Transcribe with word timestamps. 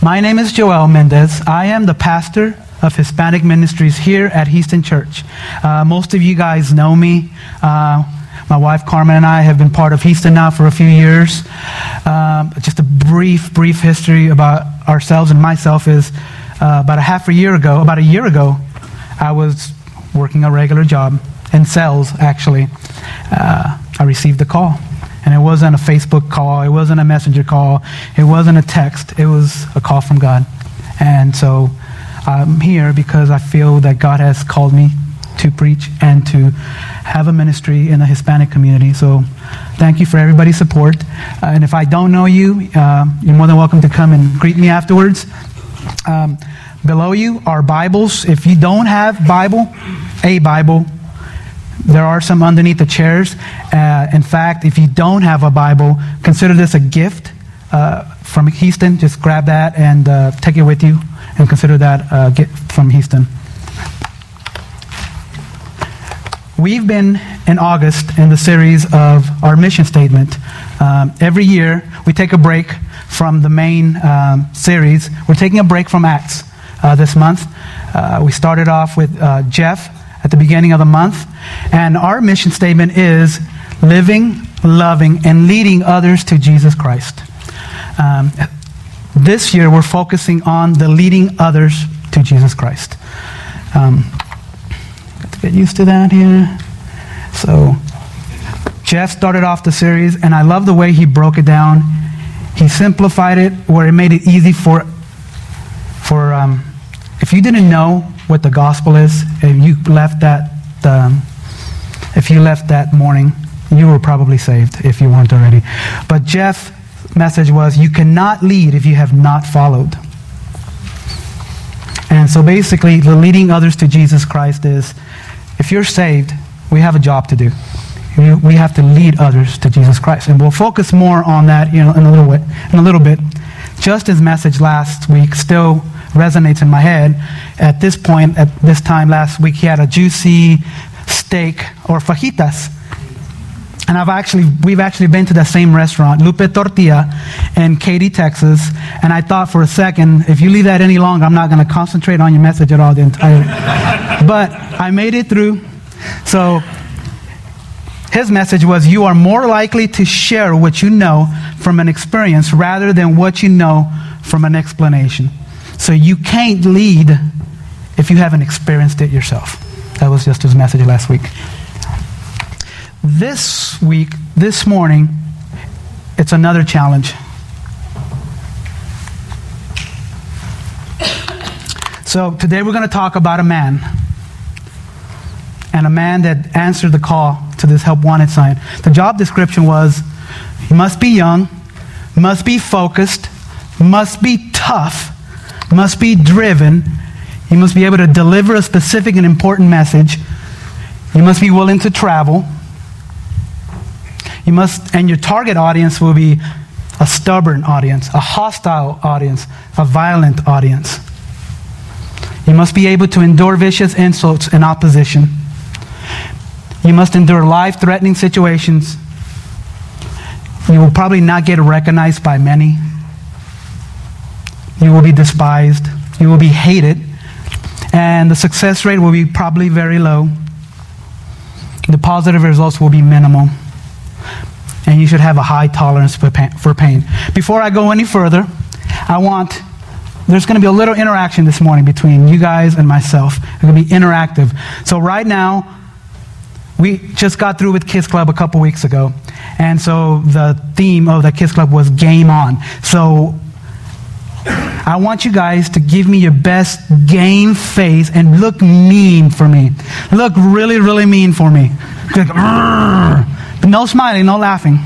My 0.00 0.20
name 0.20 0.38
is 0.38 0.52
Joel 0.52 0.86
Mendez. 0.86 1.42
I 1.44 1.66
am 1.66 1.84
the 1.84 1.92
pastor 1.92 2.54
of 2.82 2.94
Hispanic 2.94 3.42
Ministries 3.42 3.96
here 3.98 4.26
at 4.26 4.46
Houston 4.46 4.80
Church. 4.80 5.24
Uh, 5.64 5.84
most 5.84 6.14
of 6.14 6.22
you 6.22 6.36
guys 6.36 6.72
know 6.72 6.94
me. 6.94 7.32
Uh, 7.60 8.04
my 8.48 8.56
wife 8.56 8.86
Carmen 8.86 9.16
and 9.16 9.26
I 9.26 9.40
have 9.40 9.58
been 9.58 9.70
part 9.70 9.92
of 9.92 10.00
Houston 10.04 10.34
now 10.34 10.50
for 10.50 10.68
a 10.68 10.70
few 10.70 10.86
years. 10.86 11.42
Um, 12.06 12.52
just 12.60 12.78
a 12.78 12.84
brief, 12.84 13.52
brief 13.52 13.80
history 13.80 14.28
about 14.28 14.88
ourselves 14.88 15.32
and 15.32 15.42
myself 15.42 15.88
is 15.88 16.12
uh, 16.60 16.82
about 16.84 16.98
a 16.98 17.02
half 17.02 17.26
a 17.26 17.34
year 17.34 17.56
ago, 17.56 17.82
about 17.82 17.98
a 17.98 18.02
year 18.02 18.24
ago, 18.24 18.56
I 19.18 19.32
was 19.32 19.72
working 20.14 20.44
a 20.44 20.50
regular 20.50 20.84
job 20.84 21.20
in 21.52 21.64
sales, 21.64 22.12
actually. 22.20 22.68
Uh, 23.32 23.78
I 23.98 24.04
received 24.04 24.40
a 24.42 24.44
call. 24.44 24.78
And 25.24 25.34
it 25.34 25.38
wasn't 25.38 25.74
a 25.74 25.78
Facebook 25.78 26.30
call, 26.30 26.62
it 26.62 26.68
wasn't 26.68 27.00
a 27.00 27.04
messenger 27.04 27.44
call, 27.44 27.82
it 28.16 28.24
wasn't 28.24 28.58
a 28.58 28.62
text, 28.62 29.18
it 29.18 29.26
was 29.26 29.66
a 29.74 29.80
call 29.80 30.00
from 30.00 30.18
God. 30.18 30.46
And 31.00 31.34
so 31.34 31.70
I'm 32.26 32.60
here 32.60 32.92
because 32.92 33.30
I 33.30 33.38
feel 33.38 33.80
that 33.80 33.98
God 33.98 34.20
has 34.20 34.42
called 34.44 34.72
me 34.72 34.90
to 35.38 35.50
preach 35.50 35.88
and 36.02 36.26
to 36.26 36.50
have 36.50 37.28
a 37.28 37.32
ministry 37.32 37.88
in 37.88 38.00
the 38.00 38.06
Hispanic 38.06 38.50
community. 38.50 38.92
So 38.92 39.22
thank 39.76 40.00
you 40.00 40.06
for 40.06 40.18
everybody's 40.18 40.58
support. 40.58 40.96
Uh, 41.42 41.46
and 41.46 41.64
if 41.64 41.74
I 41.74 41.84
don't 41.84 42.12
know 42.12 42.26
you, 42.26 42.68
uh, 42.74 43.06
you're 43.22 43.34
more 43.34 43.46
than 43.46 43.56
welcome 43.56 43.80
to 43.82 43.88
come 43.88 44.12
and 44.12 44.38
greet 44.38 44.56
me 44.56 44.68
afterwards. 44.68 45.26
Um, 46.06 46.38
below 46.84 47.12
you 47.12 47.40
are 47.46 47.62
Bibles. 47.62 48.24
If 48.24 48.46
you 48.46 48.56
don't 48.56 48.86
have 48.86 49.26
Bible, 49.26 49.72
a 50.24 50.38
Bible, 50.40 50.84
there 51.86 52.04
are 52.04 52.20
some 52.20 52.42
underneath 52.42 52.78
the 52.78 52.86
chairs. 52.86 53.34
Uh, 53.72 54.06
in 54.12 54.22
fact, 54.22 54.64
if 54.64 54.78
you 54.78 54.86
don't 54.88 55.22
have 55.22 55.42
a 55.42 55.50
Bible, 55.50 55.96
consider 56.22 56.54
this 56.54 56.74
a 56.74 56.80
gift 56.80 57.32
uh, 57.72 58.04
from 58.16 58.46
Houston. 58.46 58.98
Just 58.98 59.20
grab 59.20 59.46
that 59.46 59.76
and 59.76 60.08
uh, 60.08 60.30
take 60.32 60.56
it 60.56 60.62
with 60.62 60.82
you 60.82 60.98
and 61.38 61.48
consider 61.48 61.78
that 61.78 62.06
a 62.10 62.30
gift 62.30 62.72
from 62.72 62.90
Houston. 62.90 63.26
We've 66.58 66.86
been 66.86 67.20
in 67.46 67.60
August 67.60 68.18
in 68.18 68.30
the 68.30 68.36
series 68.36 68.84
of 68.92 69.44
our 69.44 69.56
mission 69.56 69.84
statement. 69.84 70.34
Um, 70.80 71.12
every 71.20 71.44
year, 71.44 71.88
we 72.04 72.12
take 72.12 72.32
a 72.32 72.38
break 72.38 72.72
from 73.08 73.42
the 73.42 73.48
main 73.48 73.96
um, 74.04 74.46
series. 74.54 75.08
We're 75.28 75.36
taking 75.36 75.60
a 75.60 75.64
break 75.64 75.88
from 75.88 76.04
Acts 76.04 76.42
uh, 76.82 76.96
this 76.96 77.14
month. 77.14 77.44
Uh, 77.94 78.22
we 78.24 78.32
started 78.32 78.66
off 78.66 78.96
with 78.96 79.16
uh, 79.22 79.42
Jeff 79.48 79.97
at 80.24 80.30
the 80.30 80.36
beginning 80.36 80.72
of 80.72 80.78
the 80.78 80.84
month. 80.84 81.26
And 81.72 81.96
our 81.96 82.20
mission 82.20 82.50
statement 82.50 82.96
is 82.96 83.38
living, 83.82 84.42
loving, 84.64 85.20
and 85.24 85.46
leading 85.46 85.82
others 85.82 86.24
to 86.24 86.38
Jesus 86.38 86.74
Christ. 86.74 87.20
Um, 87.98 88.32
this 89.16 89.54
year, 89.54 89.70
we're 89.70 89.82
focusing 89.82 90.42
on 90.42 90.74
the 90.74 90.88
leading 90.88 91.36
others 91.38 91.84
to 92.12 92.22
Jesus 92.22 92.54
Christ. 92.54 92.96
Um, 93.74 94.04
to 95.32 95.40
get 95.40 95.52
used 95.52 95.76
to 95.76 95.84
that 95.84 96.12
here. 96.12 96.58
So, 97.32 97.76
Jeff 98.84 99.10
started 99.10 99.44
off 99.44 99.64
the 99.64 99.72
series, 99.72 100.22
and 100.22 100.34
I 100.34 100.42
love 100.42 100.66
the 100.66 100.74
way 100.74 100.92
he 100.92 101.04
broke 101.04 101.36
it 101.36 101.44
down. 101.44 101.82
He 102.56 102.68
simplified 102.68 103.38
it 103.38 103.52
where 103.68 103.86
it 103.86 103.92
made 103.92 104.12
it 104.12 104.26
easy 104.26 104.52
for, 104.52 104.84
for 106.02 106.32
um, 106.32 106.64
if 107.20 107.32
you 107.32 107.42
didn't 107.42 107.68
know 107.68 108.10
what 108.28 108.42
the 108.42 108.50
gospel 108.50 108.96
is, 108.96 109.24
and 109.42 109.64
you 109.64 109.76
left 109.84 110.20
that, 110.20 110.50
um, 110.84 111.22
if 112.14 112.30
you 112.30 112.40
left 112.40 112.68
that 112.68 112.94
morning, 112.94 113.32
you 113.70 113.86
were 113.86 113.98
probably 113.98 114.38
saved 114.38 114.84
if 114.84 115.00
you 115.00 115.08
weren't 115.08 115.32
already. 115.32 115.62
But 116.08 116.24
Jeff's 116.24 116.70
message 117.16 117.50
was, 117.50 117.76
you 117.76 117.90
cannot 117.90 118.42
lead 118.42 118.74
if 118.74 118.86
you 118.86 118.94
have 118.94 119.16
not 119.16 119.44
followed. 119.44 119.96
And 122.10 122.28
so 122.30 122.42
basically, 122.42 123.00
the 123.00 123.14
leading 123.14 123.50
others 123.50 123.76
to 123.76 123.88
Jesus 123.88 124.24
Christ 124.24 124.64
is, 124.64 124.94
if 125.58 125.70
you're 125.70 125.84
saved, 125.84 126.32
we 126.70 126.80
have 126.80 126.94
a 126.94 126.98
job 126.98 127.28
to 127.28 127.36
do. 127.36 127.50
We 128.16 128.54
have 128.54 128.74
to 128.74 128.82
lead 128.82 129.20
others 129.20 129.58
to 129.58 129.70
Jesus 129.70 129.98
Christ. 129.98 130.28
And 130.28 130.40
we'll 130.40 130.50
focus 130.50 130.92
more 130.92 131.22
on 131.22 131.46
that 131.46 131.72
you 131.72 131.80
know, 131.80 131.92
in, 131.92 132.04
a 132.04 132.10
little 132.10 132.28
bit, 132.28 132.40
in 132.72 132.78
a 132.78 132.82
little 132.82 133.00
bit. 133.00 133.20
Justin's 133.78 134.20
message 134.20 134.60
last 134.60 135.08
week 135.08 135.34
still 135.34 135.84
resonates 136.12 136.62
in 136.62 136.68
my 136.68 136.80
head. 136.80 137.14
At 137.58 137.80
this 137.80 137.96
point, 137.96 138.38
at 138.38 138.54
this 138.60 138.80
time 138.80 139.08
last 139.08 139.40
week, 139.40 139.54
he 139.54 139.66
had 139.66 139.80
a 139.80 139.86
juicy 139.86 140.58
steak 141.06 141.60
or 141.88 141.98
fajitas. 141.98 142.74
And 143.88 143.96
I've 143.96 144.10
actually, 144.10 144.44
we've 144.64 144.80
actually 144.80 145.06
been 145.06 145.24
to 145.26 145.34
the 145.34 145.44
same 145.44 145.74
restaurant, 145.74 146.20
Lupe 146.20 146.52
Tortilla, 146.52 147.10
in 147.56 147.78
Katy, 147.78 148.10
Texas. 148.10 148.68
And 149.02 149.14
I 149.14 149.22
thought 149.22 149.50
for 149.50 149.62
a 149.62 149.66
second, 149.66 150.26
if 150.28 150.42
you 150.42 150.50
leave 150.50 150.64
that 150.64 150.82
any 150.82 150.98
longer, 150.98 151.24
I'm 151.24 151.32
not 151.32 151.48
going 151.48 151.66
to 151.66 151.72
concentrate 151.72 152.20
on 152.20 152.34
your 152.34 152.42
message 152.42 152.70
at 152.70 152.80
all 152.80 152.94
the 152.94 153.00
entire. 153.00 153.44
but 154.26 154.52
I 154.52 154.90
made 154.90 155.14
it 155.14 155.28
through. 155.28 155.62
So 156.26 156.60
his 158.12 158.30
message 158.30 158.62
was 158.62 158.86
you 158.86 159.04
are 159.04 159.14
more 159.14 159.46
likely 159.46 159.88
to 159.88 160.04
share 160.04 160.54
what 160.54 160.82
you 160.82 160.90
know 160.90 161.26
from 161.58 161.80
an 161.80 161.88
experience 161.88 162.52
rather 162.52 162.92
than 162.92 163.16
what 163.16 163.42
you 163.42 163.48
know 163.48 163.90
from 164.22 164.44
an 164.44 164.54
explanation. 164.54 165.30
So 165.78 165.92
you 165.92 166.16
can't 166.16 166.64
lead 166.64 167.18
if 167.96 168.10
you 168.10 168.16
haven't 168.16 168.42
experienced 168.42 169.00
it 169.00 169.10
yourself. 169.10 169.64
That 170.00 170.08
was 170.08 170.24
just 170.24 170.42
his 170.42 170.54
message 170.54 170.84
last 170.86 171.08
week. 171.08 171.22
This 173.02 173.80
week, 173.80 174.08
this 174.36 174.66
morning, 174.66 175.08
it's 176.18 176.32
another 176.32 176.62
challenge. 176.62 177.14
So 182.04 182.32
today 182.32 182.62
we're 182.62 182.72
going 182.72 182.82
to 182.82 182.88
talk 182.88 183.16
about 183.16 183.38
a 183.38 183.44
man. 183.44 183.80
And 185.72 185.86
a 185.86 185.90
man 185.90 186.22
that 186.22 186.56
answered 186.56 186.92
the 186.92 186.98
call 186.98 187.38
to 187.58 187.66
this 187.66 187.82
help 187.82 188.02
wanted 188.02 188.30
sign. 188.30 188.60
The 188.82 188.90
job 188.90 189.18
description 189.18 189.64
was 189.64 190.00
he 190.68 190.74
must 190.74 191.00
be 191.00 191.08
young, 191.08 191.48
must 192.16 192.44
be 192.44 192.58
focused, 192.58 193.28
must 193.78 194.22
be 194.22 194.50
tough, 194.52 195.07
must 195.74 196.00
be 196.00 196.14
driven. 196.14 196.82
He 197.48 197.56
must 197.56 197.74
be 197.74 197.84
able 197.84 197.98
to 197.98 198.06
deliver 198.06 198.54
a 198.54 198.62
specific 198.62 199.16
and 199.16 199.26
important 199.26 199.68
message. 199.68 200.18
You 201.14 201.22
must 201.22 201.40
be 201.40 201.50
willing 201.50 201.78
to 201.80 201.90
travel. 201.90 202.44
You 204.44 204.52
must, 204.52 204.94
and 204.94 205.08
your 205.08 205.18
target 205.18 205.56
audience 205.56 206.00
will 206.00 206.14
be 206.14 206.40
a 207.00 207.06
stubborn 207.06 207.64
audience, 207.64 208.08
a 208.14 208.20
hostile 208.20 208.98
audience, 209.02 209.46
a 209.76 209.84
violent 209.84 210.46
audience. 210.48 210.98
You 212.46 212.54
must 212.54 212.74
be 212.74 212.86
able 212.86 213.08
to 213.08 213.20
endure 213.20 213.56
vicious 213.56 213.94
insults 213.94 214.48
and 214.52 214.64
opposition. 214.64 215.28
You 216.82 216.94
must 216.94 217.14
endure 217.14 217.44
life 217.44 217.78
threatening 217.78 218.14
situations. 218.14 218.96
You 220.70 220.80
will 220.80 220.90
probably 220.90 221.20
not 221.20 221.44
get 221.44 221.58
recognized 221.58 222.22
by 222.22 222.38
many. 222.38 222.76
You 224.80 224.92
will 224.92 225.02
be 225.02 225.12
despised. 225.12 225.86
You 226.20 226.28
will 226.28 226.38
be 226.38 226.48
hated. 226.48 226.98
And 227.92 228.30
the 228.30 228.34
success 228.34 228.84
rate 228.84 228.98
will 228.98 229.12
be 229.12 229.24
probably 229.24 229.68
very 229.68 229.98
low. 229.98 230.28
The 231.88 231.98
positive 231.98 232.42
results 232.42 232.80
will 232.80 232.90
be 232.90 233.02
minimal. 233.02 233.48
And 234.86 235.00
you 235.00 235.06
should 235.06 235.20
have 235.20 235.36
a 235.36 235.42
high 235.42 235.66
tolerance 235.66 236.16
for 236.16 236.30
pain. 236.30 237.04
Before 237.34 237.60
I 237.60 237.70
go 237.70 237.90
any 237.90 238.04
further, 238.04 238.46
I 239.08 239.18
want, 239.18 239.60
there's 240.28 240.46
going 240.46 240.56
to 240.56 240.60
be 240.60 240.66
a 240.66 240.72
little 240.72 240.94
interaction 240.94 241.44
this 241.44 241.60
morning 241.60 241.84
between 241.84 242.28
you 242.28 242.38
guys 242.38 242.74
and 242.76 242.86
myself. 242.86 243.36
It's 243.36 243.62
going 243.62 243.74
to 243.74 243.82
be 243.82 243.88
interactive. 243.88 244.56
So, 244.86 244.98
right 244.98 245.26
now, 245.26 245.78
we 246.78 246.98
just 247.14 247.38
got 247.38 247.58
through 247.58 247.72
with 247.72 247.88
Kids 247.88 248.06
Club 248.06 248.30
a 248.30 248.32
couple 248.32 248.60
weeks 248.60 248.84
ago. 248.84 249.12
And 249.58 249.80
so 249.80 250.22
the 250.24 250.60
theme 250.76 251.08
of 251.08 251.22
the 251.22 251.32
Kids 251.32 251.52
Club 251.52 251.72
was 251.72 251.90
Game 251.90 252.30
On. 252.30 252.58
So 252.82 253.34
I 254.48 254.96
want 255.00 255.24
you 255.24 255.32
guys 255.32 255.68
to 255.70 255.80
give 255.80 256.08
me 256.08 256.18
your 256.18 256.32
best 256.32 256.80
game 257.06 257.54
face 257.54 258.10
and 258.12 258.40
look 258.40 258.62
mean 258.62 259.30
for 259.30 259.46
me. 259.48 259.72
Look 260.10 260.32
really, 260.36 260.80
really 260.80 261.06
mean 261.06 261.32
for 261.32 261.50
me. 261.50 261.70
Like, 262.16 262.28
but 262.28 263.68
no 263.68 263.86
smiling, 263.86 264.26
no 264.26 264.38
laughing. 264.38 264.78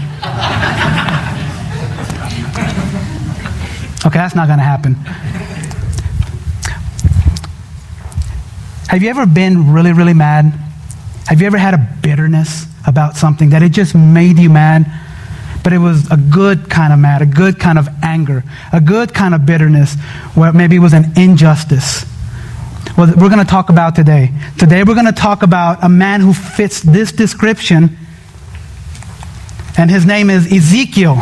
Okay, 4.05 4.19
that's 4.19 4.35
not 4.35 4.49
going 4.49 4.59
to 4.59 4.65
happen. 4.65 4.95
Have 8.89 9.03
you 9.03 9.09
ever 9.09 9.25
been 9.27 9.73
really, 9.73 9.93
really 9.93 10.15
mad? 10.15 10.53
Have 11.27 11.41
you 11.41 11.47
ever 11.47 11.59
had 11.59 11.75
a 11.75 11.79
bitterness 12.03 12.67
about 12.87 13.17
something 13.17 13.51
that 13.51 13.63
it 13.63 13.71
just 13.71 13.95
made 13.95 14.39
you 14.39 14.51
mad? 14.51 14.85
But 15.63 15.73
it 15.73 15.79
was 15.79 16.11
a 16.11 16.17
good 16.17 16.69
kind 16.69 16.93
of 16.93 16.99
mad, 16.99 17.23
a 17.23 17.27
good 17.27 17.59
kind 17.59 17.79
of 17.79 17.89
anger, 18.03 18.43
a 18.73 18.81
good 18.81 19.15
kind 19.15 19.35
of 19.35 19.47
bitterness 19.47 19.95
where 20.35 20.53
maybe 20.53 20.77
it 20.77 20.81
was 20.81 20.93
an 20.93 21.13
injustice. 21.17 22.05
Well, 22.97 23.07
we're 23.17 23.31
going 23.31 23.39
to 23.39 23.45
talk 23.45 23.71
about 23.71 23.95
today. 23.95 24.33
Today 24.59 24.83
we're 24.83 24.95
going 24.95 25.07
to 25.07 25.13
talk 25.13 25.43
about 25.43 25.83
a 25.83 25.89
man 25.89 26.21
who 26.21 26.33
fits 26.33 26.81
this 26.81 27.13
description, 27.13 27.97
and 29.79 29.91
his 29.91 30.05
name 30.05 30.31
is 30.31 30.53
Ezekiel. 30.53 31.19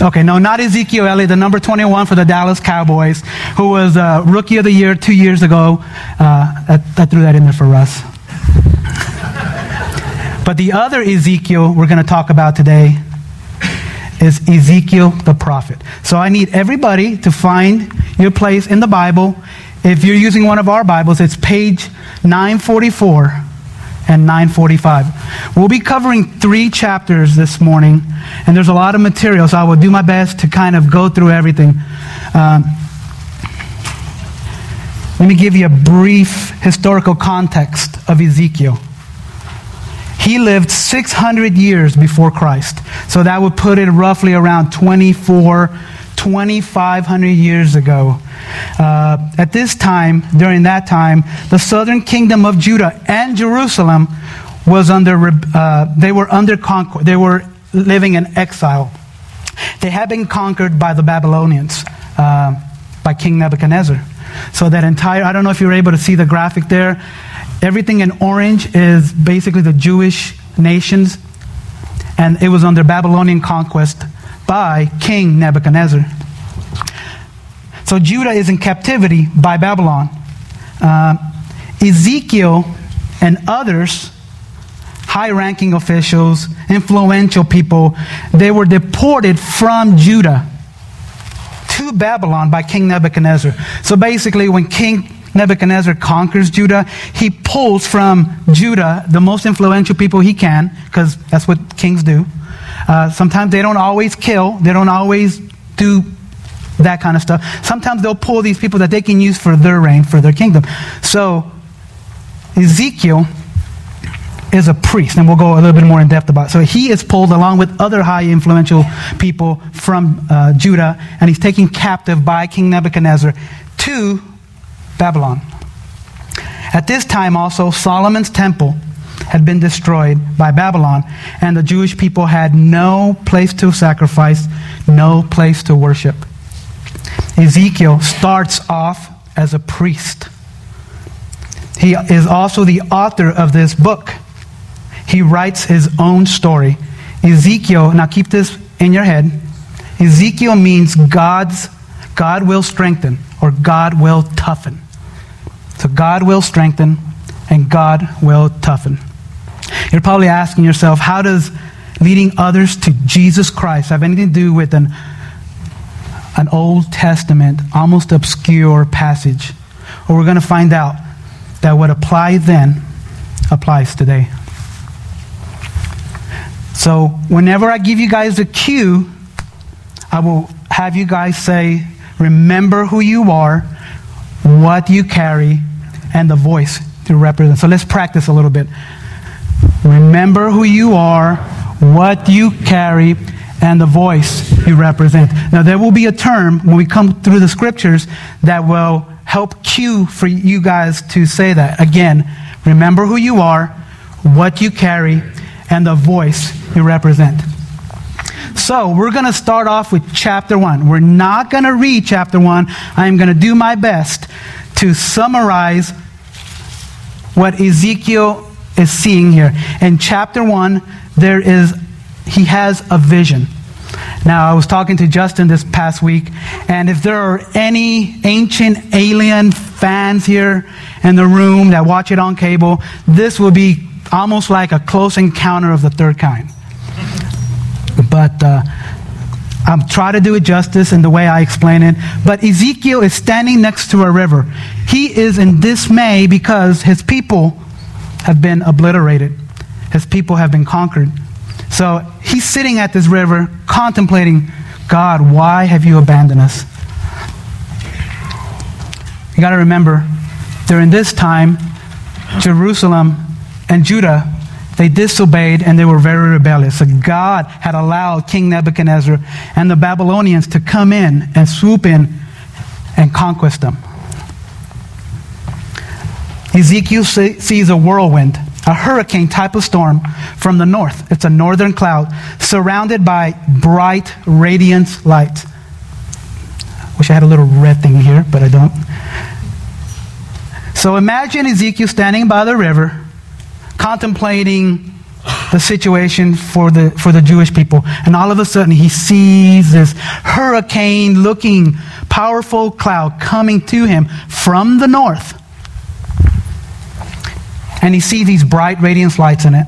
Okay, 0.00 0.22
no, 0.22 0.38
not 0.38 0.58
Ezekiel 0.58 1.06
Elliott, 1.06 1.28
the 1.28 1.36
number 1.36 1.60
21 1.60 2.06
for 2.06 2.14
the 2.14 2.24
Dallas 2.24 2.60
Cowboys, 2.60 3.22
who 3.56 3.68
was 3.68 3.96
uh, 3.96 4.24
Rookie 4.26 4.56
of 4.56 4.64
the 4.64 4.72
Year 4.72 4.94
two 4.94 5.14
years 5.14 5.42
ago. 5.42 5.78
Uh, 6.18 6.64
I, 6.68 6.82
I 6.96 7.04
threw 7.04 7.22
that 7.22 7.34
in 7.34 7.44
there 7.44 7.52
for 7.52 7.64
Russ. 7.64 8.02
But 10.44 10.56
the 10.56 10.72
other 10.72 11.00
Ezekiel 11.00 11.72
we're 11.74 11.86
going 11.86 11.98
to 11.98 12.04
talk 12.04 12.30
about 12.30 12.56
today 12.56 12.96
is 14.20 14.40
Ezekiel 14.48 15.10
the 15.10 15.34
prophet. 15.34 15.78
So 16.04 16.16
I 16.16 16.28
need 16.28 16.50
everybody 16.50 17.16
to 17.18 17.30
find 17.30 17.92
your 18.18 18.30
place 18.30 18.66
in 18.66 18.80
the 18.80 18.86
Bible. 18.86 19.36
If 19.84 20.04
you're 20.04 20.16
using 20.16 20.44
one 20.44 20.58
of 20.58 20.68
our 20.68 20.84
Bibles, 20.84 21.20
it's 21.20 21.36
page 21.36 21.88
944 22.24 23.42
and 24.08 24.26
945. 24.26 25.56
We'll 25.56 25.68
be 25.68 25.80
covering 25.80 26.30
three 26.38 26.70
chapters 26.70 27.34
this 27.34 27.60
morning, 27.60 28.02
and 28.46 28.56
there's 28.56 28.68
a 28.68 28.74
lot 28.74 28.94
of 28.94 29.00
material, 29.00 29.48
so 29.48 29.58
I 29.58 29.64
will 29.64 29.76
do 29.76 29.90
my 29.90 30.02
best 30.02 30.40
to 30.40 30.48
kind 30.48 30.76
of 30.76 30.90
go 30.90 31.08
through 31.08 31.30
everything. 31.30 31.74
Um, 32.34 32.64
let 35.18 35.28
me 35.28 35.34
give 35.34 35.54
you 35.54 35.66
a 35.66 35.68
brief 35.68 36.50
historical 36.60 37.14
context 37.14 37.96
of 38.08 38.20
Ezekiel. 38.20 38.78
He 40.22 40.38
lived 40.38 40.70
600 40.70 41.58
years 41.58 41.96
before 41.96 42.30
Christ. 42.30 42.78
So 43.08 43.24
that 43.24 43.42
would 43.42 43.56
put 43.56 43.78
it 43.78 43.90
roughly 43.90 44.34
around 44.34 44.70
24, 44.70 45.68
2,500 46.14 47.26
years 47.26 47.74
ago. 47.74 48.20
Uh, 48.78 49.18
at 49.36 49.52
this 49.52 49.74
time, 49.74 50.22
during 50.36 50.62
that 50.62 50.86
time, 50.86 51.24
the 51.50 51.58
southern 51.58 52.02
kingdom 52.02 52.44
of 52.44 52.58
Judah 52.58 53.00
and 53.08 53.36
Jerusalem 53.36 54.06
was 54.64 54.90
under, 54.90 55.32
uh, 55.54 55.92
they 55.98 56.12
were 56.12 56.32
under 56.32 56.56
conquer, 56.56 57.02
they 57.02 57.16
were 57.16 57.42
living 57.72 58.14
in 58.14 58.38
exile. 58.38 58.92
They 59.80 59.90
had 59.90 60.08
been 60.08 60.26
conquered 60.26 60.78
by 60.78 60.94
the 60.94 61.02
Babylonians, 61.02 61.84
uh, 62.16 62.54
by 63.02 63.14
King 63.14 63.38
Nebuchadnezzar. 63.38 64.00
So 64.52 64.68
that 64.68 64.84
entire, 64.84 65.24
I 65.24 65.32
don't 65.32 65.42
know 65.42 65.50
if 65.50 65.60
you're 65.60 65.72
able 65.72 65.90
to 65.90 65.98
see 65.98 66.14
the 66.14 66.26
graphic 66.26 66.68
there. 66.68 67.02
Everything 67.62 68.00
in 68.00 68.10
orange 68.20 68.74
is 68.74 69.12
basically 69.12 69.62
the 69.62 69.72
Jewish 69.72 70.36
nations, 70.58 71.16
and 72.18 72.42
it 72.42 72.48
was 72.48 72.64
under 72.64 72.82
Babylonian 72.82 73.40
conquest 73.40 74.02
by 74.48 74.90
King 75.00 75.38
Nebuchadnezzar. 75.38 76.04
So 77.84 78.00
Judah 78.00 78.30
is 78.30 78.48
in 78.48 78.58
captivity 78.58 79.28
by 79.36 79.58
Babylon. 79.58 80.08
Uh, 80.80 81.16
Ezekiel 81.80 82.64
and 83.20 83.38
others, 83.46 84.10
high 85.02 85.30
ranking 85.30 85.72
officials, 85.72 86.48
influential 86.68 87.44
people, 87.44 87.94
they 88.34 88.50
were 88.50 88.64
deported 88.64 89.38
from 89.38 89.96
Judah 89.96 90.48
to 91.68 91.92
Babylon 91.92 92.50
by 92.50 92.62
King 92.62 92.88
Nebuchadnezzar. 92.88 93.52
So 93.84 93.94
basically, 93.94 94.48
when 94.48 94.66
King 94.66 95.21
Nebuchadnezzar 95.34 95.94
conquers 95.94 96.50
Judah, 96.50 96.84
he 97.14 97.30
pulls 97.30 97.86
from 97.86 98.36
Judah 98.52 99.04
the 99.08 99.20
most 99.20 99.46
influential 99.46 99.94
people 99.94 100.20
he 100.20 100.34
can, 100.34 100.70
because 100.86 101.16
that's 101.26 101.48
what 101.48 101.76
kings 101.76 102.02
do. 102.02 102.26
Uh, 102.88 103.10
sometimes 103.10 103.52
they 103.52 103.62
don't 103.62 103.76
always 103.76 104.14
kill, 104.14 104.58
they 104.58 104.72
don't 104.72 104.88
always 104.88 105.38
do 105.76 106.02
that 106.78 107.00
kind 107.00 107.16
of 107.16 107.22
stuff. 107.22 107.44
Sometimes 107.64 108.02
they'll 108.02 108.14
pull 108.14 108.42
these 108.42 108.58
people 108.58 108.80
that 108.80 108.90
they 108.90 109.02
can 109.02 109.20
use 109.20 109.38
for 109.38 109.56
their 109.56 109.80
reign, 109.80 110.04
for 110.04 110.20
their 110.20 110.32
kingdom. 110.32 110.64
So, 111.02 111.50
Ezekiel 112.56 113.26
is 114.52 114.68
a 114.68 114.74
priest, 114.74 115.16
and 115.16 115.26
we'll 115.26 115.36
go 115.36 115.54
a 115.54 115.56
little 115.56 115.72
bit 115.72 115.84
more 115.84 116.00
in 116.00 116.08
depth 116.08 116.28
about 116.28 116.48
it. 116.48 116.50
So 116.50 116.60
he 116.60 116.90
is 116.90 117.02
pulled 117.02 117.30
along 117.30 117.56
with 117.58 117.80
other 117.80 118.02
high 118.02 118.24
influential 118.24 118.84
people 119.18 119.62
from 119.72 120.26
uh, 120.28 120.52
Judah, 120.52 121.00
and 121.20 121.30
he's 121.30 121.38
taken 121.38 121.68
captive 121.68 122.24
by 122.24 122.46
King 122.46 122.68
Nebuchadnezzar 122.68 123.32
to 123.78 124.20
Babylon. 125.02 125.40
At 126.72 126.86
this 126.86 127.04
time, 127.04 127.36
also, 127.36 127.72
Solomon's 127.72 128.30
temple 128.30 128.76
had 129.26 129.44
been 129.44 129.58
destroyed 129.58 130.16
by 130.38 130.52
Babylon, 130.52 131.02
and 131.40 131.56
the 131.56 131.62
Jewish 131.64 131.98
people 131.98 132.26
had 132.26 132.54
no 132.54 133.16
place 133.26 133.52
to 133.54 133.72
sacrifice, 133.72 134.46
no 134.86 135.26
place 135.28 135.64
to 135.64 135.74
worship. 135.74 136.14
Ezekiel 137.36 137.98
starts 137.98 138.60
off 138.70 139.10
as 139.36 139.54
a 139.54 139.58
priest. 139.58 140.28
He 141.80 141.94
is 141.94 142.28
also 142.28 142.62
the 142.64 142.82
author 142.82 143.28
of 143.28 143.52
this 143.52 143.74
book. 143.74 144.12
He 145.08 145.20
writes 145.20 145.64
his 145.64 145.88
own 145.98 146.26
story. 146.26 146.76
Ezekiel, 147.24 147.90
now 147.90 148.06
keep 148.06 148.28
this 148.28 148.56
in 148.78 148.92
your 148.92 149.02
head. 149.02 149.32
Ezekiel 149.98 150.54
means 150.54 150.94
God's 150.94 151.68
God 152.14 152.46
will 152.46 152.62
strengthen 152.62 153.18
or 153.40 153.50
God 153.50 154.00
will 154.00 154.22
toughen. 154.22 154.78
So 155.78 155.88
God 155.88 156.22
will 156.22 156.42
strengthen 156.42 156.98
and 157.50 157.68
God 157.68 158.08
will 158.22 158.50
toughen. 158.60 158.98
You're 159.90 160.00
probably 160.00 160.28
asking 160.28 160.64
yourself, 160.64 160.98
how 160.98 161.22
does 161.22 161.50
leading 162.00 162.32
others 162.38 162.76
to 162.78 162.92
Jesus 163.06 163.50
Christ 163.50 163.90
have 163.90 164.02
anything 164.02 164.28
to 164.28 164.32
do 164.32 164.52
with 164.52 164.74
an, 164.74 164.88
an 166.36 166.48
Old 166.48 166.90
Testament, 166.92 167.60
almost 167.74 168.12
obscure 168.12 168.84
passage? 168.84 169.52
Well, 170.08 170.18
we're 170.18 170.24
going 170.24 170.36
to 170.36 170.40
find 170.40 170.72
out 170.72 170.96
that 171.62 171.72
what 171.72 171.90
applied 171.90 172.42
then 172.42 172.82
applies 173.50 173.94
today. 173.94 174.28
So, 176.74 177.08
whenever 177.28 177.70
I 177.70 177.78
give 177.78 178.00
you 178.00 178.08
guys 178.08 178.38
a 178.38 178.44
cue, 178.44 179.10
I 180.10 180.20
will 180.20 180.48
have 180.70 180.96
you 180.96 181.06
guys 181.06 181.36
say, 181.36 181.86
Remember 182.18 182.86
who 182.86 183.00
you 183.00 183.30
are, 183.30 183.64
what 184.42 184.90
you 184.90 185.04
carry, 185.04 185.60
and 186.14 186.30
the 186.30 186.36
voice 186.36 186.80
to 187.06 187.16
represent. 187.16 187.58
So, 187.58 187.68
let's 187.68 187.84
practice 187.84 188.28
a 188.28 188.32
little 188.32 188.50
bit. 188.50 188.66
Remember 189.84 190.50
who 190.50 190.64
you 190.64 190.94
are, 190.94 191.36
what 191.80 192.28
you 192.28 192.50
carry, 192.50 193.16
and 193.60 193.80
the 193.80 193.86
voice 193.86 194.50
you 194.66 194.76
represent. 194.76 195.32
Now, 195.52 195.62
there 195.62 195.78
will 195.78 195.92
be 195.92 196.06
a 196.06 196.12
term 196.12 196.60
when 196.60 196.76
we 196.76 196.84
come 196.84 197.22
through 197.22 197.40
the 197.40 197.48
scriptures 197.48 198.06
that 198.42 198.66
will 198.66 199.06
help 199.24 199.62
cue 199.62 200.06
for 200.06 200.26
you 200.26 200.60
guys 200.60 201.02
to 201.12 201.26
say 201.26 201.52
that. 201.52 201.80
Again, 201.80 202.28
remember 202.66 203.06
who 203.06 203.16
you 203.16 203.40
are, 203.40 203.68
what 204.22 204.60
you 204.60 204.70
carry, 204.70 205.22
and 205.70 205.86
the 205.86 205.94
voice 205.94 206.52
you 206.76 206.82
represent. 206.82 207.40
So, 208.56 208.94
we're 208.96 209.10
going 209.10 209.24
to 209.24 209.32
start 209.32 209.66
off 209.66 209.92
with 209.92 210.14
chapter 210.14 210.58
1. 210.58 210.88
We're 210.88 211.00
not 211.00 211.50
going 211.50 211.64
to 211.64 211.74
read 211.74 212.06
chapter 212.06 212.38
1. 212.38 212.66
I'm 212.96 213.16
going 213.16 213.28
to 213.28 213.34
do 213.34 213.54
my 213.54 213.74
best 213.74 214.26
to 214.76 214.94
summarize 214.94 215.90
what 217.34 217.60
Ezekiel 217.60 218.50
is 218.76 218.90
seeing 218.90 219.32
here. 219.32 219.52
In 219.80 219.98
chapter 219.98 220.44
1, 220.44 220.82
there 221.16 221.40
is 221.40 221.74
he 222.26 222.44
has 222.44 222.82
a 222.90 222.98
vision. 222.98 223.46
Now, 224.24 224.50
I 224.50 224.54
was 224.54 224.66
talking 224.66 224.96
to 224.98 225.08
Justin 225.08 225.48
this 225.48 225.64
past 225.64 226.02
week, 226.02 226.28
and 226.68 226.88
if 226.88 227.02
there 227.02 227.16
are 227.16 227.40
any 227.54 228.20
ancient 228.24 228.94
alien 228.94 229.50
fans 229.50 230.24
here 230.24 230.66
in 231.02 231.16
the 231.16 231.26
room 231.26 231.70
that 231.70 231.84
watch 231.84 232.12
it 232.12 232.18
on 232.18 232.36
cable, 232.36 232.80
this 233.06 233.40
will 233.40 233.50
be 233.50 233.88
almost 234.12 234.50
like 234.50 234.72
a 234.72 234.78
close 234.78 235.16
encounter 235.16 235.72
of 235.72 235.82
the 235.82 235.90
third 235.90 236.18
kind. 236.18 236.48
But 238.10 238.42
uh, 238.42 238.62
I'm 239.66 239.86
trying 239.86 240.14
to 240.14 240.20
do 240.20 240.34
it 240.34 240.42
justice 240.42 240.92
in 240.92 241.02
the 241.02 241.10
way 241.10 241.26
I 241.26 241.40
explain 241.40 241.82
it. 241.82 241.94
But 242.26 242.42
Ezekiel 242.42 243.02
is 243.02 243.14
standing 243.14 243.60
next 243.60 243.90
to 243.92 244.02
a 244.02 244.10
river. 244.10 244.42
He 244.88 245.16
is 245.16 245.38
in 245.38 245.60
dismay 245.60 246.26
because 246.26 246.82
his 246.82 247.02
people 247.02 247.50
have 248.24 248.40
been 248.40 248.62
obliterated, 248.62 249.32
his 249.92 250.06
people 250.06 250.36
have 250.36 250.50
been 250.50 250.64
conquered. 250.64 251.10
So 251.70 251.98
he's 252.22 252.44
sitting 252.44 252.78
at 252.78 252.92
this 252.92 253.06
river 253.06 253.48
contemplating, 253.66 254.48
God, 254.88 255.20
why 255.32 255.64
have 255.64 255.84
you 255.84 255.98
abandoned 255.98 256.40
us? 256.40 256.64
You 259.34 259.40
got 259.40 259.50
to 259.50 259.56
remember, 259.56 260.06
during 260.66 260.90
this 260.90 261.12
time, 261.12 261.56
Jerusalem 262.40 263.16
and 263.68 263.84
Judah, 263.84 264.30
they 264.76 264.88
disobeyed 264.88 265.62
and 265.62 265.78
they 265.78 265.84
were 265.84 265.98
very 265.98 266.30
rebellious. 266.30 266.78
So 266.78 266.86
God 266.86 267.46
had 267.46 267.74
allowed 267.74 268.26
King 268.26 268.48
Nebuchadnezzar 268.48 269.18
and 269.54 269.70
the 269.70 269.76
Babylonians 269.76 270.46
to 270.48 270.60
come 270.60 270.92
in 270.92 271.28
and 271.34 271.48
swoop 271.48 271.86
in 271.86 272.08
and 272.96 273.12
conquest 273.12 273.60
them. 273.60 273.76
Ezekiel 276.54 277.04
sees 277.04 277.70
a 277.70 277.76
whirlwind, 277.76 278.36
a 278.66 278.74
hurricane 278.74 279.28
type 279.28 279.54
of 279.54 279.64
storm 279.64 280.00
from 280.36 280.58
the 280.58 280.66
north. 280.66 281.10
It's 281.10 281.24
a 281.24 281.30
northern 281.30 281.72
cloud 281.72 282.12
surrounded 282.40 283.04
by 283.04 283.34
bright, 283.60 284.14
radiant 284.26 285.06
light. 285.06 285.44
Wish 286.98 287.08
I 287.10 287.14
had 287.14 287.22
a 287.22 287.26
little 287.26 287.46
red 287.46 287.80
thing 287.82 287.96
here, 287.96 288.24
but 288.30 288.42
I 288.42 288.48
don't. 288.48 288.72
So 290.76 290.96
imagine 290.96 291.46
Ezekiel 291.46 291.88
standing 291.88 292.28
by 292.28 292.44
the 292.44 292.56
river, 292.56 293.01
contemplating 293.82 294.92
the 295.50 295.58
situation 295.58 296.36
for 296.36 296.70
the, 296.70 296.92
for 296.92 297.10
the 297.10 297.20
Jewish 297.20 297.52
people. 297.52 297.82
And 298.06 298.14
all 298.14 298.30
of 298.30 298.38
a 298.38 298.44
sudden, 298.44 298.72
he 298.72 298.88
sees 298.88 299.72
this 299.72 299.92
hurricane 299.92 301.22
looking 301.22 301.74
powerful 302.08 302.70
cloud 302.70 303.20
coming 303.20 303.60
to 303.66 303.84
him 303.84 304.06
from 304.28 304.78
the 304.78 304.86
north. 304.86 305.36
And 307.82 307.92
he 307.92 308.00
sees 308.00 308.26
these 308.26 308.44
bright 308.44 308.80
radiance 308.80 309.18
lights 309.18 309.44
in 309.44 309.54
it. 309.56 309.66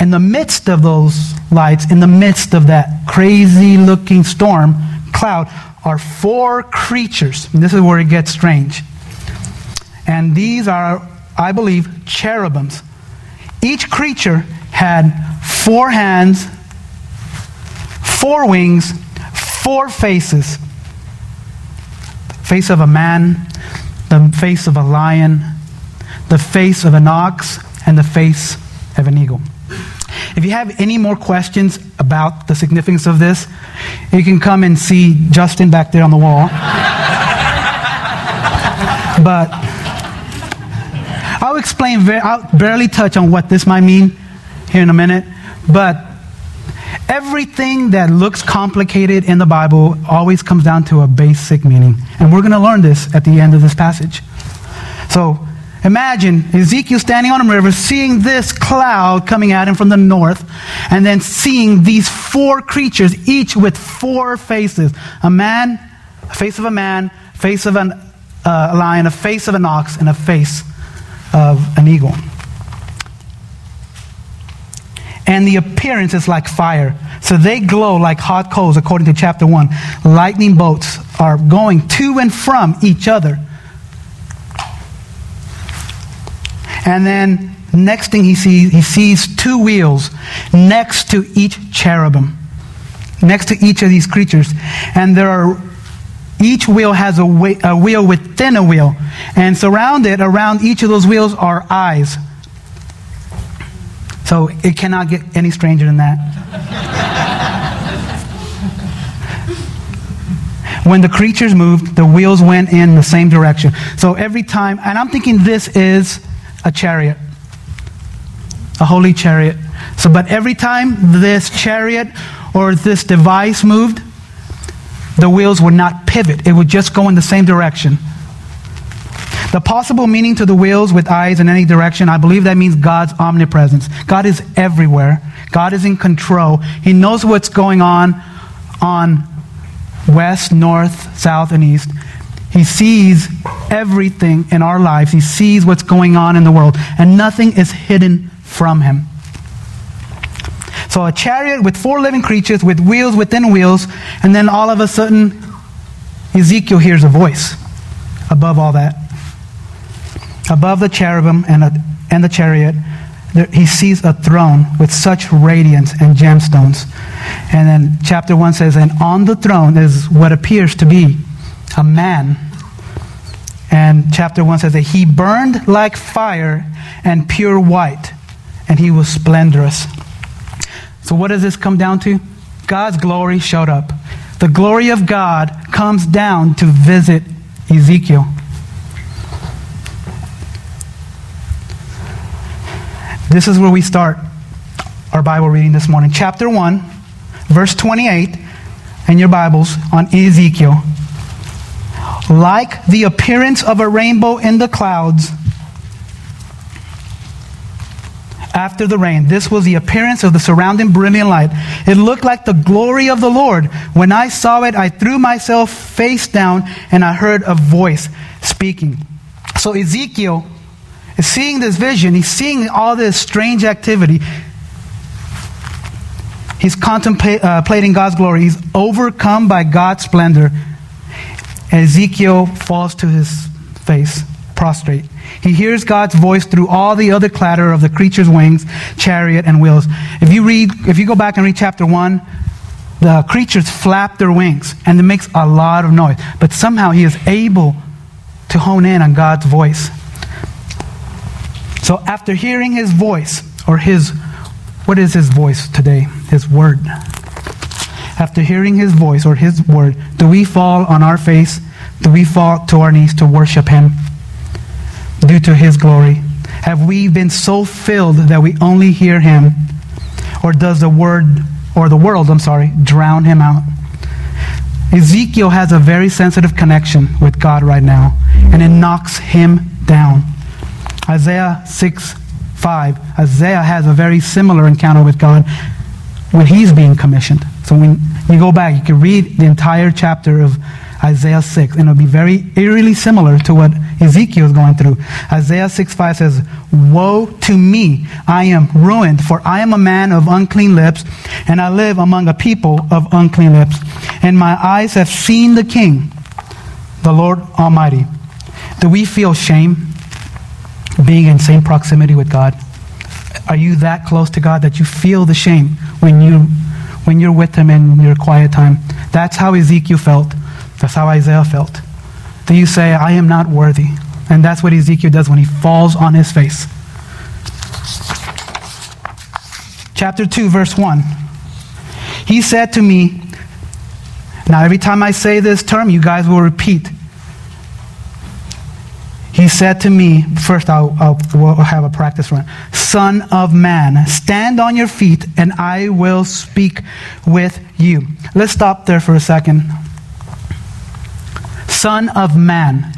In 0.00 0.10
the 0.10 0.20
midst 0.20 0.68
of 0.68 0.82
those 0.82 1.32
lights, 1.50 1.90
in 1.90 1.98
the 1.98 2.06
midst 2.06 2.54
of 2.54 2.68
that 2.68 3.08
crazy 3.08 3.76
looking 3.76 4.22
storm 4.22 4.76
cloud, 5.12 5.48
are 5.84 5.98
four 5.98 6.62
creatures. 6.62 7.48
And 7.52 7.60
this 7.60 7.72
is 7.72 7.80
where 7.80 7.98
it 7.98 8.08
gets 8.08 8.30
strange. 8.30 8.82
And 10.06 10.36
these 10.36 10.68
are, 10.68 11.02
I 11.36 11.50
believe, 11.50 11.88
cherubims. 12.06 12.82
Each 13.66 13.90
creature 13.90 14.44
had 14.70 15.10
four 15.42 15.90
hands, 15.90 16.46
four 18.20 18.48
wings, 18.48 18.92
four 19.64 19.88
faces 19.88 20.58
face 22.44 22.70
of 22.70 22.78
a 22.78 22.86
man, 22.86 23.48
the 24.08 24.32
face 24.38 24.68
of 24.68 24.76
a 24.76 24.82
lion, 24.82 25.40
the 26.28 26.38
face 26.38 26.84
of 26.84 26.94
an 26.94 27.08
ox, 27.08 27.58
and 27.84 27.98
the 27.98 28.04
face 28.04 28.54
of 28.96 29.08
an 29.08 29.18
eagle. 29.18 29.40
If 30.36 30.44
you 30.44 30.52
have 30.52 30.80
any 30.80 30.96
more 30.96 31.16
questions 31.16 31.80
about 31.98 32.46
the 32.46 32.54
significance 32.54 33.06
of 33.06 33.18
this, 33.18 33.48
you 34.12 34.22
can 34.22 34.38
come 34.38 34.62
and 34.62 34.78
see 34.78 35.26
Justin 35.30 35.70
back 35.70 35.90
there 35.90 36.04
on 36.04 36.12
the 36.12 36.16
wall. 36.16 36.46
but 39.24 39.65
explain, 41.66 41.98
very, 41.98 42.20
I'll 42.20 42.48
barely 42.56 42.86
touch 42.86 43.16
on 43.16 43.32
what 43.32 43.48
this 43.48 43.66
might 43.66 43.80
mean 43.80 44.16
here 44.70 44.82
in 44.82 44.88
a 44.88 44.94
minute. 44.94 45.24
But 45.70 45.96
everything 47.08 47.90
that 47.90 48.08
looks 48.08 48.40
complicated 48.40 49.24
in 49.24 49.38
the 49.38 49.46
Bible 49.46 49.96
always 50.08 50.44
comes 50.44 50.62
down 50.62 50.84
to 50.84 51.00
a 51.00 51.08
basic 51.08 51.64
meaning. 51.64 51.96
And 52.20 52.32
we're 52.32 52.40
going 52.40 52.52
to 52.52 52.60
learn 52.60 52.82
this 52.82 53.12
at 53.16 53.24
the 53.24 53.40
end 53.40 53.52
of 53.52 53.62
this 53.62 53.74
passage. 53.74 54.22
So 55.10 55.40
imagine 55.82 56.44
Ezekiel 56.54 57.00
standing 57.00 57.32
on 57.32 57.40
a 57.48 57.52
river, 57.52 57.72
seeing 57.72 58.20
this 58.20 58.52
cloud 58.52 59.26
coming 59.26 59.50
at 59.50 59.66
him 59.66 59.74
from 59.74 59.88
the 59.88 59.96
north, 59.96 60.48
and 60.92 61.04
then 61.04 61.20
seeing 61.20 61.82
these 61.82 62.08
four 62.08 62.62
creatures, 62.62 63.28
each 63.28 63.56
with 63.56 63.76
four 63.76 64.36
faces 64.36 64.92
a 65.20 65.30
man, 65.30 65.80
a 66.22 66.34
face 66.34 66.60
of 66.60 66.64
a 66.64 66.70
man, 66.70 67.10
face 67.34 67.66
of 67.66 67.74
an, 67.74 67.90
uh, 68.44 68.70
a 68.70 68.76
lion, 68.76 69.06
a 69.06 69.10
face 69.10 69.48
of 69.48 69.56
an 69.56 69.64
ox, 69.64 69.96
and 69.96 70.08
a 70.08 70.14
face 70.14 70.62
of 71.32 71.78
an 71.78 71.88
eagle. 71.88 72.14
And 75.26 75.46
the 75.46 75.56
appearance 75.56 76.14
is 76.14 76.28
like 76.28 76.46
fire. 76.46 76.96
So 77.20 77.36
they 77.36 77.60
glow 77.60 77.96
like 77.96 78.18
hot 78.18 78.52
coals, 78.52 78.76
according 78.76 79.06
to 79.06 79.12
chapter 79.12 79.46
1. 79.46 79.68
Lightning 80.04 80.54
bolts 80.54 80.98
are 81.20 81.36
going 81.36 81.88
to 81.88 82.18
and 82.18 82.32
from 82.32 82.76
each 82.82 83.08
other. 83.08 83.38
And 86.86 87.04
then, 87.04 87.56
next 87.74 88.12
thing 88.12 88.22
he 88.22 88.36
sees, 88.36 88.70
he 88.70 88.80
sees 88.80 89.34
two 89.36 89.58
wheels 89.58 90.10
next 90.52 91.10
to 91.10 91.26
each 91.34 91.72
cherubim, 91.72 92.38
next 93.20 93.48
to 93.48 93.56
each 93.60 93.82
of 93.82 93.88
these 93.88 94.06
creatures. 94.06 94.52
And 94.94 95.16
there 95.16 95.28
are 95.28 95.60
each 96.40 96.68
wheel 96.68 96.92
has 96.92 97.18
a, 97.18 97.22
a 97.22 97.76
wheel 97.76 98.06
within 98.06 98.56
a 98.56 98.62
wheel. 98.62 98.94
And 99.34 99.56
surrounded 99.56 100.20
around 100.20 100.62
each 100.62 100.82
of 100.82 100.88
those 100.88 101.06
wheels 101.06 101.34
are 101.34 101.66
eyes. 101.70 102.16
So 104.24 104.48
it 104.64 104.76
cannot 104.76 105.08
get 105.08 105.36
any 105.36 105.50
stranger 105.50 105.86
than 105.86 105.98
that. 105.98 106.18
when 110.84 111.00
the 111.00 111.08
creatures 111.08 111.54
moved, 111.54 111.96
the 111.96 112.04
wheels 112.04 112.42
went 112.42 112.72
in 112.72 112.94
the 112.94 113.02
same 113.02 113.28
direction. 113.28 113.72
So 113.96 114.14
every 114.14 114.42
time, 114.42 114.78
and 114.84 114.98
I'm 114.98 115.08
thinking 115.08 115.38
this 115.38 115.68
is 115.68 116.20
a 116.64 116.72
chariot, 116.72 117.16
a 118.80 118.84
holy 118.84 119.12
chariot. 119.12 119.56
So, 119.96 120.10
but 120.10 120.28
every 120.28 120.54
time 120.54 121.20
this 121.20 121.50
chariot 121.50 122.08
or 122.54 122.74
this 122.74 123.04
device 123.04 123.64
moved, 123.64 124.02
the 125.16 125.30
wheels 125.30 125.60
would 125.60 125.74
not 125.74 126.06
pivot, 126.06 126.46
it 126.46 126.52
would 126.52 126.68
just 126.68 126.94
go 126.94 127.08
in 127.08 127.14
the 127.14 127.22
same 127.22 127.44
direction. 127.44 127.98
The 129.52 129.60
possible 129.60 130.06
meaning 130.06 130.34
to 130.36 130.46
the 130.46 130.54
wheels 130.54 130.92
with 130.92 131.08
eyes 131.08 131.40
in 131.40 131.48
any 131.48 131.64
direction, 131.64 132.08
I 132.08 132.18
believe 132.18 132.44
that 132.44 132.56
means 132.56 132.74
God's 132.76 133.12
omnipresence. 133.18 133.88
God 134.04 134.26
is 134.26 134.42
everywhere. 134.56 135.22
God 135.50 135.72
is 135.72 135.84
in 135.84 135.96
control. 135.96 136.58
He 136.58 136.92
knows 136.92 137.24
what's 137.24 137.48
going 137.48 137.80
on 137.80 138.20
on 138.82 139.24
west, 140.08 140.52
north, 140.52 141.16
south, 141.18 141.52
and 141.52 141.64
east. 141.64 141.90
He 142.50 142.64
sees 142.64 143.28
everything 143.70 144.46
in 144.50 144.62
our 144.62 144.80
lives. 144.80 145.12
He 145.12 145.20
sees 145.20 145.64
what's 145.64 145.82
going 145.82 146.16
on 146.16 146.36
in 146.36 146.44
the 146.44 146.52
world, 146.52 146.76
and 146.98 147.16
nothing 147.16 147.56
is 147.56 147.70
hidden 147.70 148.30
from 148.42 148.80
him. 148.80 149.06
So, 150.96 151.04
a 151.04 151.12
chariot 151.12 151.62
with 151.62 151.76
four 151.76 152.00
living 152.00 152.22
creatures 152.22 152.64
with 152.64 152.80
wheels 152.80 153.14
within 153.14 153.52
wheels, 153.52 153.86
and 154.22 154.34
then 154.34 154.48
all 154.48 154.70
of 154.70 154.80
a 154.80 154.88
sudden, 154.88 155.38
Ezekiel 156.34 156.78
hears 156.78 157.04
a 157.04 157.08
voice 157.10 157.54
above 158.30 158.58
all 158.58 158.72
that. 158.72 158.94
Above 160.48 160.80
the 160.80 160.88
cherubim 160.88 161.44
and, 161.50 161.64
a, 161.64 161.84
and 162.10 162.24
the 162.24 162.30
chariot, 162.30 162.74
there, 163.34 163.44
he 163.44 163.66
sees 163.66 164.04
a 164.04 164.14
throne 164.14 164.64
with 164.80 164.90
such 164.90 165.30
radiance 165.30 165.92
and 166.00 166.16
gemstones. 166.16 166.90
And 167.52 167.68
then 167.68 167.98
chapter 168.02 168.34
1 168.34 168.54
says, 168.54 168.74
And 168.74 168.90
on 168.98 169.26
the 169.26 169.36
throne 169.36 169.76
is 169.76 170.08
what 170.08 170.32
appears 170.32 170.74
to 170.76 170.86
be 170.86 171.18
a 171.76 171.84
man. 171.84 172.38
And 173.70 174.10
chapter 174.14 174.42
1 174.42 174.60
says 174.60 174.72
that 174.72 174.80
he 174.80 175.04
burned 175.04 175.68
like 175.68 175.94
fire 175.94 176.64
and 177.04 177.28
pure 177.28 177.60
white, 177.60 178.14
and 178.66 178.78
he 178.78 178.90
was 178.90 179.08
splendorous. 179.08 179.86
So, 181.06 181.14
what 181.14 181.28
does 181.28 181.40
this 181.40 181.56
come 181.56 181.76
down 181.76 182.00
to? 182.00 182.18
God's 182.66 182.96
glory 182.96 183.38
showed 183.38 183.68
up. 183.68 183.92
The 184.40 184.48
glory 184.48 184.90
of 184.90 185.06
God 185.06 185.52
comes 185.70 186.04
down 186.04 186.56
to 186.56 186.64
visit 186.64 187.22
Ezekiel. 187.70 188.26
This 193.30 193.46
is 193.46 193.56
where 193.56 193.70
we 193.70 193.82
start 193.82 194.16
our 195.12 195.22
Bible 195.22 195.48
reading 195.48 195.70
this 195.70 195.88
morning. 195.88 196.10
Chapter 196.10 196.50
1, 196.50 196.82
verse 197.50 197.76
28 197.76 198.36
in 199.06 199.18
your 199.18 199.28
Bibles 199.28 199.76
on 199.92 200.12
Ezekiel. 200.12 200.82
Like 202.28 202.84
the 202.86 203.04
appearance 203.04 203.62
of 203.62 203.78
a 203.78 203.88
rainbow 203.88 204.38
in 204.38 204.58
the 204.58 204.66
clouds 204.66 205.30
after 208.56 208.86
the 208.86 208.96
rain. 208.96 209.28
This 209.28 209.50
was 209.50 209.64
the 209.64 209.74
appearance 209.74 210.24
of 210.24 210.32
the 210.32 210.38
surrounding 210.38 210.90
brilliant 210.90 211.28
light. 211.28 211.50
It 211.86 211.96
looked 211.96 212.24
like 212.24 212.46
the 212.46 212.54
glory 212.54 213.10
of 213.10 213.20
the 213.20 213.28
Lord. 213.28 213.66
When 213.92 214.10
I 214.10 214.28
saw 214.28 214.62
it, 214.64 214.74
I 214.74 214.88
threw 214.88 215.18
myself 215.18 215.70
face 215.70 216.26
down 216.26 216.62
and 216.90 217.04
I 217.04 217.12
heard 217.12 217.42
a 217.46 217.54
voice 217.54 218.08
speaking. 218.40 218.96
So 219.60 219.72
Ezekiel 219.72 220.46
is 221.18 221.26
seeing 221.26 221.60
this 221.60 221.76
vision. 221.76 222.14
He's 222.14 222.28
seeing 222.28 222.68
all 222.68 222.96
this 222.96 223.20
strange 223.20 223.62
activity. 223.62 224.20
He's 226.58 226.74
contemplating 226.74 227.90
uh, 227.90 227.94
God's 227.94 228.14
glory. 228.14 228.40
He's 228.40 228.56
overcome 228.74 229.48
by 229.48 229.64
God's 229.64 230.04
splendor. 230.04 230.50
Ezekiel 231.70 232.46
falls 232.46 232.94
to 232.96 233.06
his 233.06 233.48
face, 233.84 234.22
prostrate. 234.54 235.04
He 235.42 235.52
hears 235.52 235.84
God's 235.84 236.14
voice 236.14 236.46
through 236.46 236.68
all 236.68 236.96
the 236.96 237.12
other 237.12 237.28
clatter 237.28 237.72
of 237.72 237.80
the 237.80 237.88
creature's 237.88 238.28
wings, 238.28 238.64
chariot, 238.96 239.44
and 239.46 239.60
wheels. 239.60 239.86
If 240.20 240.32
you 240.32 240.44
read, 240.44 240.70
if 240.86 240.98
you 240.98 241.06
go 241.06 241.14
back 241.14 241.36
and 241.36 241.44
read 241.44 241.56
chapter 241.56 241.86
one, 241.86 242.22
the 243.00 243.24
creatures 243.28 243.68
flap 243.68 244.18
their 244.18 244.32
wings 244.32 244.74
and 244.86 244.98
it 244.98 245.02
makes 245.02 245.28
a 245.34 245.46
lot 245.46 245.84
of 245.84 245.92
noise. 245.92 246.18
But 246.40 246.52
somehow 246.52 246.90
he 246.90 247.04
is 247.04 247.16
able 247.26 247.76
to 248.50 248.58
hone 248.58 248.84
in 248.84 249.02
on 249.02 249.14
God's 249.14 249.46
voice. 249.46 249.90
So 251.82 251.98
after 252.06 252.34
hearing 252.34 252.72
his 252.72 252.92
voice, 252.92 253.42
or 253.68 253.78
his, 253.78 254.10
what 254.86 254.98
is 254.98 255.14
his 255.14 255.28
voice 255.28 255.68
today? 255.68 256.06
His 256.30 256.48
word. 256.48 256.80
After 258.18 258.40
hearing 258.40 258.76
his 258.76 258.92
voice 258.92 259.26
or 259.26 259.34
his 259.34 259.66
word, 259.66 259.96
do 260.16 260.28
we 260.28 260.44
fall 260.44 260.86
on 260.86 261.02
our 261.02 261.18
face? 261.18 261.60
Do 262.00 262.10
we 262.10 262.24
fall 262.24 262.64
to 262.66 262.80
our 262.80 262.92
knees 262.92 263.14
to 263.14 263.26
worship 263.26 263.68
him? 263.68 263.90
Due 265.20 265.40
to 265.40 265.54
his 265.54 265.76
glory? 265.76 266.14
Have 266.62 266.84
we 266.86 267.08
been 267.08 267.30
so 267.30 267.64
filled 267.64 268.16
that 268.16 268.42
we 268.42 268.56
only 268.60 268.92
hear 268.92 269.20
him? 269.20 269.52
Or 270.42 270.52
does 270.52 270.80
the 270.80 270.88
word, 270.88 271.26
or 271.74 271.88
the 271.88 271.96
world, 271.96 272.30
I'm 272.30 272.38
sorry, 272.38 272.72
drown 272.82 273.24
him 273.24 273.40
out? 273.40 273.62
Ezekiel 274.92 275.50
has 275.50 275.72
a 275.72 275.78
very 275.78 276.08
sensitive 276.08 276.56
connection 276.56 277.08
with 277.20 277.38
God 277.38 277.62
right 277.62 277.82
now, 277.82 278.16
and 278.52 278.62
it 278.62 278.68
knocks 278.68 279.18
him 279.18 279.60
down. 279.84 280.22
Isaiah 281.08 281.62
6 281.66 282.14
5, 282.56 283.18
Isaiah 283.18 283.62
has 283.62 283.86
a 283.86 283.92
very 283.92 284.18
similar 284.18 284.66
encounter 284.66 285.04
with 285.04 285.18
God 285.18 285.44
when 286.32 286.46
he's 286.46 286.72
being 286.72 286.96
commissioned. 286.96 287.44
So 287.64 287.76
when 287.78 288.00
you 288.28 288.38
go 288.38 288.50
back, 288.50 288.74
you 288.76 288.82
can 288.82 289.00
read 289.00 289.36
the 289.36 289.44
entire 289.44 289.90
chapter 289.90 290.40
of 290.40 290.56
Isaiah 291.02 291.42
6, 291.42 291.74
and 291.74 291.82
it'll 291.82 291.94
be 291.94 292.06
very 292.06 292.46
eerily 292.56 292.94
similar 292.94 293.38
to 293.40 293.54
what 293.54 293.72
Ezekiel 294.00 294.46
is 294.46 294.52
going 294.52 294.74
through. 294.74 294.96
Isaiah 295.30 295.68
6 295.68 295.94
5 295.94 296.16
says, 296.16 296.42
Woe 296.72 297.26
to 297.42 297.56
me, 297.56 298.06
I 298.26 298.44
am 298.44 298.68
ruined, 298.74 299.24
for 299.24 299.40
I 299.44 299.60
am 299.60 299.72
a 299.72 299.78
man 299.78 300.12
of 300.12 300.28
unclean 300.28 300.74
lips, 300.74 301.04
and 301.48 301.60
I 301.60 301.68
live 301.68 301.98
among 301.98 302.28
a 302.28 302.34
people 302.34 302.86
of 302.90 303.06
unclean 303.12 303.52
lips. 303.52 303.76
And 304.22 304.38
my 304.38 304.56
eyes 304.62 304.94
have 304.94 305.08
seen 305.08 305.54
the 305.54 305.64
King, 305.64 306.12
the 307.02 307.12
Lord 307.12 307.40
Almighty. 307.58 308.06
Do 308.80 308.88
we 308.88 309.04
feel 309.04 309.34
shame 309.34 309.76
being 311.04 311.26
in 311.26 311.38
same 311.38 311.62
proximity 311.62 312.14
with 312.14 312.30
God? 312.30 312.54
Are 313.48 313.56
you 313.56 313.76
that 313.76 314.06
close 314.06 314.30
to 314.30 314.40
God 314.40 314.62
that 314.62 314.78
you 314.78 314.84
feel 314.84 315.24
the 315.24 315.34
shame 315.34 315.68
when 316.00 316.20
you 316.20 316.40
when 317.04 317.20
you're 317.20 317.32
with 317.32 317.54
him 317.54 317.70
in 317.70 318.00
your 318.00 318.16
quiet 318.16 318.52
time? 318.52 318.78
That's 319.12 319.36
how 319.36 319.54
Ezekiel 319.54 319.98
felt. 319.98 320.34
That's 320.80 320.94
how 320.94 321.08
Isaiah 321.08 321.44
felt. 321.44 321.80
Do 322.46 322.54
you 322.54 322.66
say, 322.66 322.92
I 322.92 323.12
am 323.12 323.28
not 323.28 323.48
worthy? 323.48 323.88
And 324.30 324.44
that's 324.44 324.62
what 324.62 324.72
Ezekiel 324.72 325.10
does 325.10 325.28
when 325.28 325.38
he 325.38 325.44
falls 325.44 325.96
on 325.96 326.14
his 326.14 326.32
face. 326.32 326.66
Chapter 329.94 330.26
2, 330.26 330.48
verse 330.48 330.76
1. 330.76 331.02
He 332.26 332.42
said 332.42 332.72
to 332.74 332.82
me, 332.82 333.22
now 334.48 334.62
every 334.62 334.78
time 334.78 335.02
I 335.02 335.10
say 335.10 335.40
this 335.40 335.62
term, 335.62 335.90
you 335.90 336.00
guys 336.00 336.28
will 336.28 336.40
repeat. 336.40 336.88
He 339.32 339.48
said 339.48 339.82
to 339.82 339.90
me, 339.90 340.22
first 340.46 340.70
I'll, 340.70 340.96
I'll 340.98 341.18
we'll 341.34 341.56
have 341.56 341.84
a 341.84 341.90
practice 341.90 342.32
run. 342.32 342.46
Son 342.72 343.22
of 343.30 343.52
man, 343.52 344.06
stand 344.06 344.60
on 344.60 344.76
your 344.76 344.88
feet 344.88 345.26
and 345.36 345.52
I 345.54 345.90
will 345.90 346.24
speak 346.24 346.80
with 347.26 347.60
you. 347.76 348.06
Let's 348.34 348.52
stop 348.52 348.86
there 348.86 349.00
for 349.00 349.14
a 349.14 349.20
second. 349.20 349.70
Son 351.76 352.08
of 352.08 352.36
man. 352.36 352.92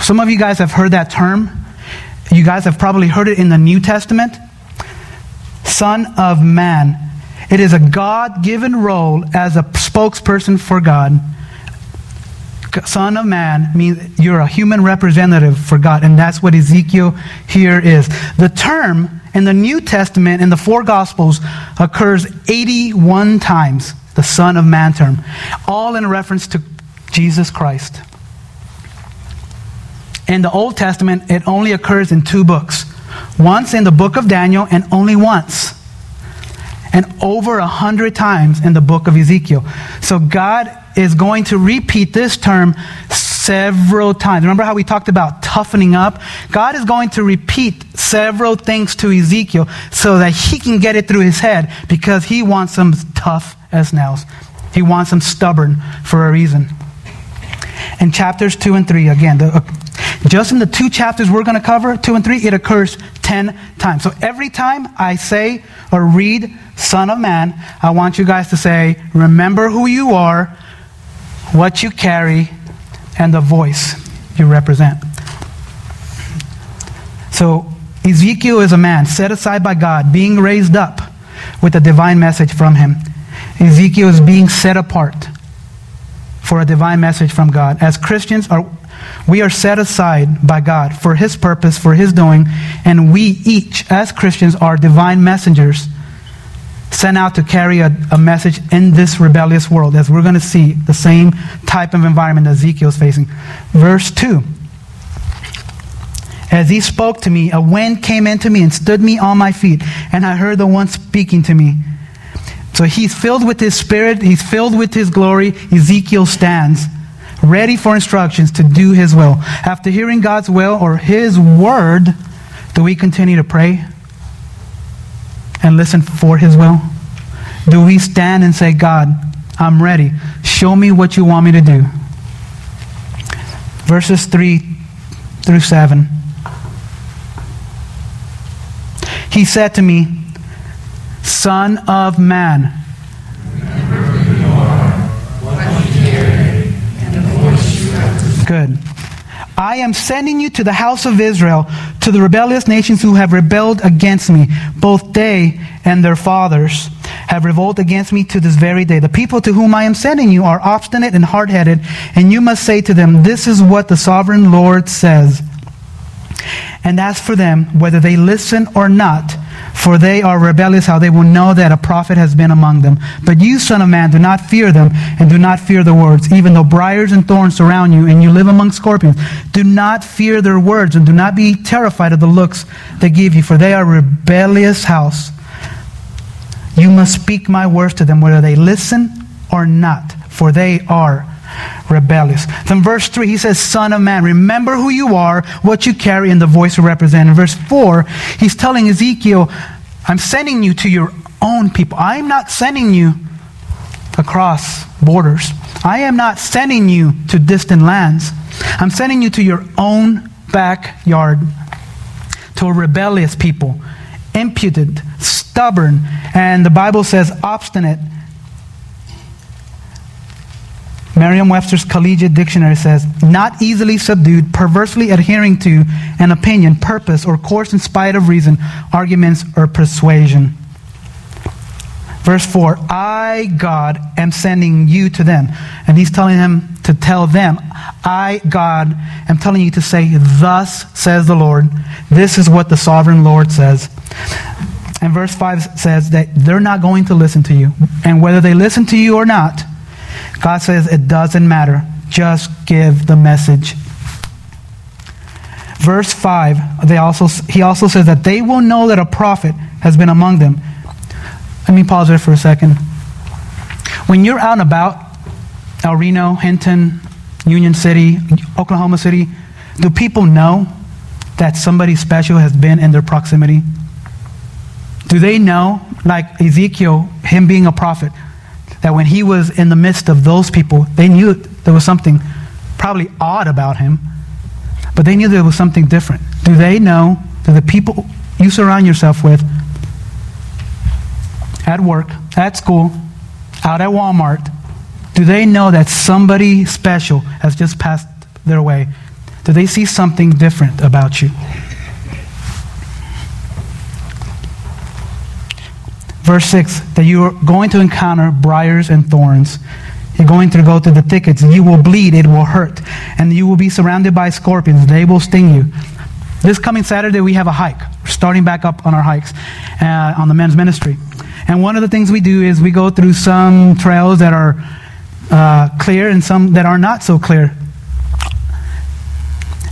Some 0.00 0.18
of 0.18 0.28
you 0.28 0.36
guys 0.36 0.58
have 0.58 0.72
heard 0.72 0.90
that 0.90 1.08
term. 1.10 1.50
You 2.32 2.44
guys 2.44 2.64
have 2.64 2.78
probably 2.80 3.06
heard 3.06 3.28
it 3.28 3.38
in 3.38 3.48
the 3.48 3.58
New 3.58 3.78
Testament. 3.78 4.36
Son 5.62 6.06
of 6.18 6.42
man. 6.42 6.96
It 7.48 7.60
is 7.60 7.72
a 7.72 7.78
God 7.78 8.42
given 8.42 8.74
role 8.74 9.24
as 9.34 9.56
a 9.56 9.62
spokesperson 9.62 10.58
for 10.58 10.80
God. 10.80 11.20
Son 12.86 13.16
of 13.16 13.24
man 13.24 13.68
means 13.76 14.18
you're 14.18 14.40
a 14.40 14.48
human 14.48 14.82
representative 14.82 15.56
for 15.56 15.78
God, 15.78 16.02
and 16.02 16.18
that's 16.18 16.42
what 16.42 16.56
Ezekiel 16.56 17.12
here 17.48 17.78
is. 17.78 18.08
The 18.36 18.48
term 18.48 19.20
in 19.32 19.44
the 19.44 19.54
New 19.54 19.80
Testament, 19.80 20.42
in 20.42 20.50
the 20.50 20.56
four 20.56 20.82
Gospels, 20.82 21.38
occurs 21.78 22.26
81 22.48 23.38
times, 23.38 23.92
the 24.16 24.24
Son 24.24 24.56
of 24.56 24.64
Man 24.64 24.92
term, 24.92 25.18
all 25.68 25.94
in 25.94 26.04
reference 26.08 26.48
to 26.48 26.62
Jesus 27.12 27.50
Christ. 27.52 28.00
In 30.28 30.42
the 30.42 30.50
Old 30.50 30.76
Testament, 30.76 31.30
it 31.30 31.46
only 31.46 31.72
occurs 31.72 32.12
in 32.12 32.22
two 32.22 32.44
books 32.44 32.84
once 33.38 33.74
in 33.74 33.84
the 33.84 33.90
book 33.90 34.16
of 34.16 34.28
Daniel, 34.28 34.66
and 34.70 34.84
only 34.92 35.16
once. 35.16 35.72
And 36.92 37.12
over 37.20 37.58
a 37.58 37.66
hundred 37.66 38.14
times 38.14 38.64
in 38.64 38.72
the 38.72 38.80
book 38.80 39.08
of 39.08 39.16
Ezekiel. 39.16 39.64
So 40.00 40.18
God 40.18 40.70
is 40.96 41.14
going 41.14 41.44
to 41.44 41.58
repeat 41.58 42.12
this 42.12 42.36
term 42.36 42.74
several 43.10 44.14
times. 44.14 44.44
Remember 44.44 44.62
how 44.62 44.74
we 44.74 44.84
talked 44.84 45.08
about 45.08 45.42
toughening 45.42 45.96
up? 45.96 46.22
God 46.52 46.76
is 46.76 46.84
going 46.84 47.10
to 47.10 47.24
repeat 47.24 47.98
several 47.98 48.54
things 48.54 48.94
to 48.96 49.10
Ezekiel 49.10 49.66
so 49.90 50.18
that 50.18 50.30
he 50.30 50.60
can 50.60 50.78
get 50.78 50.94
it 50.94 51.08
through 51.08 51.22
his 51.22 51.40
head 51.40 51.72
because 51.88 52.24
he 52.24 52.44
wants 52.44 52.76
them 52.76 52.94
tough 53.16 53.56
as 53.72 53.92
nails. 53.92 54.24
He 54.72 54.82
wants 54.82 55.10
them 55.10 55.20
stubborn 55.20 55.82
for 56.04 56.28
a 56.28 56.32
reason. 56.32 56.68
In 58.00 58.12
chapters 58.12 58.54
2 58.54 58.74
and 58.74 58.86
3, 58.86 59.08
again, 59.08 59.38
the, 59.38 59.83
just 60.28 60.52
in 60.52 60.58
the 60.58 60.66
two 60.66 60.90
chapters 60.90 61.30
we're 61.30 61.44
going 61.44 61.60
to 61.60 61.64
cover, 61.64 61.96
2 61.96 62.14
and 62.14 62.24
3, 62.24 62.38
it 62.38 62.54
occurs 62.54 62.96
10 63.22 63.58
times. 63.78 64.02
So 64.02 64.10
every 64.22 64.50
time 64.50 64.88
I 64.98 65.16
say 65.16 65.64
or 65.92 66.04
read 66.04 66.52
Son 66.76 67.10
of 67.10 67.18
Man, 67.18 67.54
I 67.82 67.90
want 67.90 68.18
you 68.18 68.24
guys 68.24 68.50
to 68.50 68.56
say, 68.56 69.00
Remember 69.12 69.68
who 69.68 69.86
you 69.86 70.10
are, 70.10 70.46
what 71.52 71.82
you 71.82 71.90
carry, 71.90 72.50
and 73.18 73.32
the 73.32 73.40
voice 73.40 73.94
you 74.38 74.46
represent. 74.46 74.98
So 77.30 77.66
Ezekiel 78.04 78.60
is 78.60 78.72
a 78.72 78.78
man 78.78 79.06
set 79.06 79.30
aside 79.30 79.62
by 79.62 79.74
God, 79.74 80.12
being 80.12 80.38
raised 80.40 80.76
up 80.76 81.00
with 81.62 81.74
a 81.74 81.80
divine 81.80 82.18
message 82.18 82.52
from 82.52 82.74
him. 82.74 82.96
Ezekiel 83.60 84.08
is 84.08 84.20
being 84.20 84.48
set 84.48 84.76
apart 84.76 85.28
for 86.42 86.60
a 86.60 86.64
divine 86.64 87.00
message 87.00 87.32
from 87.32 87.50
God. 87.50 87.78
As 87.80 87.96
Christians, 87.96 88.48
are, 88.48 88.70
we 89.28 89.42
are 89.42 89.50
set 89.50 89.78
aside 89.78 90.46
by 90.46 90.60
God 90.60 90.96
for 90.96 91.14
His 91.14 91.36
purpose, 91.36 91.78
for 91.78 91.94
His 91.94 92.12
doing, 92.12 92.46
and 92.84 93.12
we 93.12 93.40
each, 93.44 93.90
as 93.90 94.12
Christians, 94.12 94.54
are 94.56 94.76
divine 94.76 95.24
messengers 95.24 95.86
sent 96.94 97.18
out 97.18 97.34
to 97.34 97.42
carry 97.42 97.80
a, 97.80 97.94
a 98.12 98.18
message 98.18 98.60
in 98.72 98.92
this 98.92 99.20
rebellious 99.20 99.70
world, 99.70 99.96
as 99.96 100.08
we're 100.08 100.22
going 100.22 100.34
to 100.34 100.40
see 100.40 100.72
the 100.72 100.94
same 100.94 101.32
type 101.66 101.92
of 101.92 102.04
environment 102.04 102.46
Ezekiel 102.46 102.88
is 102.88 102.96
facing. 102.96 103.26
Verse 103.72 104.10
2. 104.10 104.42
As 106.50 106.68
he 106.68 106.80
spoke 106.80 107.22
to 107.22 107.30
me, 107.30 107.50
a 107.50 107.60
wind 107.60 108.02
came 108.02 108.26
into 108.26 108.48
me 108.48 108.62
and 108.62 108.72
stood 108.72 109.00
me 109.00 109.18
on 109.18 109.38
my 109.38 109.50
feet, 109.50 109.82
and 110.12 110.24
I 110.24 110.36
heard 110.36 110.58
the 110.58 110.66
one 110.66 110.86
speaking 110.86 111.42
to 111.44 111.54
me. 111.54 111.78
So 112.74 112.84
he's 112.84 113.14
filled 113.14 113.46
with 113.46 113.58
his 113.60 113.74
spirit, 113.74 114.22
he's 114.22 114.42
filled 114.42 114.76
with 114.76 114.94
his 114.94 115.10
glory. 115.10 115.54
Ezekiel 115.72 116.26
stands 116.26 116.86
ready 117.42 117.76
for 117.76 117.94
instructions 117.94 118.52
to 118.52 118.62
do 118.62 118.92
his 118.92 119.14
will. 119.14 119.36
After 119.38 119.90
hearing 119.90 120.20
God's 120.20 120.48
will 120.48 120.74
or 120.80 120.96
his 120.96 121.38
word, 121.38 122.14
do 122.74 122.82
we 122.82 122.94
continue 122.94 123.36
to 123.36 123.44
pray 123.44 123.84
and 125.62 125.76
listen 125.76 126.02
for 126.02 126.38
his 126.38 126.56
will? 126.56 126.80
Do 127.68 127.84
we 127.84 127.98
stand 127.98 128.44
and 128.44 128.54
say, 128.54 128.72
God, 128.72 129.08
I'm 129.58 129.82
ready. 129.82 130.12
Show 130.42 130.74
me 130.74 130.92
what 130.92 131.16
you 131.16 131.24
want 131.24 131.46
me 131.46 131.52
to 131.52 131.60
do? 131.60 131.84
Verses 133.86 134.26
3 134.26 134.60
through 135.42 135.60
7. 135.60 136.08
He 139.30 139.44
said 139.44 139.74
to 139.74 139.82
me, 139.82 140.06
Son 141.22 141.78
of 141.88 142.18
Man. 142.18 142.83
Good. 148.46 148.78
I 149.56 149.76
am 149.76 149.92
sending 149.92 150.40
you 150.40 150.50
to 150.50 150.64
the 150.64 150.72
house 150.72 151.06
of 151.06 151.20
Israel, 151.20 151.66
to 152.02 152.10
the 152.10 152.20
rebellious 152.20 152.66
nations 152.66 153.00
who 153.00 153.14
have 153.14 153.32
rebelled 153.32 153.80
against 153.84 154.28
me. 154.28 154.48
Both 154.76 155.12
they 155.12 155.60
and 155.84 156.04
their 156.04 156.16
fathers 156.16 156.88
have 157.28 157.44
revolted 157.44 157.86
against 157.86 158.12
me 158.12 158.24
to 158.24 158.40
this 158.40 158.56
very 158.56 158.84
day. 158.84 158.98
The 158.98 159.08
people 159.08 159.40
to 159.42 159.52
whom 159.52 159.74
I 159.74 159.84
am 159.84 159.94
sending 159.94 160.30
you 160.30 160.44
are 160.44 160.60
obstinate 160.60 161.14
and 161.14 161.24
hard 161.24 161.50
headed, 161.50 161.80
and 162.14 162.32
you 162.32 162.40
must 162.40 162.64
say 162.64 162.80
to 162.82 162.94
them, 162.94 163.22
This 163.22 163.46
is 163.46 163.62
what 163.62 163.88
the 163.88 163.96
sovereign 163.96 164.50
Lord 164.50 164.88
says. 164.88 165.40
And 166.82 167.00
as 167.00 167.20
for 167.20 167.36
them, 167.36 167.78
whether 167.78 168.00
they 168.00 168.16
listen 168.16 168.66
or 168.74 168.88
not, 168.88 169.36
for 169.74 169.98
they 169.98 170.22
are 170.22 170.38
rebellious, 170.38 170.86
how 170.86 170.98
they 170.98 171.10
will 171.10 171.24
know 171.24 171.52
that 171.52 171.72
a 171.72 171.76
prophet 171.76 172.16
has 172.16 172.34
been 172.34 172.50
among 172.50 172.80
them. 172.80 172.98
But 173.24 173.40
you, 173.40 173.58
son 173.58 173.82
of 173.82 173.88
man, 173.88 174.10
do 174.10 174.18
not 174.18 174.40
fear 174.40 174.72
them, 174.72 174.90
and 175.18 175.28
do 175.28 175.36
not 175.36 175.60
fear 175.60 175.84
the 175.84 175.92
words, 175.92 176.32
even 176.32 176.54
though 176.54 176.64
briars 176.64 177.12
and 177.12 177.26
thorns 177.26 177.56
surround 177.56 177.92
you, 177.92 178.06
and 178.06 178.22
you 178.22 178.30
live 178.30 178.46
among 178.46 178.70
scorpions. 178.72 179.16
Do 179.52 179.64
not 179.64 180.04
fear 180.04 180.40
their 180.40 180.60
words, 180.60 180.96
and 180.96 181.04
do 181.04 181.12
not 181.12 181.34
be 181.34 181.54
terrified 181.54 182.12
of 182.12 182.20
the 182.20 182.26
looks 182.26 182.64
they 183.00 183.10
give 183.10 183.34
you, 183.34 183.42
for 183.42 183.58
they 183.58 183.74
are 183.74 183.84
rebellious 183.84 184.84
house. 184.84 185.30
You 186.76 186.90
must 186.90 187.20
speak 187.20 187.48
my 187.48 187.66
words 187.66 187.94
to 187.94 188.04
them, 188.04 188.20
whether 188.20 188.40
they 188.40 188.56
listen 188.56 189.10
or 189.52 189.66
not, 189.66 190.12
for 190.30 190.50
they 190.50 190.80
are 190.88 191.26
rebellious. 191.90 192.46
Then 192.66 192.82
verse 192.82 193.08
3, 193.08 193.26
he 193.26 193.36
says, 193.36 193.58
Son 193.58 193.92
of 193.92 194.00
man, 194.00 194.24
remember 194.24 194.76
who 194.76 194.90
you 194.90 195.14
are, 195.14 195.42
what 195.62 195.86
you 195.86 195.94
carry, 195.94 196.30
and 196.30 196.40
the 196.40 196.46
voice 196.46 196.76
you 196.76 196.84
represent. 196.84 197.28
In 197.28 197.34
verse 197.34 197.54
4, 197.54 198.02
he's 198.38 198.54
telling 198.54 198.88
Ezekiel, 198.88 199.50
I'm 200.06 200.18
sending 200.18 200.62
you 200.62 200.74
to 200.74 200.88
your 200.88 201.12
own 201.40 201.70
people. 201.70 201.98
I'm 202.00 202.28
not 202.28 202.50
sending 202.50 202.92
you 202.92 203.14
across 204.18 204.84
borders. 205.02 205.50
I 205.84 206.00
am 206.00 206.16
not 206.16 206.38
sending 206.38 206.88
you 206.88 207.12
to 207.28 207.38
distant 207.38 207.82
lands. 207.82 208.30
I'm 208.78 208.90
sending 208.90 209.22
you 209.22 209.30
to 209.30 209.42
your 209.42 209.64
own 209.76 210.30
backyard, 210.52 211.40
to 212.56 212.66
a 212.66 212.72
rebellious 212.72 213.34
people, 213.34 213.80
impudent, 214.34 215.00
stubborn, 215.18 216.00
and 216.34 216.64
the 216.64 216.70
Bible 216.70 217.04
says 217.04 217.32
obstinate 217.42 217.98
Merriam 221.16 221.48
Webster's 221.48 221.84
Collegiate 221.84 222.34
Dictionary 222.34 222.74
says, 222.74 223.06
not 223.22 223.62
easily 223.62 223.98
subdued, 223.98 224.52
perversely 224.52 225.10
adhering 225.10 225.58
to 225.60 225.84
an 226.18 226.32
opinion, 226.32 226.76
purpose, 226.76 227.24
or 227.24 227.38
course 227.38 227.72
in 227.72 227.78
spite 227.78 228.16
of 228.16 228.28
reason, 228.28 228.58
arguments, 228.92 229.44
or 229.56 229.66
persuasion. 229.66 230.54
Verse 232.24 232.46
4 232.46 232.78
I, 232.90 233.50
God, 233.58 233.98
am 234.16 234.32
sending 234.32 234.88
you 234.88 235.10
to 235.10 235.24
them. 235.24 235.48
And 235.86 235.96
he's 235.96 236.10
telling 236.10 236.38
him 236.38 236.74
to 236.84 236.94
tell 236.94 237.26
them, 237.26 237.58
I, 238.02 238.40
God, 238.48 238.96
am 239.28 239.38
telling 239.38 239.60
you 239.60 239.70
to 239.72 239.82
say, 239.82 240.08
Thus 240.16 240.98
says 240.98 241.26
the 241.26 241.36
Lord. 241.36 241.68
This 242.10 242.38
is 242.38 242.48
what 242.48 242.70
the 242.70 242.76
sovereign 242.76 243.24
Lord 243.24 243.52
says. 243.52 243.88
And 245.02 245.12
verse 245.12 245.34
5 245.34 245.78
says 245.78 246.10
that 246.10 246.34
they're 246.34 246.60
not 246.60 246.80
going 246.80 247.04
to 247.06 247.14
listen 247.14 247.42
to 247.44 247.54
you. 247.54 247.72
And 248.06 248.22
whether 248.22 248.40
they 248.40 248.54
listen 248.54 248.86
to 248.86 248.96
you 248.96 249.16
or 249.16 249.26
not, 249.26 249.60
God 250.42 250.58
says 250.58 250.92
it 250.92 251.08
doesn't 251.08 251.46
matter. 251.46 251.82
Just 252.08 252.50
give 252.66 253.06
the 253.06 253.16
message. 253.16 253.74
Verse 255.78 256.12
5, 256.12 256.88
they 256.88 256.96
also, 256.96 257.26
he 257.50 257.60
also 257.60 257.88
says 257.88 258.06
that 258.06 258.24
they 258.24 258.40
will 258.40 258.60
know 258.60 258.88
that 258.88 258.98
a 258.98 259.04
prophet 259.04 259.54
has 259.82 259.96
been 259.96 260.08
among 260.08 260.38
them. 260.38 260.60
Let 261.68 261.74
me 261.74 261.84
pause 261.84 262.08
there 262.08 262.18
for 262.18 262.32
a 262.32 262.36
second. 262.36 262.76
When 264.06 264.24
you're 264.24 264.38
out 264.38 264.52
and 264.52 264.62
about, 264.62 264.96
El 265.82 265.96
Reno, 265.96 266.34
Hinton, 266.34 267.00
Union 267.46 267.74
City, 267.74 268.16
Oklahoma 268.58 268.96
City, 268.96 269.26
do 269.78 269.90
people 269.90 270.24
know 270.24 270.66
that 271.38 271.56
somebody 271.56 271.96
special 271.96 272.38
has 272.38 272.52
been 272.52 272.78
in 272.78 272.90
their 272.90 273.02
proximity? 273.02 273.62
Do 275.08 275.18
they 275.18 275.38
know, 275.38 275.82
like 276.04 276.40
Ezekiel, 276.40 277.08
him 277.22 277.46
being 277.46 277.66
a 277.66 277.72
prophet, 277.72 278.12
that 278.84 278.92
when 278.92 279.06
he 279.06 279.22
was 279.22 279.48
in 279.58 279.70
the 279.70 279.76
midst 279.76 280.10
of 280.10 280.24
those 280.24 280.50
people, 280.50 280.82
they 280.94 281.08
knew 281.08 281.32
there 281.32 281.72
was 281.72 281.82
something 281.82 282.20
probably 282.76 283.10
odd 283.18 283.48
about 283.48 283.78
him, 283.78 283.98
but 284.94 285.06
they 285.06 285.16
knew 285.16 285.26
there 285.26 285.42
was 285.42 285.56
something 285.56 285.86
different. 285.86 286.20
Do 286.44 286.54
they 286.54 286.78
know 286.78 287.16
that 287.44 287.52
the 287.52 287.62
people 287.62 288.04
you 288.38 288.50
surround 288.50 288.86
yourself 288.86 289.24
with 289.24 289.42
at 291.66 291.80
work, 291.80 292.10
at 292.36 292.58
school, 292.58 292.90
out 293.64 293.80
at 293.80 293.88
Walmart, 293.88 294.50
do 295.14 295.24
they 295.24 295.46
know 295.46 295.70
that 295.70 295.88
somebody 295.88 296.66
special 296.66 297.20
has 297.20 297.56
just 297.56 297.78
passed 297.78 298.06
their 298.44 298.60
way? 298.60 298.88
Do 299.44 299.54
they 299.54 299.64
see 299.64 299.86
something 299.86 300.28
different 300.28 300.82
about 300.82 301.22
you? 301.22 301.30
Verse 306.24 306.46
6 306.46 306.80
that 306.94 307.04
you 307.04 307.22
are 307.22 307.32
going 307.44 307.68
to 307.70 307.80
encounter 307.80 308.30
briars 308.30 308.88
and 308.88 309.08
thorns. 309.08 309.58
You're 310.18 310.26
going 310.26 310.48
to 310.50 310.62
go 310.62 310.78
through 310.78 310.92
the 310.92 311.02
thickets. 311.02 311.42
You 311.42 311.62
will 311.62 311.82
bleed, 311.82 312.14
it 312.14 312.26
will 312.26 312.46
hurt. 312.46 312.80
And 313.18 313.32
you 313.32 313.46
will 313.46 313.56
be 313.56 313.68
surrounded 313.68 314.14
by 314.14 314.30
scorpions. 314.30 314.86
They 314.86 315.04
will 315.04 315.20
sting 315.20 315.54
you. 315.54 315.64
This 316.40 316.58
coming 316.58 316.82
Saturday, 316.82 317.20
we 317.20 317.34
have 317.34 317.46
a 317.46 317.52
hike. 317.52 317.80
We're 318.02 318.10
starting 318.10 318.42
back 318.42 318.64
up 318.64 318.86
on 318.86 318.94
our 318.94 319.02
hikes 319.02 319.34
uh, 319.82 320.14
on 320.16 320.28
the 320.28 320.34
men's 320.34 320.56
ministry. 320.56 320.96
And 321.46 321.62
one 321.62 321.76
of 321.76 321.82
the 321.82 321.88
things 321.88 322.10
we 322.10 322.20
do 322.20 322.42
is 322.42 322.60
we 322.60 322.70
go 322.70 322.88
through 322.88 323.12
some 323.12 323.76
trails 323.76 324.20
that 324.20 324.32
are 324.32 324.56
uh, 325.30 325.68
clear 325.78 326.08
and 326.08 326.24
some 326.24 326.54
that 326.54 326.64
are 326.64 326.78
not 326.78 327.02
so 327.02 327.18
clear. 327.18 327.54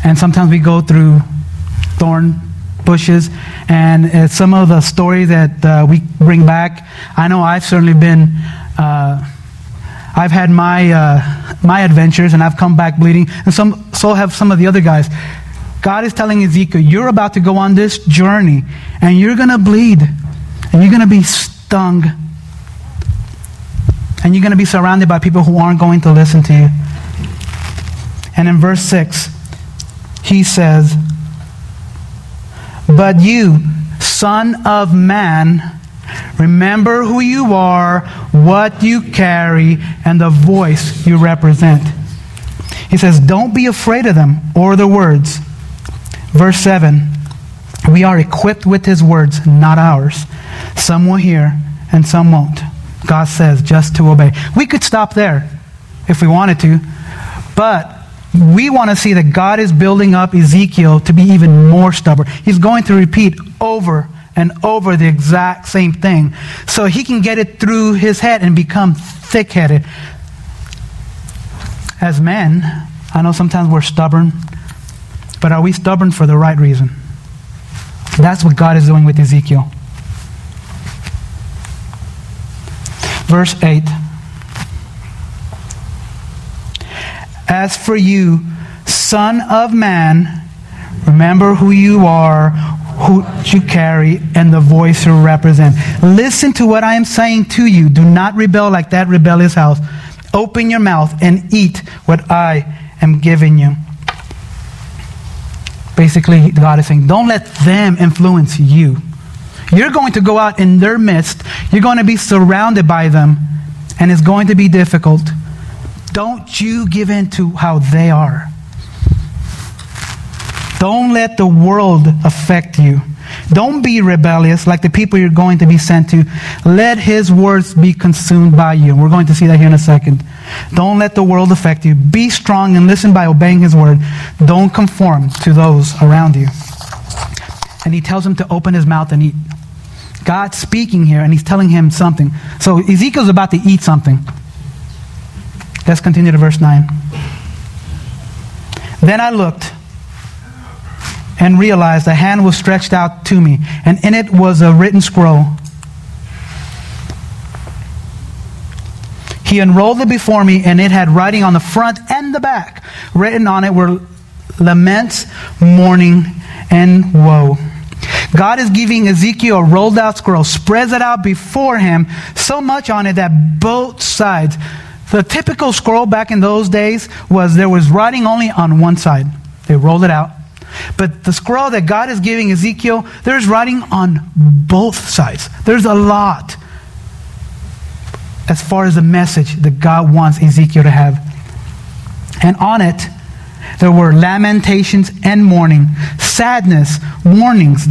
And 0.04 0.18
sometimes 0.18 0.50
we 0.50 0.58
go 0.58 0.82
through 0.82 1.20
thorn 1.96 2.40
bushes. 2.84 3.30
And 3.68 4.06
uh, 4.06 4.28
some 4.28 4.54
of 4.54 4.68
the 4.68 4.80
stories 4.80 5.28
that 5.28 5.64
uh, 5.64 5.86
we 5.88 6.00
bring 6.18 6.46
back, 6.46 6.86
I 7.16 7.28
know 7.28 7.40
I've 7.42 7.64
certainly 7.64 7.94
been. 7.94 8.28
Uh, 8.78 9.28
I've 10.14 10.30
had 10.30 10.50
my 10.50 10.92
uh, 10.92 11.54
my 11.62 11.80
adventures, 11.82 12.34
and 12.34 12.42
I've 12.42 12.56
come 12.56 12.76
back 12.76 12.98
bleeding, 12.98 13.28
and 13.44 13.54
some 13.54 13.90
so 13.94 14.12
have 14.12 14.32
some 14.32 14.52
of 14.52 14.58
the 14.58 14.66
other 14.66 14.80
guys. 14.80 15.08
God 15.80 16.04
is 16.04 16.12
telling 16.12 16.44
Ezekiel, 16.44 16.80
you're 16.80 17.08
about 17.08 17.34
to 17.34 17.40
go 17.40 17.56
on 17.56 17.74
this 17.74 17.98
journey, 18.06 18.62
and 19.00 19.18
you're 19.18 19.36
going 19.36 19.48
to 19.48 19.58
bleed, 19.58 20.00
and 20.72 20.82
you're 20.82 20.90
going 20.90 21.00
to 21.00 21.08
be 21.08 21.22
stung, 21.22 22.04
and 24.22 24.34
you're 24.34 24.42
going 24.42 24.52
to 24.52 24.56
be 24.56 24.64
surrounded 24.64 25.08
by 25.08 25.18
people 25.18 25.42
who 25.42 25.58
aren't 25.58 25.80
going 25.80 26.00
to 26.02 26.12
listen 26.12 26.42
to 26.44 26.52
you. 26.52 26.68
And 28.36 28.48
in 28.48 28.58
verse 28.58 28.80
6, 28.82 29.28
he 30.24 30.42
says, 30.42 30.94
But 32.96 33.20
you, 33.20 33.58
son 34.00 34.66
of 34.66 34.94
man, 34.94 35.62
remember 36.38 37.04
who 37.04 37.20
you 37.20 37.54
are, 37.54 38.00
what 38.32 38.82
you 38.82 39.02
carry, 39.02 39.78
and 40.04 40.20
the 40.20 40.30
voice 40.30 41.06
you 41.06 41.16
represent. 41.16 41.82
He 42.90 42.98
says, 42.98 43.18
Don't 43.20 43.54
be 43.54 43.66
afraid 43.66 44.06
of 44.06 44.14
them 44.14 44.40
or 44.54 44.76
the 44.76 44.86
words. 44.86 45.38
Verse 46.32 46.58
7 46.58 47.08
We 47.90 48.04
are 48.04 48.18
equipped 48.18 48.66
with 48.66 48.84
his 48.84 49.02
words, 49.02 49.46
not 49.46 49.78
ours. 49.78 50.24
Some 50.76 51.06
will 51.06 51.16
hear 51.16 51.58
and 51.92 52.06
some 52.06 52.32
won't. 52.32 52.60
God 53.06 53.24
says 53.24 53.62
just 53.62 53.96
to 53.96 54.10
obey. 54.10 54.32
We 54.56 54.66
could 54.66 54.84
stop 54.84 55.14
there 55.14 55.48
if 56.08 56.20
we 56.20 56.28
wanted 56.28 56.60
to, 56.60 56.80
but 57.56 58.01
we 58.34 58.70
want 58.70 58.90
to 58.90 58.96
see 58.96 59.12
that 59.12 59.32
God 59.32 59.60
is 59.60 59.72
building 59.72 60.14
up 60.14 60.34
Ezekiel 60.34 61.00
to 61.00 61.12
be 61.12 61.22
even 61.22 61.68
more 61.68 61.92
stubborn. 61.92 62.26
He's 62.26 62.58
going 62.58 62.84
to 62.84 62.94
repeat 62.94 63.38
over 63.60 64.08
and 64.34 64.52
over 64.64 64.96
the 64.96 65.06
exact 65.06 65.68
same 65.68 65.92
thing 65.92 66.34
so 66.66 66.86
he 66.86 67.04
can 67.04 67.20
get 67.20 67.38
it 67.38 67.60
through 67.60 67.94
his 67.94 68.20
head 68.20 68.42
and 68.42 68.56
become 68.56 68.94
thick 68.94 69.52
headed. 69.52 69.84
As 72.00 72.20
men, 72.20 72.62
I 73.14 73.22
know 73.22 73.32
sometimes 73.32 73.68
we're 73.70 73.82
stubborn, 73.82 74.32
but 75.40 75.52
are 75.52 75.60
we 75.60 75.72
stubborn 75.72 76.10
for 76.10 76.26
the 76.26 76.36
right 76.36 76.58
reason? 76.58 76.90
That's 78.18 78.42
what 78.42 78.56
God 78.56 78.76
is 78.76 78.86
doing 78.86 79.04
with 79.04 79.18
Ezekiel. 79.18 79.70
Verse 83.26 83.54
8 83.62 83.82
As 87.62 87.76
for 87.76 87.94
you, 87.94 88.40
Son 88.86 89.40
of 89.48 89.72
Man, 89.72 90.26
remember 91.06 91.54
who 91.54 91.70
you 91.70 92.06
are, 92.06 92.50
who 92.50 93.24
you 93.44 93.60
carry, 93.60 94.18
and 94.34 94.52
the 94.52 94.58
voice 94.58 95.06
you 95.06 95.24
represent. 95.24 95.76
Listen 96.02 96.52
to 96.54 96.66
what 96.66 96.82
I 96.82 96.94
am 96.94 97.04
saying 97.04 97.44
to 97.50 97.64
you. 97.64 97.88
Do 97.88 98.04
not 98.04 98.34
rebel 98.34 98.68
like 98.68 98.90
that 98.90 99.06
rebellious 99.06 99.54
house. 99.54 99.78
Open 100.34 100.70
your 100.70 100.80
mouth 100.80 101.14
and 101.22 101.54
eat 101.54 101.78
what 102.06 102.28
I 102.32 102.66
am 103.00 103.20
giving 103.20 103.58
you. 103.58 103.76
Basically, 105.96 106.50
God 106.50 106.80
is 106.80 106.88
saying, 106.88 107.06
don't 107.06 107.28
let 107.28 107.46
them 107.64 107.96
influence 107.96 108.58
you. 108.58 108.96
You're 109.72 109.92
going 109.92 110.14
to 110.14 110.20
go 110.20 110.36
out 110.36 110.58
in 110.58 110.80
their 110.80 110.98
midst, 110.98 111.44
you're 111.70 111.80
going 111.80 111.98
to 111.98 112.04
be 112.04 112.16
surrounded 112.16 112.88
by 112.88 113.06
them, 113.08 113.36
and 114.00 114.10
it's 114.10 114.20
going 114.20 114.48
to 114.48 114.56
be 114.56 114.66
difficult. 114.66 115.22
Don't 116.12 116.60
you 116.60 116.88
give 116.88 117.10
in 117.10 117.30
to 117.30 117.50
how 117.50 117.78
they 117.78 118.10
are. 118.10 118.48
Don't 120.78 121.12
let 121.12 121.36
the 121.36 121.46
world 121.46 122.06
affect 122.24 122.78
you. 122.78 123.00
Don't 123.50 123.82
be 123.82 124.00
rebellious 124.00 124.66
like 124.66 124.82
the 124.82 124.90
people 124.90 125.18
you're 125.18 125.30
going 125.30 125.58
to 125.58 125.66
be 125.66 125.78
sent 125.78 126.10
to. 126.10 126.24
Let 126.66 126.98
his 126.98 127.30
words 127.30 127.72
be 127.74 127.94
consumed 127.94 128.56
by 128.56 128.74
you. 128.74 128.96
We're 128.96 129.08
going 129.08 129.26
to 129.26 129.34
see 129.34 129.46
that 129.46 129.58
here 129.58 129.68
in 129.68 129.74
a 129.74 129.78
second. 129.78 130.24
Don't 130.74 130.98
let 130.98 131.14
the 131.14 131.22
world 131.22 131.52
affect 131.52 131.84
you. 131.84 131.94
Be 131.94 132.30
strong 132.30 132.76
and 132.76 132.86
listen 132.86 133.14
by 133.14 133.26
obeying 133.26 133.60
his 133.60 133.74
word. 133.74 133.98
Don't 134.44 134.74
conform 134.74 135.30
to 135.44 135.52
those 135.52 135.94
around 136.02 136.36
you. 136.36 136.48
And 137.84 137.94
he 137.94 138.00
tells 138.00 138.26
him 138.26 138.36
to 138.36 138.52
open 138.52 138.74
his 138.74 138.86
mouth 138.86 139.12
and 139.12 139.22
eat. 139.22 139.34
God's 140.24 140.58
speaking 140.58 141.06
here 141.06 141.20
and 141.20 141.32
he's 141.32 141.42
telling 141.42 141.68
him 141.68 141.90
something. 141.90 142.30
So 142.60 142.78
Ezekiel's 142.78 143.28
about 143.28 143.50
to 143.52 143.60
eat 143.64 143.82
something. 143.82 144.18
Let's 145.86 146.00
continue 146.00 146.32
to 146.32 146.38
verse 146.38 146.60
9. 146.60 146.86
Then 149.00 149.20
I 149.20 149.30
looked 149.30 149.72
and 151.40 151.58
realized 151.58 152.06
a 152.06 152.14
hand 152.14 152.44
was 152.44 152.56
stretched 152.56 152.92
out 152.92 153.24
to 153.26 153.40
me, 153.40 153.58
and 153.84 154.02
in 154.04 154.14
it 154.14 154.30
was 154.30 154.60
a 154.60 154.72
written 154.72 155.00
scroll. 155.00 155.44
He 159.44 159.58
unrolled 159.58 160.00
it 160.00 160.08
before 160.08 160.44
me, 160.44 160.62
and 160.64 160.80
it 160.80 160.92
had 160.92 161.08
writing 161.08 161.42
on 161.42 161.52
the 161.52 161.60
front 161.60 161.98
and 162.08 162.34
the 162.34 162.40
back. 162.40 162.84
Written 163.12 163.46
on 163.48 163.64
it 163.64 163.74
were 163.74 164.00
laments, 164.60 165.26
mourning, 165.60 166.24
and 166.70 167.12
woe. 167.12 167.58
God 168.34 168.60
is 168.60 168.70
giving 168.70 169.08
Ezekiel 169.08 169.58
a 169.58 169.64
rolled 169.64 169.98
out 169.98 170.18
scroll, 170.18 170.44
spreads 170.44 170.92
it 170.92 171.02
out 171.02 171.22
before 171.22 171.76
him, 171.78 172.06
so 172.34 172.60
much 172.60 172.88
on 172.88 173.06
it 173.06 173.14
that 173.14 173.60
both 173.60 174.00
sides, 174.00 174.56
the 175.12 175.22
typical 175.22 175.72
scroll 175.72 176.06
back 176.06 176.30
in 176.30 176.40
those 176.40 176.68
days 176.68 177.08
was 177.30 177.54
there 177.54 177.68
was 177.68 177.90
writing 177.90 178.26
only 178.26 178.50
on 178.50 178.80
one 178.80 178.96
side. 178.96 179.26
They 179.68 179.76
rolled 179.76 180.04
it 180.04 180.10
out. 180.10 180.30
But 180.96 181.24
the 181.24 181.32
scroll 181.32 181.70
that 181.70 181.86
God 181.86 182.08
is 182.08 182.20
giving 182.20 182.50
Ezekiel, 182.50 183.06
there's 183.24 183.46
writing 183.46 183.82
on 183.92 184.20
both 184.34 184.96
sides. 184.96 185.48
There's 185.64 185.84
a 185.84 185.94
lot 185.94 186.56
as 188.48 188.62
far 188.62 188.86
as 188.86 188.94
the 188.94 189.02
message 189.02 189.56
that 189.56 189.80
God 189.80 190.12
wants 190.12 190.42
Ezekiel 190.42 190.82
to 190.82 190.90
have. 190.90 191.18
And 192.42 192.56
on 192.56 192.80
it, 192.80 193.02
there 193.80 193.92
were 193.92 194.12
lamentations 194.12 195.10
and 195.22 195.44
mourning, 195.44 195.88
sadness, 196.18 196.98
warnings. 197.24 197.86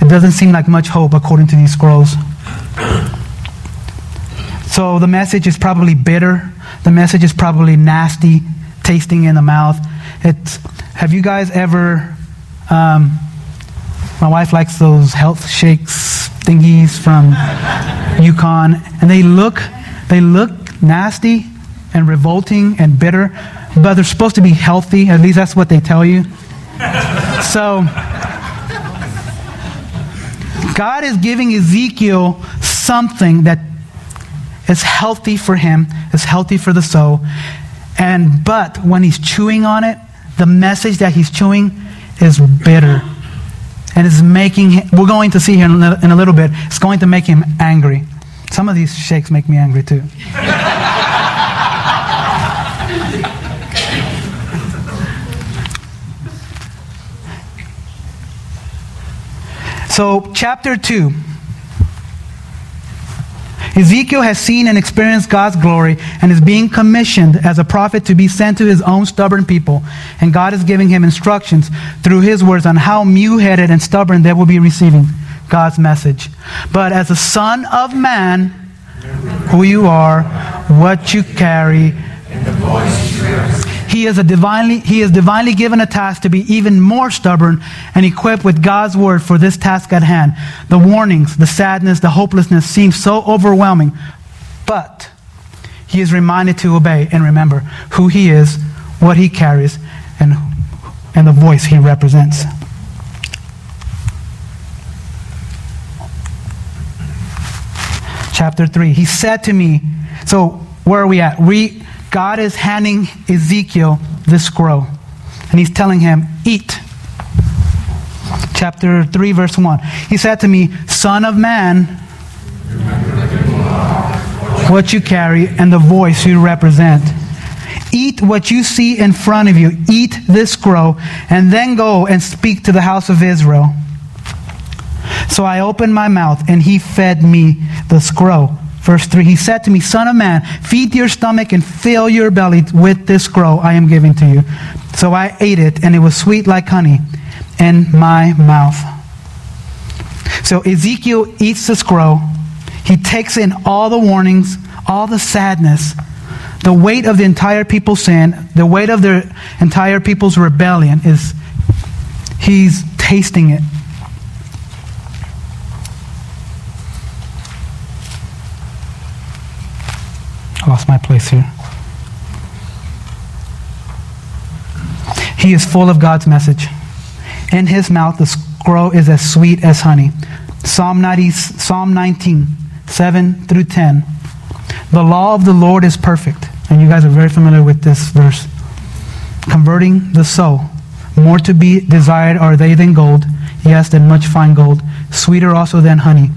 It 0.00 0.08
doesn't 0.08 0.32
seem 0.32 0.52
like 0.52 0.68
much 0.68 0.88
hope 0.88 1.12
according 1.12 1.48
to 1.48 1.56
these 1.56 1.72
scrolls. 1.72 2.14
So 4.66 4.98
the 4.98 5.06
message 5.06 5.46
is 5.46 5.56
probably 5.56 5.94
bitter. 5.94 6.52
The 6.84 6.90
message 6.90 7.24
is 7.24 7.32
probably 7.32 7.76
nasty, 7.76 8.40
tasting 8.82 9.24
in 9.24 9.34
the 9.34 9.42
mouth. 9.42 9.78
It's, 10.22 10.56
have 10.94 11.12
you 11.12 11.22
guys 11.22 11.50
ever? 11.50 12.16
Um, 12.70 13.18
my 14.20 14.28
wife 14.28 14.52
likes 14.52 14.78
those 14.78 15.12
health 15.12 15.48
shakes 15.48 16.28
thingies 16.46 16.98
from 16.98 17.34
Yukon, 18.22 18.76
and 19.00 19.10
they 19.10 19.22
look, 19.22 19.58
they 20.08 20.20
look 20.20 20.50
nasty 20.82 21.46
and 21.92 22.06
revolting 22.06 22.76
and 22.78 22.98
bitter, 22.98 23.30
but 23.74 23.94
they're 23.94 24.04
supposed 24.04 24.36
to 24.36 24.40
be 24.40 24.50
healthy. 24.50 25.08
At 25.08 25.20
least 25.20 25.36
that's 25.36 25.56
what 25.56 25.68
they 25.68 25.80
tell 25.80 26.04
you. 26.04 26.24
So, 27.46 27.82
God 30.74 31.04
is 31.04 31.16
giving 31.18 31.54
Ezekiel 31.54 32.42
something 32.60 33.44
that 33.44 33.65
is 34.68 34.82
healthy 34.82 35.36
for 35.36 35.56
him, 35.56 35.86
is 36.12 36.24
healthy 36.24 36.56
for 36.56 36.72
the 36.72 36.82
soul. 36.82 37.20
And 37.98 38.44
but 38.44 38.78
when 38.84 39.02
he's 39.02 39.18
chewing 39.18 39.64
on 39.64 39.84
it, 39.84 39.98
the 40.38 40.46
message 40.46 40.98
that 40.98 41.12
he's 41.12 41.30
chewing 41.30 41.70
is 42.20 42.38
bitter. 42.38 43.02
And 43.94 44.06
is 44.06 44.22
making 44.22 44.72
him, 44.72 44.88
we're 44.92 45.06
going 45.06 45.30
to 45.30 45.40
see 45.40 45.56
here 45.56 45.64
in 45.64 45.82
a, 45.82 45.98
in 46.02 46.10
a 46.10 46.16
little 46.16 46.34
bit, 46.34 46.50
it's 46.66 46.78
going 46.78 46.98
to 46.98 47.06
make 47.06 47.24
him 47.24 47.42
angry. 47.58 48.02
Some 48.50 48.68
of 48.68 48.74
these 48.74 48.94
shakes 48.94 49.30
make 49.30 49.48
me 49.48 49.56
angry 49.56 49.82
too. 49.82 50.02
so, 59.88 60.30
chapter 60.34 60.76
2. 60.76 61.10
Ezekiel 63.76 64.22
has 64.22 64.38
seen 64.38 64.68
and 64.68 64.78
experienced 64.78 65.28
God's 65.28 65.56
glory 65.56 65.98
and 66.22 66.32
is 66.32 66.40
being 66.40 66.70
commissioned 66.70 67.36
as 67.36 67.58
a 67.58 67.64
prophet 67.64 68.06
to 68.06 68.14
be 68.14 68.26
sent 68.26 68.56
to 68.58 68.64
his 68.64 68.80
own 68.80 69.04
stubborn 69.04 69.44
people. 69.44 69.82
And 70.20 70.32
God 70.32 70.54
is 70.54 70.64
giving 70.64 70.88
him 70.88 71.04
instructions 71.04 71.70
through 72.02 72.22
his 72.22 72.42
words 72.42 72.64
on 72.64 72.76
how 72.76 73.04
mute 73.04 73.38
headed 73.38 73.70
and 73.70 73.82
stubborn 73.82 74.22
they 74.22 74.32
will 74.32 74.46
be 74.46 74.58
receiving 74.58 75.04
God's 75.50 75.78
message. 75.78 76.30
But 76.72 76.92
as 76.92 77.10
a 77.10 77.16
son 77.16 77.66
of 77.66 77.94
man, 77.94 78.46
who 79.50 79.62
you 79.62 79.86
are, 79.86 80.22
what 80.68 81.12
you 81.12 81.22
carry, 81.22 81.94
he 83.96 84.04
is, 84.04 84.18
a 84.18 84.22
divinely, 84.22 84.80
he 84.80 85.00
is 85.00 85.10
divinely 85.10 85.54
given 85.54 85.80
a 85.80 85.86
task 85.86 86.20
to 86.22 86.28
be 86.28 86.40
even 86.52 86.82
more 86.82 87.10
stubborn 87.10 87.64
and 87.94 88.04
equipped 88.04 88.44
with 88.44 88.62
God's 88.62 88.94
word 88.94 89.22
for 89.22 89.38
this 89.38 89.56
task 89.56 89.90
at 89.90 90.02
hand. 90.02 90.34
The 90.68 90.76
warnings, 90.76 91.38
the 91.38 91.46
sadness, 91.46 92.00
the 92.00 92.10
hopelessness 92.10 92.66
seem 92.66 92.92
so 92.92 93.22
overwhelming, 93.22 93.92
but 94.66 95.10
he 95.86 96.02
is 96.02 96.12
reminded 96.12 96.58
to 96.58 96.76
obey 96.76 97.08
and 97.10 97.24
remember 97.24 97.60
who 97.94 98.08
he 98.08 98.28
is, 98.28 98.58
what 99.00 99.16
he 99.16 99.30
carries, 99.30 99.78
and, 100.20 100.34
and 101.14 101.26
the 101.26 101.32
voice 101.32 101.64
he 101.64 101.78
represents. 101.78 102.44
Chapter 108.34 108.66
3. 108.66 108.92
He 108.92 109.06
said 109.06 109.44
to 109.44 109.54
me, 109.54 109.80
so 110.26 110.48
where 110.84 111.00
are 111.00 111.06
we 111.06 111.22
at? 111.22 111.40
We 111.40 111.85
God 112.16 112.38
is 112.38 112.54
handing 112.54 113.08
Ezekiel 113.28 113.98
this 114.26 114.46
scroll. 114.46 114.86
And 115.50 115.58
he's 115.58 115.68
telling 115.68 116.00
him, 116.00 116.24
Eat. 116.46 116.78
Chapter 118.54 119.04
3, 119.04 119.32
verse 119.32 119.58
1. 119.58 119.80
He 120.08 120.16
said 120.16 120.36
to 120.36 120.48
me, 120.48 120.74
Son 120.86 121.26
of 121.26 121.36
man, 121.36 121.84
what 124.70 124.94
you 124.94 125.02
carry 125.02 125.46
and 125.46 125.70
the 125.70 125.78
voice 125.78 126.24
you 126.24 126.42
represent. 126.42 127.04
Eat 127.92 128.22
what 128.22 128.50
you 128.50 128.62
see 128.62 128.98
in 128.98 129.12
front 129.12 129.50
of 129.50 129.58
you. 129.58 129.72
Eat 129.92 130.16
this 130.26 130.52
scroll, 130.52 130.96
and 131.28 131.52
then 131.52 131.74
go 131.76 132.06
and 132.06 132.22
speak 132.22 132.64
to 132.64 132.72
the 132.72 132.80
house 132.80 133.10
of 133.10 133.22
Israel. 133.22 133.74
So 135.28 135.44
I 135.44 135.60
opened 135.60 135.94
my 135.94 136.08
mouth, 136.08 136.48
and 136.48 136.62
he 136.62 136.78
fed 136.78 137.22
me 137.22 137.62
the 137.90 138.00
scroll. 138.00 138.56
Verse 138.86 139.04
3 139.06 139.24
He 139.24 139.34
said 139.34 139.64
to 139.64 139.70
me, 139.70 139.80
Son 139.80 140.06
of 140.06 140.14
man, 140.14 140.42
feed 140.62 140.94
your 140.94 141.08
stomach 141.08 141.52
and 141.52 141.62
fill 141.62 142.08
your 142.08 142.30
belly 142.30 142.62
with 142.72 143.04
this 143.06 143.24
scroll 143.24 143.58
I 143.58 143.72
am 143.72 143.88
giving 143.88 144.14
to 144.14 144.26
you. 144.26 144.42
So 144.94 145.12
I 145.12 145.36
ate 145.40 145.58
it, 145.58 145.84
and 145.84 145.94
it 145.96 145.98
was 145.98 146.16
sweet 146.16 146.46
like 146.46 146.68
honey 146.68 147.00
in 147.58 147.90
my 147.90 148.32
mouth. 148.38 148.76
So 150.44 150.60
Ezekiel 150.60 151.34
eats 151.42 151.66
the 151.66 151.74
scroll. 151.74 152.20
He 152.84 152.96
takes 152.96 153.36
in 153.36 153.52
all 153.64 153.90
the 153.90 153.98
warnings, 153.98 154.56
all 154.86 155.08
the 155.08 155.18
sadness, 155.18 155.94
the 156.62 156.72
weight 156.72 157.06
of 157.06 157.18
the 157.18 157.24
entire 157.24 157.64
people's 157.64 158.02
sin, 158.02 158.48
the 158.54 158.64
weight 158.64 158.88
of 158.88 159.02
the 159.02 159.28
entire 159.60 159.98
people's 159.98 160.38
rebellion 160.38 161.00
is 161.04 161.34
he's 162.38 162.84
tasting 162.98 163.50
it. 163.50 163.62
Lost 170.66 170.88
my 170.88 170.98
place 170.98 171.28
here. 171.28 171.48
He 175.38 175.52
is 175.52 175.64
full 175.64 175.88
of 175.88 176.00
God's 176.00 176.26
message. 176.26 176.66
In 177.52 177.68
his 177.68 177.88
mouth, 177.88 178.18
the 178.18 178.26
scroll 178.26 178.90
is 178.90 179.08
as 179.08 179.32
sweet 179.32 179.62
as 179.62 179.82
honey. 179.82 180.10
Psalm, 180.64 181.00
90, 181.00 181.30
Psalm 181.30 181.94
19, 181.94 182.46
7 182.86 183.46
through 183.46 183.64
10. 183.64 184.04
The 184.90 185.02
law 185.02 185.34
of 185.34 185.44
the 185.44 185.52
Lord 185.52 185.84
is 185.84 185.96
perfect. 185.96 186.46
And 186.68 186.80
you 186.80 186.88
guys 186.88 187.04
are 187.04 187.10
very 187.10 187.28
familiar 187.28 187.62
with 187.62 187.82
this 187.82 188.08
verse. 188.08 188.48
Converting 189.42 190.12
the 190.14 190.24
soul. 190.24 190.62
More 191.16 191.38
to 191.38 191.54
be 191.54 191.80
desired 191.80 192.36
are 192.36 192.56
they 192.56 192.74
than 192.74 192.92
gold, 192.92 193.24
yes, 193.64 193.88
than 193.88 194.08
much 194.08 194.26
fine 194.26 194.54
gold. 194.54 194.82
Sweeter 195.12 195.54
also 195.54 195.80
than 195.80 195.98
honey, 195.98 196.30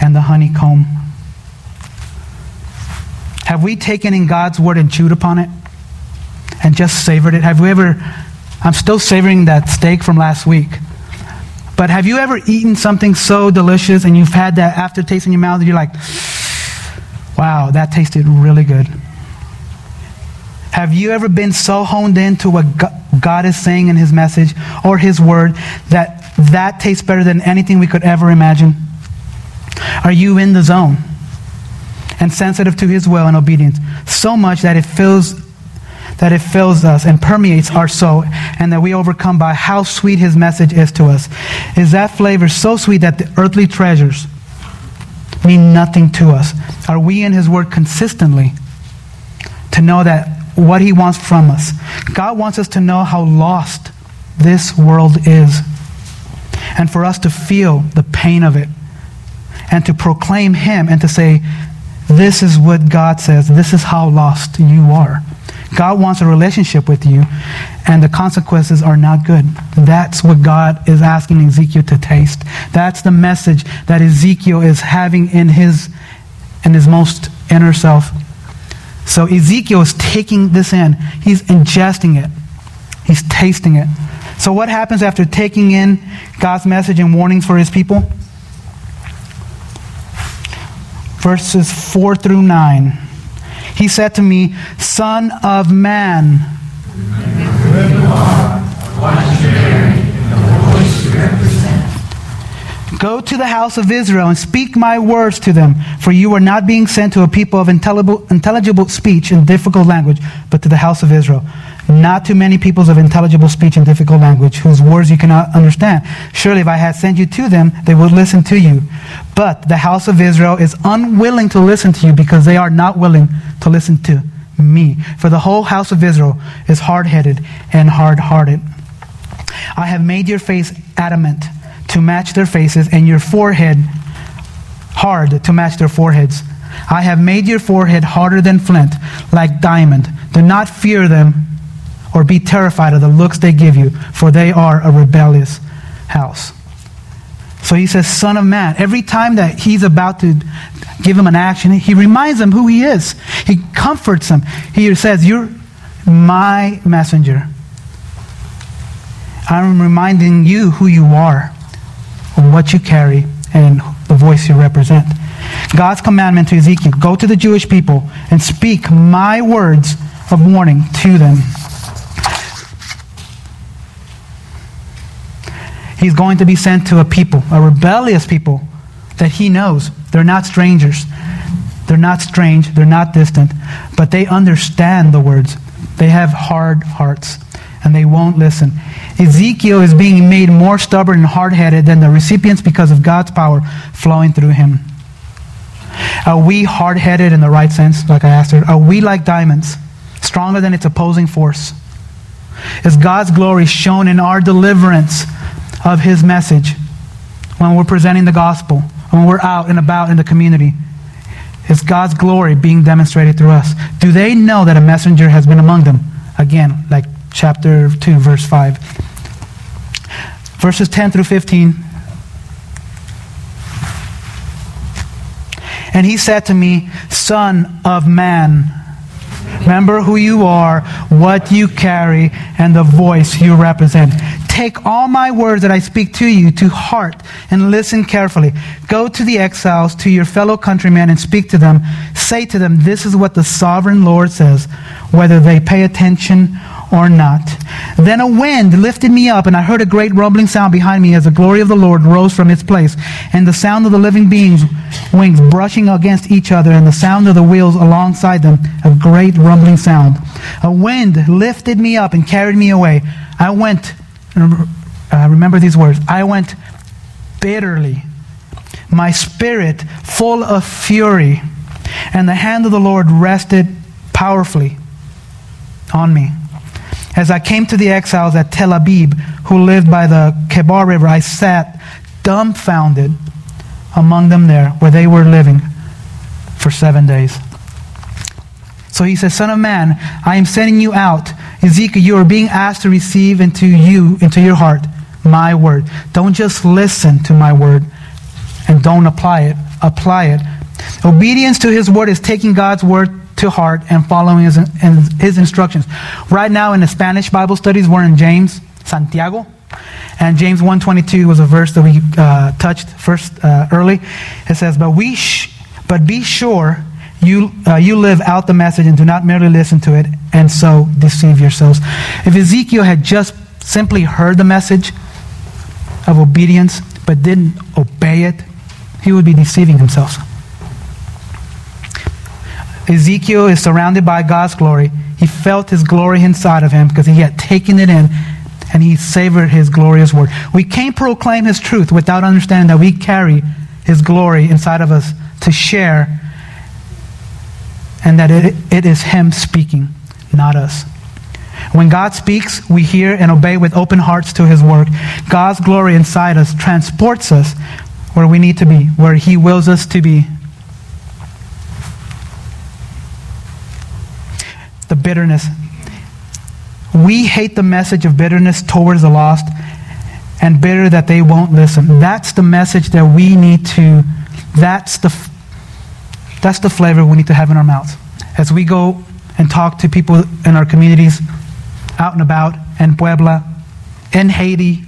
and 0.00 0.14
the 0.14 0.22
honeycomb 0.22 0.86
have 3.48 3.62
we 3.62 3.76
taken 3.76 4.12
in 4.12 4.26
God's 4.26 4.60
word 4.60 4.76
and 4.76 4.92
chewed 4.92 5.10
upon 5.10 5.38
it 5.38 5.48
and 6.62 6.76
just 6.76 7.06
savored 7.06 7.32
it? 7.32 7.42
Have 7.42 7.60
we 7.60 7.70
ever, 7.70 7.96
I'm 8.62 8.74
still 8.74 8.98
savoring 8.98 9.46
that 9.46 9.70
steak 9.70 10.02
from 10.02 10.18
last 10.18 10.46
week. 10.46 10.68
But 11.74 11.88
have 11.88 12.04
you 12.04 12.18
ever 12.18 12.36
eaten 12.46 12.76
something 12.76 13.14
so 13.14 13.50
delicious 13.50 14.04
and 14.04 14.14
you've 14.18 14.28
had 14.28 14.56
that 14.56 14.76
aftertaste 14.76 15.24
in 15.24 15.32
your 15.32 15.40
mouth 15.40 15.60
and 15.60 15.66
you're 15.66 15.74
like, 15.74 15.94
wow, 17.38 17.70
that 17.70 17.90
tasted 17.90 18.28
really 18.28 18.64
good? 18.64 18.86
Have 20.70 20.92
you 20.92 21.12
ever 21.12 21.30
been 21.30 21.52
so 21.52 21.84
honed 21.84 22.18
into 22.18 22.50
what 22.50 22.66
God 23.18 23.46
is 23.46 23.56
saying 23.56 23.88
in 23.88 23.96
His 23.96 24.12
message 24.12 24.52
or 24.84 24.98
His 24.98 25.18
word 25.22 25.54
that 25.88 26.34
that 26.52 26.80
tastes 26.80 27.02
better 27.02 27.24
than 27.24 27.40
anything 27.40 27.78
we 27.78 27.86
could 27.86 28.02
ever 28.02 28.30
imagine? 28.30 28.74
Are 30.04 30.12
you 30.12 30.36
in 30.36 30.52
the 30.52 30.62
zone? 30.62 30.98
And 32.20 32.32
sensitive 32.32 32.76
to 32.76 32.86
his 32.86 33.08
will 33.08 33.26
and 33.26 33.36
obedience, 33.36 33.78
so 34.06 34.36
much 34.36 34.62
that 34.62 34.76
it 34.76 34.82
fills 34.82 35.34
that 36.18 36.32
it 36.32 36.40
fills 36.40 36.84
us 36.84 37.06
and 37.06 37.22
permeates 37.22 37.70
our 37.70 37.86
soul, 37.86 38.24
and 38.58 38.72
that 38.72 38.82
we 38.82 38.92
overcome 38.92 39.38
by 39.38 39.54
how 39.54 39.84
sweet 39.84 40.18
his 40.18 40.36
message 40.36 40.72
is 40.72 40.90
to 40.90 41.04
us. 41.04 41.28
Is 41.76 41.92
that 41.92 42.08
flavor 42.08 42.48
so 42.48 42.76
sweet 42.76 43.02
that 43.02 43.18
the 43.18 43.32
earthly 43.36 43.68
treasures 43.68 44.26
mean 45.44 45.72
nothing 45.72 46.10
to 46.12 46.30
us? 46.30 46.52
Are 46.88 46.98
we 46.98 47.22
in 47.22 47.32
his 47.32 47.48
word 47.48 47.70
consistently 47.70 48.52
to 49.72 49.80
know 49.80 50.02
that 50.02 50.42
what 50.56 50.80
he 50.80 50.92
wants 50.92 51.18
from 51.18 51.50
us? 51.50 51.70
God 52.12 52.36
wants 52.36 52.58
us 52.58 52.66
to 52.68 52.80
know 52.80 53.04
how 53.04 53.22
lost 53.22 53.92
this 54.38 54.76
world 54.76 55.18
is, 55.24 55.60
and 56.76 56.90
for 56.90 57.04
us 57.04 57.20
to 57.20 57.30
feel 57.30 57.80
the 57.94 58.02
pain 58.02 58.42
of 58.42 58.56
it, 58.56 58.68
and 59.70 59.86
to 59.86 59.94
proclaim 59.94 60.54
him 60.54 60.88
and 60.88 61.00
to 61.00 61.06
say, 61.06 61.42
this 62.08 62.42
is 62.42 62.58
what 62.58 62.88
God 62.88 63.20
says. 63.20 63.48
This 63.48 63.72
is 63.72 63.82
how 63.82 64.08
lost 64.08 64.58
you 64.58 64.82
are. 64.90 65.22
God 65.76 66.00
wants 66.00 66.22
a 66.22 66.26
relationship 66.26 66.88
with 66.88 67.04
you, 67.04 67.24
and 67.86 68.02
the 68.02 68.08
consequences 68.08 68.82
are 68.82 68.96
not 68.96 69.26
good. 69.26 69.44
That's 69.76 70.24
what 70.24 70.42
God 70.42 70.88
is 70.88 71.02
asking 71.02 71.44
Ezekiel 71.46 71.82
to 71.84 71.98
taste. 71.98 72.42
That's 72.72 73.02
the 73.02 73.10
message 73.10 73.64
that 73.86 74.00
Ezekiel 74.00 74.62
is 74.62 74.80
having 74.80 75.28
in 75.30 75.48
his, 75.48 75.90
in 76.64 76.72
his 76.72 76.88
most 76.88 77.28
inner 77.50 77.74
self. 77.74 78.10
So 79.06 79.26
Ezekiel 79.26 79.82
is 79.82 79.94
taking 79.94 80.52
this 80.52 80.72
in, 80.72 80.94
he's 81.22 81.42
ingesting 81.42 82.22
it, 82.22 82.30
he's 83.04 83.22
tasting 83.28 83.76
it. 83.76 83.88
So, 84.38 84.52
what 84.52 84.68
happens 84.68 85.02
after 85.02 85.24
taking 85.24 85.72
in 85.72 85.98
God's 86.38 86.64
message 86.64 87.00
and 87.00 87.14
warnings 87.14 87.44
for 87.44 87.58
his 87.58 87.70
people? 87.70 88.08
Verses 91.20 91.70
4 91.92 92.16
through 92.16 92.42
9. 92.42 92.92
He 93.76 93.88
said 93.88 94.14
to 94.16 94.22
me, 94.22 94.54
Son 94.78 95.30
of 95.42 95.72
man. 95.72 96.40
Go 102.98 103.20
to 103.20 103.36
the 103.36 103.46
house 103.46 103.78
of 103.78 103.92
Israel 103.92 104.26
and 104.28 104.36
speak 104.36 104.76
my 104.76 104.98
words 104.98 105.38
to 105.40 105.52
them, 105.52 105.76
for 106.00 106.10
you 106.10 106.34
are 106.34 106.40
not 106.40 106.66
being 106.66 106.88
sent 106.88 107.12
to 107.12 107.22
a 107.22 107.28
people 107.28 107.60
of 107.60 107.68
intelligible, 107.68 108.88
speech 108.88 109.30
and 109.30 109.46
difficult 109.46 109.86
language, 109.86 110.18
but 110.50 110.62
to 110.62 110.68
the 110.68 110.76
house 110.76 111.04
of 111.04 111.12
Israel. 111.12 111.44
Not 111.88 112.26
to 112.26 112.34
many 112.34 112.58
peoples 112.58 112.90
of 112.90 112.98
intelligible 112.98 113.48
speech 113.48 113.78
and 113.78 113.86
difficult 113.86 114.20
language, 114.20 114.56
whose 114.58 114.82
words 114.82 115.10
you 115.10 115.16
cannot 115.16 115.54
understand. 115.54 116.04
Surely, 116.34 116.60
if 116.60 116.66
I 116.66 116.76
had 116.76 116.92
sent 116.92 117.16
you 117.16 117.24
to 117.24 117.48
them, 117.48 117.72
they 117.84 117.94
would 117.94 118.12
listen 118.12 118.44
to 118.44 118.58
you. 118.58 118.82
But 119.34 119.68
the 119.68 119.78
house 119.78 120.06
of 120.06 120.20
Israel 120.20 120.56
is 120.56 120.76
unwilling 120.84 121.48
to 121.50 121.60
listen 121.60 121.94
to 121.94 122.06
you 122.06 122.12
because 122.12 122.44
they 122.44 122.58
are 122.58 122.68
not 122.68 122.98
willing 122.98 123.28
to 123.62 123.70
listen 123.70 124.02
to 124.02 124.22
me. 124.58 124.96
For 125.18 125.30
the 125.30 125.38
whole 125.38 125.62
house 125.62 125.90
of 125.90 126.04
Israel 126.04 126.38
is 126.68 126.80
hard 126.80 127.06
headed 127.06 127.44
and 127.72 127.88
hard 127.88 128.18
hearted. 128.18 128.60
I 129.76 129.86
have 129.86 130.04
made 130.04 130.28
your 130.28 130.38
face 130.38 130.72
adamant 130.96 131.44
to 131.88 132.02
match 132.02 132.34
their 132.34 132.46
faces, 132.46 132.86
and 132.92 133.08
your 133.08 133.18
forehead 133.18 133.78
hard 134.90 135.42
to 135.44 135.52
match 135.54 135.78
their 135.78 135.88
foreheads. 135.88 136.42
I 136.90 137.00
have 137.00 137.18
made 137.18 137.48
your 137.48 137.58
forehead 137.58 138.04
harder 138.04 138.42
than 138.42 138.58
flint, 138.58 138.94
like 139.32 139.62
diamond. 139.62 140.08
Do 140.32 140.42
not 140.42 140.68
fear 140.68 141.08
them 141.08 141.46
or 142.18 142.24
be 142.24 142.40
terrified 142.40 142.92
of 142.94 143.00
the 143.00 143.08
looks 143.08 143.38
they 143.38 143.52
give 143.52 143.76
you, 143.76 143.90
for 144.12 144.32
they 144.32 144.50
are 144.50 144.80
a 144.82 144.90
rebellious 144.90 145.58
house. 146.08 146.52
So 147.62 147.76
he 147.76 147.86
says, 147.86 148.08
Son 148.08 148.36
of 148.36 148.44
man. 148.44 148.74
Every 148.76 149.02
time 149.02 149.36
that 149.36 149.60
he's 149.60 149.84
about 149.84 150.18
to 150.20 150.34
give 151.00 151.16
him 151.16 151.28
an 151.28 151.36
action, 151.36 151.70
he 151.70 151.94
reminds 151.94 152.40
them 152.40 152.50
who 152.50 152.66
he 152.66 152.82
is. 152.82 153.14
He 153.46 153.58
comforts 153.72 154.28
them. 154.28 154.42
He 154.74 154.92
says, 154.96 155.24
You're 155.24 155.48
my 156.04 156.80
messenger. 156.84 157.46
I'm 159.48 159.80
reminding 159.80 160.44
you 160.44 160.72
who 160.72 160.88
you 160.88 161.06
are 161.06 161.54
what 162.52 162.72
you 162.72 162.80
carry 162.80 163.24
and 163.54 163.80
the 164.08 164.14
voice 164.14 164.48
you 164.48 164.58
represent. 164.58 165.06
God's 165.76 166.00
commandment 166.00 166.48
to 166.48 166.56
Ezekiel 166.56 166.92
go 167.00 167.14
to 167.14 167.26
the 167.26 167.36
Jewish 167.36 167.68
people 167.68 168.02
and 168.30 168.42
speak 168.42 168.90
my 168.90 169.40
words 169.40 169.94
of 170.30 170.44
warning 170.44 170.82
to 171.02 171.18
them. 171.18 171.38
He's 175.98 176.14
going 176.14 176.38
to 176.38 176.46
be 176.46 176.56
sent 176.56 176.88
to 176.88 177.00
a 177.00 177.04
people, 177.04 177.42
a 177.50 177.60
rebellious 177.60 178.26
people 178.26 178.60
that 179.18 179.32
he 179.32 179.48
knows. 179.48 179.90
They're 180.10 180.24
not 180.24 180.46
strangers. 180.46 181.04
They're 181.86 181.96
not 181.96 182.20
strange. 182.20 182.74
They're 182.74 182.86
not 182.86 183.12
distant. 183.12 183.50
But 183.96 184.10
they 184.10 184.26
understand 184.26 185.12
the 185.12 185.20
words. 185.20 185.56
They 185.96 186.08
have 186.08 186.30
hard 186.30 186.82
hearts 186.84 187.38
and 187.84 187.94
they 187.94 188.04
won't 188.04 188.38
listen. 188.38 188.72
Ezekiel 189.18 189.80
is 189.80 189.94
being 189.94 190.28
made 190.28 190.48
more 190.48 190.78
stubborn 190.78 191.18
and 191.18 191.26
hard 191.26 191.52
headed 191.52 191.86
than 191.86 192.00
the 192.00 192.10
recipients 192.10 192.62
because 192.62 192.90
of 192.90 193.02
God's 193.02 193.30
power 193.30 193.60
flowing 193.92 194.32
through 194.32 194.50
him. 194.50 194.80
Are 196.26 196.40
we 196.40 196.64
hard 196.64 196.98
headed 196.98 197.32
in 197.32 197.40
the 197.40 197.50
right 197.50 197.70
sense, 197.70 198.08
like 198.08 198.24
I 198.24 198.28
asked 198.28 198.50
her? 198.52 198.62
Are 198.68 198.78
we 198.78 199.00
like 199.00 199.24
diamonds, 199.24 199.76
stronger 200.20 200.60
than 200.60 200.74
its 200.74 200.84
opposing 200.84 201.26
force? 201.26 201.72
Is 202.84 202.96
God's 202.96 203.30
glory 203.30 203.66
shown 203.66 204.08
in 204.08 204.20
our 204.20 204.40
deliverance 204.40 205.24
of 205.84 206.00
his 206.00 206.22
message 206.22 206.74
when 207.58 207.74
we're 207.74 207.84
presenting 207.84 208.24
the 208.24 208.32
gospel, 208.32 208.80
when 209.10 209.26
we're 209.26 209.40
out 209.40 209.68
and 209.68 209.78
about 209.78 210.10
in 210.10 210.16
the 210.16 210.24
community? 210.24 210.72
Is 211.68 211.82
God's 211.82 212.14
glory 212.14 212.54
being 212.54 212.82
demonstrated 212.82 213.36
through 213.36 213.50
us? 213.50 213.74
Do 213.98 214.10
they 214.10 214.34
know 214.34 214.64
that 214.64 214.76
a 214.76 214.80
messenger 214.80 215.28
has 215.28 215.46
been 215.46 215.58
among 215.58 215.84
them? 215.84 216.00
Again, 216.38 216.86
like 216.90 217.04
chapter 217.32 217.90
2, 217.90 218.18
verse 218.18 218.46
5 218.46 219.06
verses 220.58 220.88
10 220.88 221.12
through 221.12 221.24
15. 221.24 221.74
And 225.94 226.04
he 226.04 226.16
said 226.16 226.46
to 226.46 226.54
me, 226.54 226.90
Son 227.10 227.80
of 227.84 228.06
man, 228.06 228.64
remember 229.60 230.02
who 230.02 230.16
you 230.16 230.44
are, 230.44 230.80
what 231.08 231.50
you 231.50 231.66
carry, 231.66 232.30
and 232.58 232.74
the 232.74 232.82
voice 232.82 233.40
you 233.40 233.54
represent. 233.54 234.12
Take 234.58 234.84
all 234.84 235.06
my 235.06 235.30
words 235.30 235.62
that 235.62 235.70
I 235.70 235.78
speak 235.78 236.14
to 236.14 236.26
you 236.26 236.50
to 236.50 236.68
heart 236.68 237.22
and 237.48 237.70
listen 237.70 238.04
carefully. 238.04 238.52
Go 238.88 239.06
to 239.06 239.22
the 239.22 239.38
exiles, 239.38 239.94
to 239.94 240.10
your 240.10 240.24
fellow 240.24 240.56
countrymen, 240.56 241.10
and 241.10 241.20
speak 241.20 241.48
to 241.50 241.58
them. 241.58 241.82
Say 242.16 242.44
to 242.46 242.58
them, 242.58 242.80
This 242.80 243.06
is 243.06 243.14
what 243.14 243.34
the 243.34 243.44
sovereign 243.44 244.04
Lord 244.04 244.32
says, 244.32 244.64
whether 245.12 245.38
they 245.38 245.60
pay 245.60 245.84
attention 245.84 246.58
or 246.90 247.08
not. 247.08 247.48
Then 247.98 248.20
a 248.20 248.26
wind 248.26 248.82
lifted 248.82 249.12
me 249.12 249.28
up, 249.28 249.46
and 249.46 249.56
I 249.56 249.62
heard 249.62 249.80
a 249.80 249.86
great 249.86 250.12
rumbling 250.12 250.48
sound 250.48 250.72
behind 250.72 251.04
me 251.04 251.14
as 251.14 251.22
the 251.22 251.30
glory 251.30 251.60
of 251.60 251.68
the 251.68 251.76
Lord 251.76 252.02
rose 252.02 252.34
from 252.34 252.50
its 252.50 252.64
place, 252.64 252.96
and 253.32 253.46
the 253.46 253.52
sound 253.52 253.86
of 253.86 253.92
the 253.92 253.98
living 253.98 254.28
beings' 254.28 254.64
wings 255.12 255.40
brushing 255.40 255.88
against 255.88 256.32
each 256.32 256.50
other, 256.50 256.72
and 256.72 256.84
the 256.84 256.90
sound 256.90 257.28
of 257.28 257.36
the 257.36 257.44
wheels 257.44 257.76
alongside 257.76 258.42
them, 258.42 258.58
a 258.84 258.92
great 258.92 259.38
rumbling 259.38 259.76
sound. 259.76 260.16
A 260.64 260.72
wind 260.72 261.28
lifted 261.28 261.78
me 261.78 261.96
up 261.96 262.12
and 262.12 262.26
carried 262.26 262.56
me 262.56 262.70
away. 262.70 263.02
I 263.38 263.50
went, 263.50 263.94
uh, 264.42 265.28
remember 265.30 265.58
these 265.58 265.76
words, 265.76 265.98
I 266.08 266.24
went 266.24 266.54
bitterly, 267.40 268.02
my 268.90 269.10
spirit 269.10 269.82
full 270.04 270.42
of 270.42 270.64
fury, 270.64 271.40
and 272.12 272.28
the 272.28 272.34
hand 272.34 272.66
of 272.66 272.72
the 272.72 272.80
Lord 272.80 273.10
rested 273.10 273.66
powerfully 274.12 274.76
on 275.94 276.12
me. 276.12 276.30
As 277.16 277.30
I 277.30 277.40
came 277.40 277.66
to 277.66 277.76
the 277.76 277.88
exiles 277.90 278.34
at 278.36 278.52
Tel 278.52 278.72
Abib, 278.72 279.14
who 279.46 279.64
lived 279.64 279.90
by 279.90 280.06
the 280.06 280.34
Kebar 280.48 280.86
River, 280.86 281.08
I 281.08 281.20
sat 281.20 281.80
dumbfounded 282.22 283.12
among 283.96 284.28
them 284.28 284.46
there, 284.46 284.70
where 284.78 284.90
they 284.90 285.06
were 285.06 285.24
living 285.24 285.60
for 286.58 286.70
seven 286.70 287.06
days. 287.06 287.36
So 288.98 289.04
he 289.04 289.14
says, 289.14 289.32
Son 289.32 289.48
of 289.48 289.60
man, 289.60 289.96
I 290.26 290.34
am 290.34 290.44
sending 290.44 290.80
you 290.80 290.92
out. 290.92 291.30
Ezekiel, 291.62 292.02
you 292.02 292.16
are 292.16 292.24
being 292.24 292.48
asked 292.48 292.82
to 292.82 292.90
receive 292.90 293.40
into 293.40 293.64
you, 293.64 294.18
into 294.20 294.40
your 294.40 294.56
heart, 294.56 294.80
my 295.24 295.54
word. 295.54 295.88
Don't 296.12 296.32
just 296.32 296.64
listen 296.64 297.22
to 297.22 297.32
my 297.32 297.52
word 297.52 297.84
and 298.66 298.82
don't 298.82 299.06
apply 299.06 299.42
it. 299.42 299.56
Apply 299.82 300.24
it. 300.30 300.40
Obedience 301.04 301.60
to 301.60 301.70
his 301.70 301.88
word 301.88 302.08
is 302.08 302.18
taking 302.18 302.54
God's 302.54 302.82
word 302.82 303.08
to 303.36 303.50
heart 303.50 303.82
and 303.88 304.04
following 304.04 304.42
his, 304.42 304.56
his 305.20 305.38
instructions. 305.38 305.86
Right 306.28 306.50
now 306.50 306.72
in 306.72 306.80
the 306.80 306.88
Spanish 306.88 307.30
Bible 307.30 307.54
studies, 307.54 307.88
we're 307.88 308.02
in 308.02 308.16
James, 308.16 308.60
Santiago. 308.84 309.46
And 310.18 310.36
James 310.36 310.60
1.22 310.60 311.24
was 311.24 311.38
a 311.38 311.46
verse 311.46 311.72
that 311.74 311.82
we 311.82 312.00
uh, 312.16 312.50
touched 312.58 312.88
first 312.88 313.44
uh, 313.44 313.68
early. 313.70 314.00
It 314.50 314.56
says, 314.56 314.76
but, 314.76 314.90
we 314.90 315.14
sh- 315.14 315.54
but 315.86 316.04
be 316.04 316.24
sure 316.24 316.84
you, 317.20 317.50
uh, 317.66 317.76
you 317.76 317.96
live 317.96 318.20
out 318.20 318.46
the 318.46 318.54
message 318.54 318.86
and 318.86 318.96
do 318.96 319.04
not 319.04 319.24
merely 319.24 319.48
listen 319.48 319.80
to 319.80 319.94
it 319.94 320.06
and 320.32 320.50
so 320.50 320.88
deceive 320.98 321.40
yourselves. 321.40 321.80
If 322.24 322.36
Ezekiel 322.36 322.84
had 322.84 323.02
just 323.02 323.34
simply 323.62 324.02
heard 324.02 324.38
the 324.38 324.44
message 324.44 324.92
of 326.06 326.18
obedience 326.18 326.80
but 327.06 327.22
didn't 327.22 327.54
obey 327.76 328.24
it, 328.24 328.42
he 329.02 329.12
would 329.12 329.24
be 329.24 329.34
deceiving 329.34 329.78
himself. 329.78 330.16
Ezekiel 332.88 333.46
is 333.48 333.62
surrounded 333.62 334.04
by 334.04 334.22
God's 334.22 334.54
glory. 334.54 334.90
He 335.18 335.26
felt 335.26 335.70
his 335.70 335.82
glory 335.82 336.22
inside 336.22 336.62
of 336.62 336.72
him 336.72 336.88
because 336.88 337.06
he 337.06 337.20
had 337.20 337.38
taken 337.38 337.78
it 337.78 337.90
in 337.90 338.08
and 338.72 338.82
he 338.82 338.96
savored 338.96 339.48
his 339.50 339.68
glorious 339.68 340.14
word. 340.14 340.30
We 340.54 340.64
can't 340.64 340.96
proclaim 340.96 341.44
his 341.44 341.60
truth 341.60 341.90
without 341.90 342.24
understanding 342.24 342.68
that 342.68 342.78
we 342.78 342.92
carry 342.92 343.42
his 343.84 344.02
glory 344.02 344.48
inside 344.48 344.80
of 344.80 344.92
us 344.92 345.12
to 345.40 345.52
share 345.52 346.20
and 348.04 348.18
that 348.18 348.30
it, 348.30 348.54
it 348.72 348.86
is 348.86 349.02
him 349.02 349.32
speaking, 349.32 349.88
not 350.32 350.56
us. 350.56 350.84
When 351.72 351.88
God 351.88 352.14
speaks, 352.14 352.68
we 352.70 352.82
hear 352.82 353.14
and 353.14 353.30
obey 353.30 353.56
with 353.56 353.76
open 353.76 353.98
hearts 353.98 354.32
to 354.34 354.46
his 354.46 354.62
word. 354.62 354.88
God's 355.28 355.60
glory 355.60 355.94
inside 355.94 356.36
us 356.36 356.54
transports 356.54 357.32
us 357.32 357.54
where 358.14 358.26
we 358.26 358.38
need 358.38 358.58
to 358.58 358.66
be, 358.66 358.86
where 358.86 359.14
he 359.14 359.36
wills 359.36 359.68
us 359.68 359.86
to 359.86 360.00
be. 360.00 360.26
the 364.88 364.96
bitterness. 364.96 365.46
We 366.94 367.26
hate 367.26 367.54
the 367.54 367.62
message 367.62 368.06
of 368.06 368.16
bitterness 368.16 368.62
towards 368.62 369.02
the 369.02 369.10
lost 369.10 369.46
and 370.40 370.60
bitter 370.60 370.88
that 370.88 371.06
they 371.06 371.22
won't 371.22 371.52
listen. 371.52 372.00
That's 372.00 372.32
the 372.32 372.42
message 372.42 372.88
that 372.90 373.14
we 373.14 373.36
need 373.36 373.66
to, 373.66 374.02
that's 374.56 374.98
the, 374.98 375.10
that's 376.40 376.58
the 376.60 376.70
flavor 376.70 377.04
we 377.04 377.16
need 377.16 377.26
to 377.28 377.34
have 377.34 377.50
in 377.50 377.56
our 377.56 377.64
mouths. 377.64 377.94
As 378.36 378.52
we 378.52 378.64
go 378.64 379.04
and 379.38 379.50
talk 379.50 379.78
to 379.78 379.88
people 379.88 380.22
in 380.46 380.56
our 380.56 380.64
communities, 380.64 381.20
out 381.98 382.12
and 382.12 382.22
about, 382.22 382.54
in 382.78 382.96
Puebla, 382.96 383.44
in 384.12 384.28
Haiti, 384.28 384.82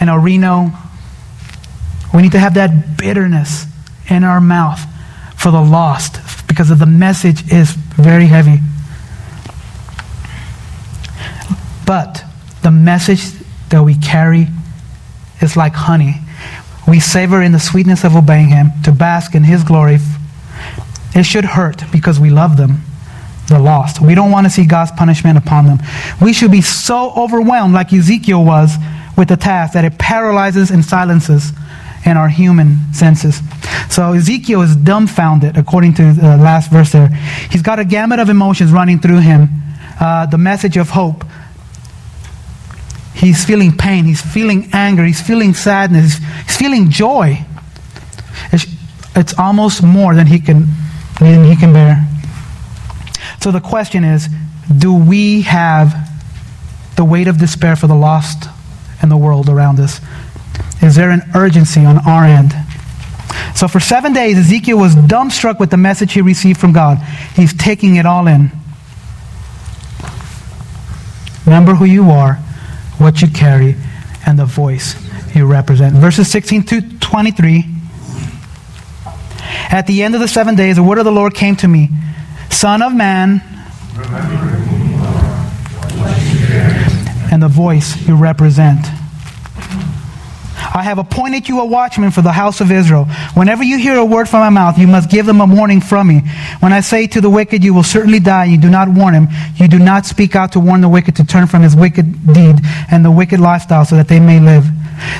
in 0.00 0.08
El 0.08 0.18
Reno, 0.18 0.70
we 2.12 2.22
need 2.22 2.32
to 2.32 2.38
have 2.38 2.54
that 2.54 2.96
bitterness 2.96 3.66
in 4.08 4.24
our 4.24 4.40
mouth 4.40 4.80
for 5.36 5.50
the 5.50 5.60
lost, 5.60 6.18
because 6.48 6.70
of 6.70 6.78
the 6.78 6.86
message 6.86 7.52
is 7.52 7.72
very 7.72 8.26
heavy. 8.26 8.58
But 11.86 12.24
the 12.62 12.70
message 12.70 13.32
that 13.68 13.82
we 13.82 13.94
carry 13.94 14.48
is 15.40 15.56
like 15.56 15.74
honey. 15.74 16.16
We 16.88 17.00
savor 17.00 17.42
in 17.42 17.52
the 17.52 17.58
sweetness 17.58 18.04
of 18.04 18.16
obeying 18.16 18.48
Him 18.48 18.70
to 18.84 18.92
bask 18.92 19.34
in 19.34 19.44
His 19.44 19.64
glory. 19.64 19.98
It 21.14 21.24
should 21.24 21.44
hurt 21.44 21.82
because 21.92 22.18
we 22.18 22.30
love 22.30 22.56
them, 22.56 22.82
the 23.48 23.58
lost. 23.58 24.00
We 24.00 24.14
don't 24.14 24.30
want 24.30 24.46
to 24.46 24.50
see 24.50 24.66
God's 24.66 24.90
punishment 24.92 25.38
upon 25.38 25.66
them. 25.66 25.78
We 26.20 26.32
should 26.32 26.50
be 26.50 26.60
so 26.62 27.12
overwhelmed, 27.16 27.74
like 27.74 27.92
Ezekiel 27.92 28.44
was, 28.44 28.74
with 29.16 29.28
the 29.28 29.36
task 29.36 29.74
that 29.74 29.84
it 29.84 29.98
paralyzes 29.98 30.70
and 30.70 30.84
silences 30.84 31.52
in 32.04 32.16
our 32.16 32.28
human 32.28 32.92
senses. 32.92 33.40
So 33.88 34.12
Ezekiel 34.12 34.62
is 34.62 34.74
dumbfounded, 34.76 35.56
according 35.56 35.94
to 35.94 36.12
the 36.12 36.36
last 36.36 36.70
verse 36.70 36.92
there. 36.92 37.08
He's 37.50 37.62
got 37.62 37.78
a 37.78 37.84
gamut 37.84 38.18
of 38.18 38.28
emotions 38.28 38.72
running 38.72 38.98
through 38.98 39.20
him. 39.20 39.48
Uh, 40.00 40.26
the 40.26 40.38
message 40.38 40.76
of 40.76 40.90
hope, 40.90 41.24
He's 43.14 43.44
feeling 43.44 43.76
pain. 43.76 44.04
He's 44.04 44.20
feeling 44.20 44.68
anger. 44.72 45.04
He's 45.04 45.22
feeling 45.22 45.54
sadness. 45.54 46.18
He's 46.46 46.56
feeling 46.56 46.90
joy. 46.90 47.46
It's, 48.52 48.66
it's 49.14 49.38
almost 49.38 49.82
more 49.82 50.14
than 50.14 50.26
he 50.26 50.40
can 50.40 50.66
than 51.20 51.44
he 51.44 51.56
can 51.56 51.72
bear. 51.72 52.06
So 53.40 53.50
the 53.50 53.60
question 53.60 54.04
is, 54.04 54.28
do 54.78 54.94
we 54.94 55.42
have 55.42 56.10
the 56.96 57.04
weight 57.04 57.28
of 57.28 57.38
despair 57.38 57.76
for 57.76 57.86
the 57.86 57.94
lost 57.94 58.48
and 59.02 59.10
the 59.10 59.16
world 59.16 59.48
around 59.48 59.80
us? 59.80 60.00
Is 60.82 60.96
there 60.96 61.10
an 61.10 61.22
urgency 61.34 61.84
on 61.84 61.98
our 62.06 62.24
end? 62.24 62.54
So 63.54 63.68
for 63.68 63.80
seven 63.80 64.12
days, 64.12 64.38
Ezekiel 64.38 64.78
was 64.78 64.94
dumbstruck 64.94 65.60
with 65.60 65.70
the 65.70 65.76
message 65.76 66.12
he 66.12 66.20
received 66.20 66.60
from 66.60 66.72
God. 66.72 66.98
He's 67.36 67.54
taking 67.54 67.96
it 67.96 68.06
all 68.06 68.26
in. 68.26 68.50
Remember 71.46 71.74
who 71.74 71.84
you 71.84 72.10
are 72.10 72.38
what 72.98 73.20
you 73.20 73.28
carry, 73.28 73.76
and 74.26 74.38
the 74.38 74.44
voice 74.44 74.94
you 75.34 75.46
represent. 75.46 75.94
Verses 75.94 76.30
16 76.30 76.62
to 76.64 76.98
23. 76.98 77.64
At 79.70 79.86
the 79.86 80.02
end 80.02 80.14
of 80.14 80.20
the 80.20 80.28
seven 80.28 80.54
days, 80.54 80.76
the 80.76 80.82
word 80.82 80.98
of 80.98 81.04
the 81.04 81.12
Lord 81.12 81.34
came 81.34 81.56
to 81.56 81.68
me 81.68 81.90
Son 82.50 82.82
of 82.82 82.94
man, 82.94 83.42
and 87.32 87.42
the 87.42 87.48
voice 87.48 88.06
you 88.06 88.16
represent. 88.16 88.86
I 90.76 90.82
have 90.82 90.98
appointed 90.98 91.48
you 91.48 91.60
a 91.60 91.64
watchman 91.64 92.10
for 92.10 92.20
the 92.20 92.32
house 92.32 92.60
of 92.60 92.72
Israel. 92.72 93.04
Whenever 93.34 93.62
you 93.62 93.78
hear 93.78 93.96
a 93.96 94.04
word 94.04 94.28
from 94.28 94.40
my 94.40 94.48
mouth, 94.50 94.76
you 94.76 94.88
must 94.88 95.08
give 95.08 95.24
them 95.24 95.40
a 95.40 95.46
warning 95.46 95.80
from 95.80 96.08
me. 96.08 96.22
When 96.58 96.72
I 96.72 96.80
say 96.80 97.06
to 97.06 97.20
the 97.20 97.30
wicked, 97.30 97.62
you 97.62 97.72
will 97.72 97.84
certainly 97.84 98.18
die, 98.18 98.46
you 98.46 98.58
do 98.58 98.68
not 98.68 98.88
warn 98.88 99.14
him. 99.14 99.28
You 99.54 99.68
do 99.68 99.78
not 99.78 100.04
speak 100.04 100.34
out 100.34 100.50
to 100.52 100.60
warn 100.60 100.80
the 100.80 100.88
wicked 100.88 101.14
to 101.16 101.24
turn 101.24 101.46
from 101.46 101.62
his 101.62 101.76
wicked 101.76 102.34
deed 102.34 102.56
and 102.90 103.04
the 103.04 103.10
wicked 103.12 103.38
lifestyle 103.38 103.84
so 103.84 103.94
that 103.94 104.08
they 104.08 104.18
may 104.18 104.40
live. 104.40 104.64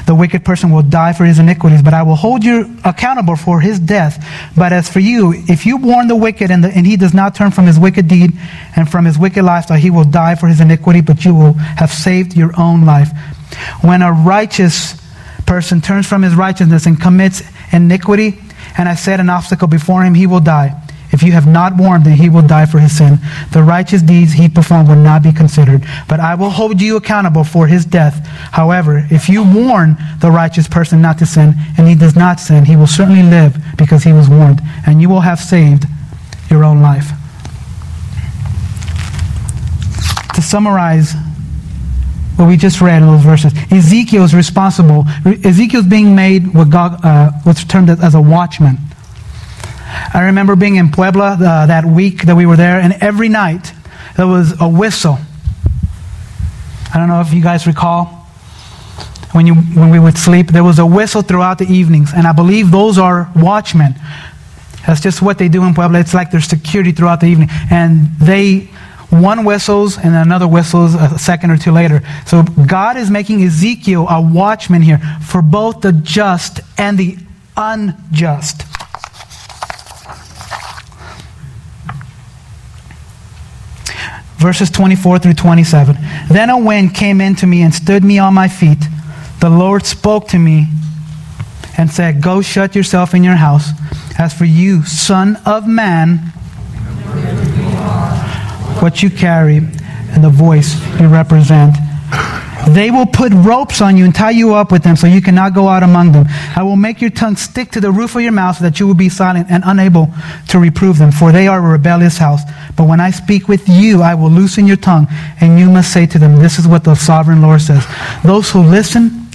The 0.07 0.15
wicked 0.17 0.45
person 0.45 0.71
will 0.71 0.83
die 0.83 1.13
for 1.13 1.25
his 1.25 1.39
iniquities, 1.39 1.83
but 1.83 1.95
I 1.95 2.03
will 2.03 2.17
hold 2.17 2.43
you 2.43 2.77
accountable 2.85 3.37
for 3.37 3.61
his 3.61 3.79
death. 3.79 4.27
But 4.57 4.73
as 4.73 4.89
for 4.89 4.99
you, 4.99 5.35
if 5.47 5.67
you 5.67 5.77
warn 5.77 6.09
the 6.09 6.17
wicked 6.17 6.51
and, 6.51 6.65
the, 6.65 6.69
and 6.69 6.85
he 6.85 6.97
does 6.97 7.15
not 7.15 7.37
turn 7.37 7.53
from 7.53 7.67
his 7.67 7.79
wicked 7.79 8.09
deed 8.09 8.33
and 8.75 8.91
from 8.91 9.05
his 9.05 9.17
wicked 9.19 9.45
lifestyle, 9.45 9.79
he 9.79 9.91
will 9.91 10.05
die 10.05 10.35
for 10.35 10.49
his 10.49 10.61
iniquity, 10.61 11.01
but 11.01 11.25
you 11.25 11.33
will 11.33 11.53
have 11.53 11.93
saved 11.93 12.37
your 12.37 12.59
own 12.59 12.85
life. 12.85 13.11
When 13.83 14.03
a 14.03 14.13
righteous 14.13 15.04
person 15.55 15.81
turns 15.81 16.05
from 16.05 16.23
his 16.23 16.35
righteousness 16.35 16.85
and 16.85 17.01
commits 17.01 17.41
iniquity, 17.71 18.37
and 18.77 18.89
I 18.89 18.97
set 18.97 19.21
an 19.21 19.31
obstacle 19.31 19.69
before 19.69 20.03
him, 20.03 20.13
he 20.13 20.27
will 20.27 20.41
die. 20.41 20.75
If 21.13 21.23
you 21.23 21.31
have 21.31 21.47
not 21.47 21.77
warned 21.77 22.07
him, 22.07 22.19
he 22.19 22.29
will 22.29 22.43
die 22.43 22.67
for 22.67 22.81
his 22.81 22.99
sin. 22.99 23.21
The 23.53 23.63
righteous 23.63 24.03
deeds 24.03 24.33
he 24.33 24.49
performed 24.49 24.89
will 24.89 24.97
not 24.97 25.23
be 25.23 25.31
considered, 25.31 25.87
but 26.09 26.19
I 26.19 26.35
will 26.35 26.51
hold 26.51 26.83
you 26.83 26.97
accountable 26.97 27.45
for 27.45 27.69
his 27.69 27.85
death. 27.85 28.27
However, 28.51 29.07
if 29.13 29.29
you 29.29 29.45
warn 29.45 29.97
the 30.19 30.33
righteous 30.33 30.67
person 30.67 31.01
not 31.01 31.19
to 31.19 31.27
sin, 31.27 31.55
and 31.79 31.87
he 31.87 31.95
does 31.95 32.17
not 32.17 32.41
sin, 32.41 32.65
he 32.65 32.75
will 32.75 32.89
certainly 32.89 33.23
live 33.23 33.57
because 33.79 34.03
he 34.03 34.13
was 34.13 34.29
warned, 34.29 34.61
and 34.89 35.01
you 35.01 35.09
will 35.09 35.21
have 35.21 35.39
saved 35.39 35.85
your 36.51 36.65
own 36.65 36.83
life. 36.83 37.13
To 40.35 40.43
summarize 40.43 41.15
what 42.37 42.49
we 42.49 42.57
just 42.57 42.81
read 42.81 43.03
in 43.03 43.09
those 43.09 43.23
verses. 43.23 43.53
Ezekiel 43.71 44.25
is 44.25 44.35
responsible. 44.35 45.05
Ezekiel's 45.25 45.87
being 45.87 46.15
made 46.15 46.55
what 46.55 46.71
God, 46.71 47.05
uh, 47.05 47.31
what's 47.45 47.65
termed 47.65 47.91
as 47.91 48.15
a 48.15 48.21
watchman. 48.21 48.79
I 50.13 50.25
remember 50.25 50.57
being 50.57 50.77
in 50.77 50.91
Puebla 50.91 51.37
uh, 51.41 51.67
that 51.67 51.85
week 51.85 52.23
that 52.23 52.37
we 52.37 52.47
were 52.47 52.57
there, 52.57 52.81
and 52.81 52.95
every 53.01 53.29
night 53.29 53.73
there 54.17 54.27
was 54.27 54.61
a 54.61 54.69
whistle. 54.69 55.19
I 56.93 56.99
don't 56.99 57.09
know 57.09 57.21
if 57.21 57.33
you 57.33 57.43
guys 57.43 57.67
recall 57.67 58.07
when, 59.33 59.47
you, 59.47 59.55
when 59.55 59.91
we 59.91 59.99
would 59.99 60.17
sleep, 60.17 60.49
there 60.49 60.63
was 60.63 60.79
a 60.79 60.87
whistle 60.87 61.23
throughout 61.23 61.59
the 61.59 61.67
evenings, 61.67 62.13
and 62.15 62.27
I 62.27 62.33
believe 62.33 62.71
those 62.71 62.99
are 62.99 63.31
watchmen. 63.35 63.97
That's 64.87 65.01
just 65.01 65.23
what 65.23 65.39
they 65.39 65.49
do 65.49 65.65
in 65.65 65.75
Puebla. 65.75 65.99
It's 65.99 66.15
like 66.15 66.31
their 66.31 66.41
security 66.41 66.93
throughout 66.93 67.21
the 67.21 67.27
evening. 67.27 67.49
And 67.71 68.11
they 68.19 68.69
one 69.21 69.45
whistles 69.45 69.97
and 69.97 70.15
another 70.15 70.49
whistles 70.49 70.95
a 70.95 71.19
second 71.19 71.51
or 71.51 71.57
two 71.57 71.73
later. 71.73 72.03
So 72.27 72.43
God 72.43 72.97
is 72.97 73.11
making 73.11 73.43
Ezekiel 73.43 74.07
a 74.09 74.21
watchman 74.21 74.83
here 74.83 74.99
for 75.23 75.43
both 75.43 75.81
the 75.81 75.93
just 75.93 76.61
and 76.79 76.99
the 76.99 77.17
unjust. 77.57 78.63
Verses 84.37 84.71
24 84.71 85.21
through 85.21 85.35
27. 85.35 85.97
Then 86.29 86.51
a 86.51 86.59
wind 86.59 86.95
came 86.95 87.21
into 87.21 87.47
me 87.47 87.63
and 87.63 87.73
stood 87.73 88.05
me 88.05 88.19
on 88.19 88.35
my 88.35 88.49
feet. 88.49 88.79
The 89.41 89.49
Lord 89.49 89.87
spoke 89.87 90.29
to 90.29 90.39
me 90.39 90.67
and 91.79 91.91
said, 91.91 92.23
Go 92.23 92.43
shut 92.43 92.75
yourself 92.75 93.15
in 93.15 93.25
your 93.25 93.37
house. 93.37 93.71
As 94.19 94.35
for 94.35 94.45
you, 94.45 94.85
son 94.85 95.39
of 95.47 95.67
man, 95.67 96.33
what 98.81 99.03
you 99.03 99.11
carry 99.11 99.59
and 99.59 100.23
the 100.23 100.31
voice 100.31 100.75
you 101.01 101.09
represent. 101.09 101.77
They 102.69 102.91
will 102.91 103.07
put 103.07 103.33
ropes 103.35 103.83
on 103.83 103.97
you 103.99 104.05
and 104.07 104.15
tie 104.15 104.31
you 104.31 104.55
up 104.55 104.73
with 104.73 104.83
them 104.83 104.97
so 104.97 105.07
you 105.07 105.21
cannot 105.21 105.55
go 105.55 105.69
out 105.69 105.83
among 105.83 106.13
them. 106.13 106.25
I 106.57 106.63
will 106.63 106.77
make 106.77 107.01
your 107.01 107.11
tongue 107.11 107.37
stick 107.37 107.71
to 107.73 107.81
the 107.81 107.91
roof 107.91 108.17
of 108.17 108.23
your 108.23 108.33
mouth 108.33 108.57
so 108.57 108.65
that 108.65 108.81
you 108.81 108.87
will 108.87 108.95
be 108.95 109.11
silent 109.11 109.49
and 109.51 109.63
unable 109.67 110.09
to 110.49 110.59
reprove 110.59 110.97
them, 110.97 111.13
for 111.13 111.31
they 111.31 111.47
are 111.47 111.59
a 111.59 111.73
rebellious 111.73 112.17
house. 112.17 112.41
But 112.75 112.89
when 112.89 113.01
I 113.01 113.11
speak 113.11 113.49
with 113.49 113.69
you, 113.69 114.01
I 114.01 114.15
will 114.15 114.31
loosen 114.31 114.67
your 114.67 114.79
tongue, 114.79 115.09
and 115.41 115.59
you 115.59 115.69
must 115.71 115.93
say 115.93 116.07
to 116.07 116.19
them, 116.19 116.37
This 116.37 116.59
is 116.59 116.67
what 116.67 116.85
the 116.85 116.95
sovereign 116.95 117.43
Lord 117.43 117.61
says. 117.61 117.87
Those 118.25 118.51
who 118.51 118.63
listen 118.63 119.29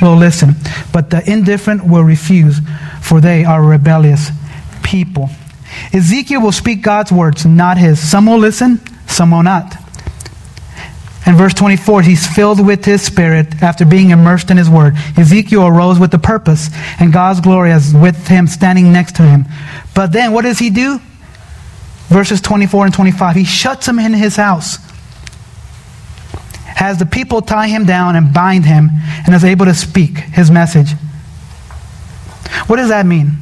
will 0.00 0.16
listen, 0.16 0.54
but 0.92 1.08
the 1.08 1.22
indifferent 1.30 1.86
will 1.86 2.02
refuse, 2.02 2.58
for 3.00 3.20
they 3.20 3.44
are 3.44 3.62
rebellious 3.62 4.30
people. 4.82 5.30
Ezekiel 5.92 6.40
will 6.40 6.52
speak 6.52 6.82
God's 6.82 7.12
words, 7.12 7.44
not 7.46 7.78
his. 7.78 7.98
Some 7.98 8.26
will 8.26 8.38
listen, 8.38 8.80
some 9.06 9.30
will 9.30 9.42
not. 9.42 9.76
In 11.24 11.36
verse 11.36 11.54
24, 11.54 12.02
he's 12.02 12.26
filled 12.26 12.64
with 12.64 12.84
his 12.84 13.00
spirit 13.00 13.62
after 13.62 13.84
being 13.84 14.10
immersed 14.10 14.50
in 14.50 14.56
his 14.56 14.68
word. 14.68 14.94
Ezekiel 15.16 15.66
arose 15.66 15.98
with 15.98 16.12
a 16.14 16.18
purpose, 16.18 16.68
and 16.98 17.12
God's 17.12 17.40
glory 17.40 17.70
is 17.70 17.94
with 17.94 18.26
him, 18.26 18.48
standing 18.48 18.92
next 18.92 19.16
to 19.16 19.22
him. 19.22 19.44
But 19.94 20.10
then, 20.10 20.32
what 20.32 20.42
does 20.42 20.58
he 20.58 20.70
do? 20.70 21.00
Verses 22.08 22.40
24 22.40 22.86
and 22.86 22.94
25, 22.94 23.36
he 23.36 23.44
shuts 23.44 23.86
him 23.86 24.00
in 24.00 24.12
his 24.12 24.34
house, 24.34 24.78
has 26.66 26.98
the 26.98 27.06
people 27.06 27.40
tie 27.40 27.68
him 27.68 27.86
down 27.86 28.16
and 28.16 28.34
bind 28.34 28.66
him, 28.66 28.90
and 29.24 29.34
is 29.34 29.44
able 29.44 29.66
to 29.66 29.74
speak 29.74 30.18
his 30.18 30.50
message. 30.50 30.92
What 32.66 32.76
does 32.76 32.88
that 32.88 33.06
mean? 33.06 33.32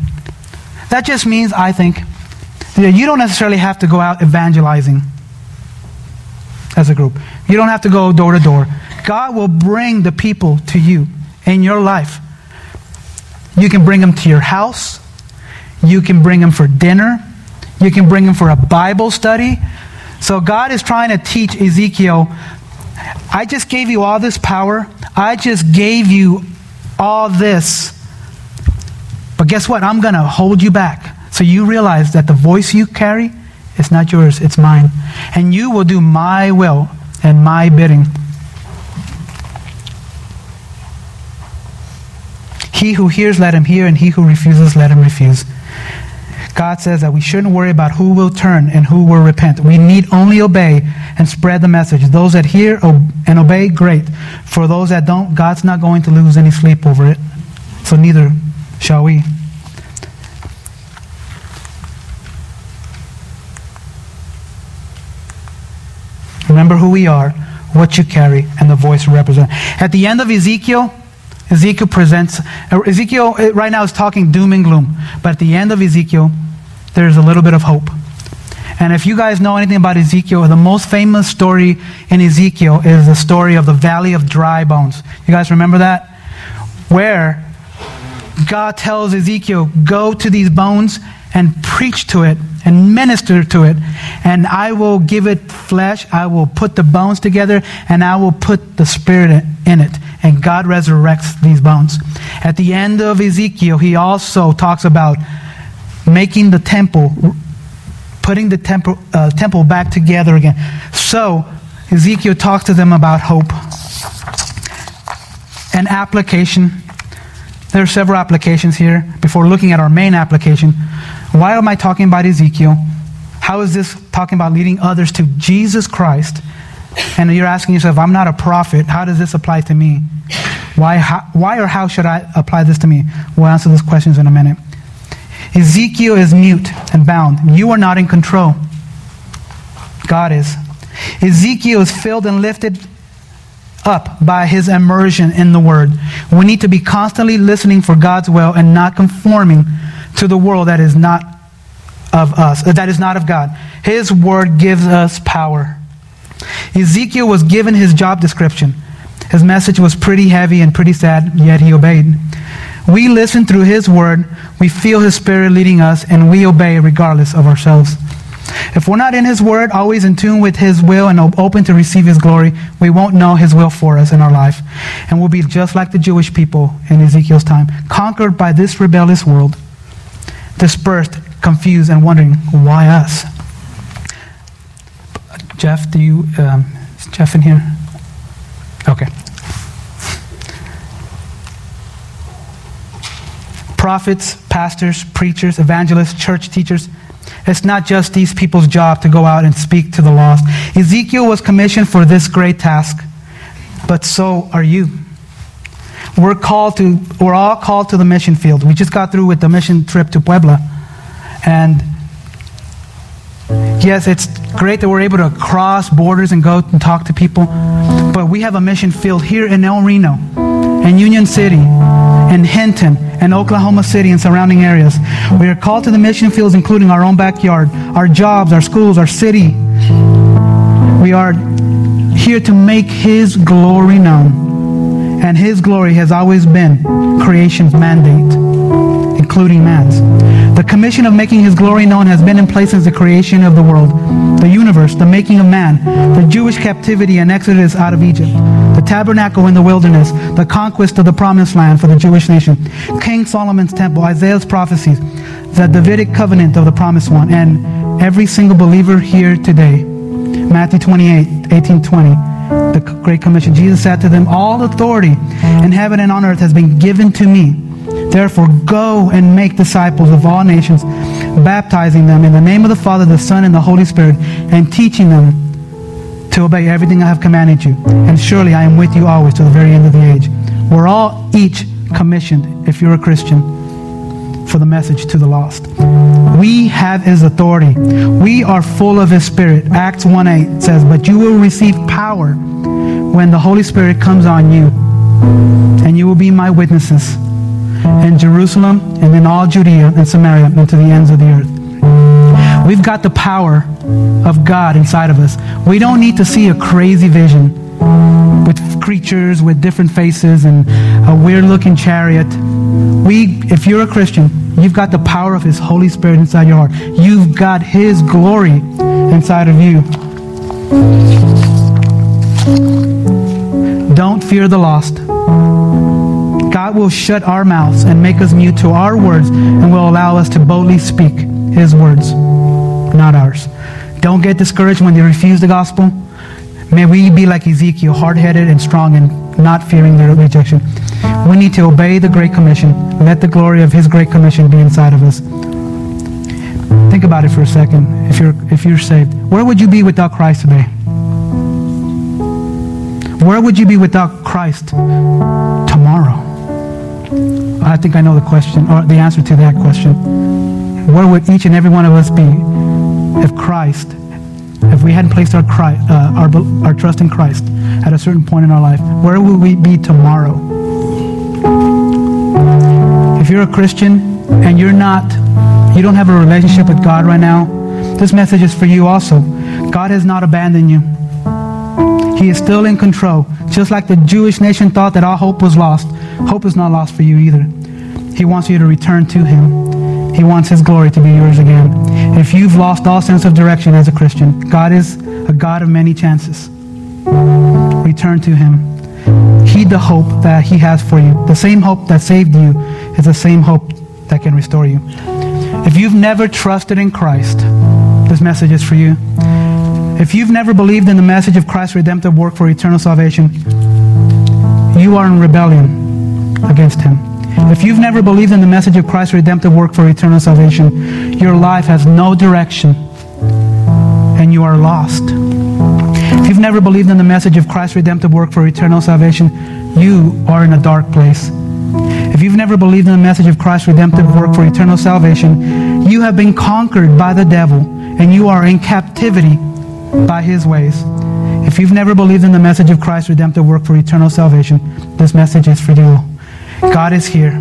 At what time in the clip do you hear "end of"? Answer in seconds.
70.07-70.31, 75.55-75.81, 102.75-103.21, 279.73-279.93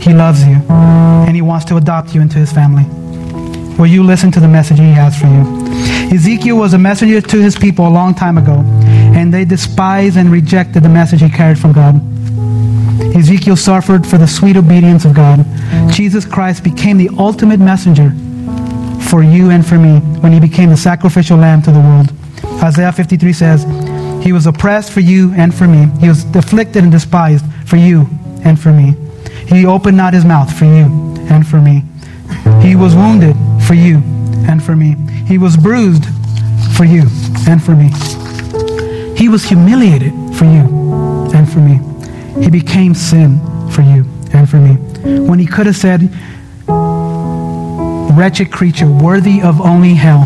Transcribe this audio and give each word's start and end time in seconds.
He 0.00 0.12
loves 0.12 0.46
you, 0.46 0.56
and 0.68 1.34
He 1.34 1.42
wants 1.42 1.64
to 1.66 1.76
adopt 1.76 2.14
you 2.14 2.20
into 2.20 2.38
His 2.38 2.52
family. 2.52 2.84
Will 3.78 3.86
you 3.86 4.02
listen 4.02 4.30
to 4.32 4.40
the 4.40 4.48
message 4.48 4.78
He 4.78 4.92
has 4.92 5.18
for 5.18 5.26
you? 5.26 5.62
Ezekiel 6.12 6.58
was 6.58 6.74
a 6.74 6.78
messenger 6.78 7.22
to 7.22 7.40
his 7.40 7.56
people 7.56 7.88
a 7.88 7.88
long 7.88 8.14
time 8.14 8.36
ago, 8.36 8.62
and 9.16 9.32
they 9.32 9.46
despised 9.46 10.18
and 10.18 10.30
rejected 10.30 10.82
the 10.82 10.88
message 10.88 11.22
he 11.22 11.30
carried 11.30 11.58
from 11.58 11.72
God. 11.72 11.94
Ezekiel 13.16 13.56
suffered 13.56 14.06
for 14.06 14.18
the 14.18 14.26
sweet 14.26 14.56
obedience 14.56 15.06
of 15.06 15.14
God. 15.14 15.44
Jesus 15.90 16.26
Christ 16.26 16.64
became 16.64 16.98
the 16.98 17.08
ultimate 17.16 17.60
messenger 17.60 18.10
for 19.08 19.22
you 19.22 19.50
and 19.50 19.66
for 19.66 19.78
me 19.78 20.00
when 20.20 20.32
he 20.32 20.40
became 20.40 20.68
the 20.68 20.76
sacrificial 20.76 21.38
lamb 21.38 21.62
to 21.62 21.72
the 21.72 21.80
world. 21.80 22.12
Isaiah 22.62 22.92
53 22.92 23.32
says, 23.32 23.64
He 24.22 24.32
was 24.32 24.46
oppressed 24.46 24.92
for 24.92 25.00
you 25.00 25.32
and 25.34 25.54
for 25.54 25.66
me. 25.66 25.88
He 26.00 26.08
was 26.08 26.24
afflicted 26.36 26.84
and 26.84 26.92
despised 26.92 27.44
for 27.66 27.76
you 27.76 28.08
and 28.44 28.58
for 28.58 28.72
me. 28.72 28.94
He 29.48 29.66
opened 29.66 29.96
not 29.96 30.14
his 30.14 30.24
mouth 30.24 30.56
for 30.56 30.64
you 30.64 30.84
and 31.28 31.46
for 31.46 31.60
me. 31.60 31.82
He 32.60 32.76
was 32.76 32.94
wounded 32.94 33.36
for 33.66 33.74
you 33.74 33.96
and 34.48 34.62
for 34.62 34.76
me. 34.76 34.96
He 35.26 35.38
was 35.38 35.56
bruised 35.56 36.04
for 36.76 36.84
you 36.84 37.02
and 37.48 37.62
for 37.62 37.74
me. 37.74 37.90
He 39.16 39.28
was 39.28 39.44
humiliated 39.44 40.12
for 40.36 40.44
you 40.44 41.30
and 41.34 41.50
for 41.50 41.58
me. 41.58 41.80
He 42.42 42.50
became 42.50 42.94
sin 42.94 43.40
for 43.70 43.82
you 43.82 44.06
and 44.32 44.48
for 44.48 44.56
me. 44.56 44.74
When 45.26 45.38
he 45.38 45.46
could 45.46 45.66
have 45.66 45.76
said, 45.76 46.08
wretched 48.16 48.52
creature, 48.52 48.88
worthy 48.88 49.42
of 49.42 49.60
only 49.60 49.94
hell, 49.94 50.24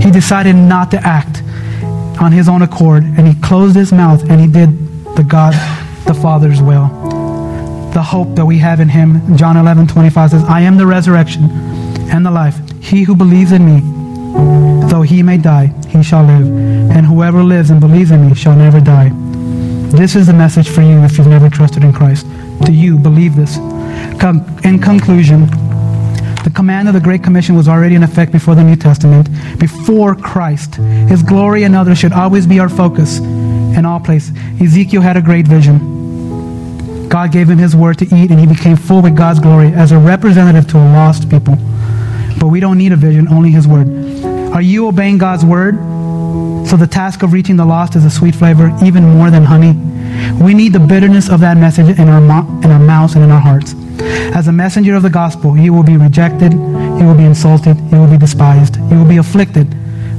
he 0.00 0.10
decided 0.10 0.56
not 0.56 0.90
to 0.90 1.06
act 1.06 1.37
on 2.20 2.32
his 2.32 2.48
own 2.48 2.62
accord 2.62 3.04
and 3.04 3.26
he 3.26 3.34
closed 3.40 3.76
his 3.76 3.92
mouth 3.92 4.22
and 4.30 4.40
he 4.40 4.46
did 4.46 4.70
the 5.16 5.24
God 5.24 5.54
the 6.06 6.14
Father's 6.14 6.60
will. 6.60 6.88
The 7.92 8.02
hope 8.02 8.34
that 8.36 8.46
we 8.46 8.58
have 8.58 8.80
in 8.80 8.88
him, 8.88 9.36
John 9.36 9.56
11, 9.56 9.88
25 9.88 10.30
says, 10.30 10.44
I 10.44 10.60
am 10.60 10.76
the 10.76 10.86
resurrection 10.86 11.44
and 12.10 12.24
the 12.24 12.30
life. 12.30 12.58
He 12.80 13.02
who 13.02 13.14
believes 13.14 13.52
in 13.52 13.64
me, 13.64 13.80
though 14.88 15.02
he 15.02 15.22
may 15.22 15.38
die, 15.38 15.72
he 15.88 16.02
shall 16.02 16.24
live. 16.24 16.46
And 16.90 17.06
whoever 17.06 17.42
lives 17.42 17.70
and 17.70 17.80
believes 17.80 18.10
in 18.10 18.28
me 18.28 18.34
shall 18.34 18.56
never 18.56 18.80
die. 18.80 19.10
This 19.90 20.16
is 20.16 20.26
the 20.26 20.34
message 20.34 20.68
for 20.68 20.82
you 20.82 21.02
if 21.02 21.18
you've 21.18 21.26
never 21.26 21.48
trusted 21.48 21.84
in 21.84 21.92
Christ. 21.92 22.26
Do 22.64 22.72
you 22.72 22.98
believe 22.98 23.36
this? 23.36 23.56
Come, 24.20 24.44
in 24.64 24.78
conclusion, 24.78 25.48
the 26.48 26.54
command 26.54 26.88
of 26.88 26.94
the 26.94 27.00
Great 27.00 27.22
Commission 27.22 27.56
was 27.56 27.68
already 27.68 27.94
in 27.94 28.02
effect 28.02 28.32
before 28.32 28.54
the 28.54 28.64
New 28.64 28.74
Testament, 28.74 29.28
before 29.58 30.14
Christ. 30.14 30.76
His 30.76 31.22
glory 31.22 31.64
and 31.64 31.76
others 31.76 31.98
should 31.98 32.14
always 32.14 32.46
be 32.46 32.58
our 32.58 32.70
focus 32.70 33.18
in 33.18 33.84
all 33.84 34.00
places. 34.00 34.34
Ezekiel 34.58 35.02
had 35.02 35.18
a 35.18 35.20
great 35.20 35.46
vision. 35.46 37.08
God 37.10 37.32
gave 37.32 37.50
him 37.50 37.58
his 37.58 37.76
word 37.76 37.98
to 37.98 38.06
eat, 38.06 38.30
and 38.30 38.40
he 38.40 38.46
became 38.46 38.76
full 38.76 39.02
with 39.02 39.14
God's 39.14 39.40
glory 39.40 39.74
as 39.74 39.92
a 39.92 39.98
representative 39.98 40.66
to 40.68 40.78
a 40.78 40.88
lost 40.94 41.28
people. 41.28 41.54
But 42.40 42.46
we 42.46 42.60
don't 42.60 42.78
need 42.78 42.92
a 42.92 42.96
vision, 42.96 43.28
only 43.28 43.50
his 43.50 43.68
word. 43.68 43.86
Are 44.54 44.62
you 44.62 44.88
obeying 44.88 45.18
God's 45.18 45.44
word? 45.44 45.74
So 46.66 46.78
the 46.78 46.88
task 46.90 47.22
of 47.22 47.34
reaching 47.34 47.56
the 47.56 47.66
lost 47.66 47.94
is 47.94 48.06
a 48.06 48.10
sweet 48.10 48.34
flavor, 48.34 48.74
even 48.82 49.04
more 49.04 49.30
than 49.30 49.44
honey. 49.44 49.74
We 50.42 50.54
need 50.54 50.72
the 50.72 50.80
bitterness 50.80 51.28
of 51.28 51.40
that 51.40 51.58
message 51.58 51.98
in 51.98 52.08
our, 52.08 52.22
in 52.64 52.70
our 52.70 52.78
mouths 52.78 53.16
and 53.16 53.22
in 53.22 53.30
our 53.30 53.40
hearts. 53.40 53.74
As 54.34 54.48
a 54.48 54.52
messenger 54.52 54.94
of 54.94 55.02
the 55.02 55.10
gospel, 55.10 55.56
you 55.56 55.72
will 55.72 55.82
be 55.82 55.96
rejected, 55.96 56.52
you 56.52 57.04
will 57.06 57.14
be 57.14 57.24
insulted, 57.24 57.76
you 57.90 57.98
will 57.98 58.10
be 58.10 58.18
despised, 58.18 58.76
you 58.76 58.98
will 58.98 59.08
be 59.08 59.16
afflicted. 59.16 59.66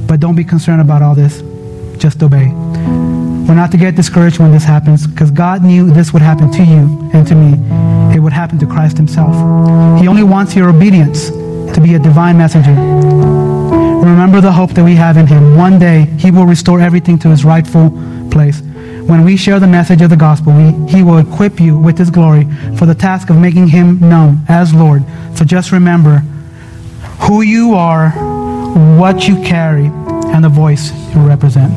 But 0.06 0.20
don't 0.20 0.36
be 0.36 0.44
concerned 0.44 0.80
about 0.80 1.02
all 1.02 1.14
this. 1.14 1.42
Just 1.98 2.22
obey. 2.22 2.48
We're 3.50 3.54
not 3.54 3.70
to 3.72 3.76
get 3.76 3.96
discouraged 3.96 4.38
when 4.38 4.52
this 4.52 4.64
happens 4.64 5.06
because 5.06 5.30
God 5.30 5.64
knew 5.64 5.90
this 5.90 6.12
would 6.12 6.22
happen 6.22 6.50
to 6.52 6.64
you 6.64 7.10
and 7.12 7.26
to 7.26 7.34
me. 7.34 7.58
It 8.14 8.20
would 8.20 8.32
happen 8.32 8.58
to 8.60 8.66
Christ 8.66 8.96
himself. 8.96 9.34
He 10.00 10.06
only 10.08 10.22
wants 10.22 10.54
your 10.54 10.68
obedience 10.68 11.30
to 11.74 11.80
be 11.82 11.94
a 11.94 11.98
divine 11.98 12.38
messenger. 12.38 12.74
Remember 14.00 14.40
the 14.40 14.52
hope 14.52 14.72
that 14.72 14.84
we 14.84 14.94
have 14.94 15.16
in 15.16 15.26
him. 15.26 15.56
One 15.56 15.78
day, 15.78 16.06
he 16.18 16.30
will 16.30 16.46
restore 16.46 16.80
everything 16.80 17.18
to 17.20 17.32
its 17.32 17.44
rightful 17.44 17.90
place. 18.30 18.62
When 19.10 19.24
we 19.24 19.36
share 19.36 19.58
the 19.58 19.66
message 19.66 20.02
of 20.02 20.10
the 20.10 20.16
gospel, 20.16 20.52
we, 20.52 20.70
he 20.88 21.02
will 21.02 21.18
equip 21.18 21.58
you 21.58 21.76
with 21.76 21.98
his 21.98 22.10
glory 22.10 22.46
for 22.76 22.86
the 22.86 22.94
task 22.94 23.28
of 23.28 23.36
making 23.36 23.66
him 23.66 23.98
known 23.98 24.38
as 24.48 24.72
Lord. 24.72 25.02
So 25.34 25.44
just 25.44 25.72
remember 25.72 26.18
who 27.22 27.42
you 27.42 27.74
are, 27.74 28.10
what 29.00 29.26
you 29.26 29.34
carry, 29.42 29.86
and 29.86 30.44
the 30.44 30.48
voice 30.48 30.92
you 31.12 31.26
represent. 31.26 31.72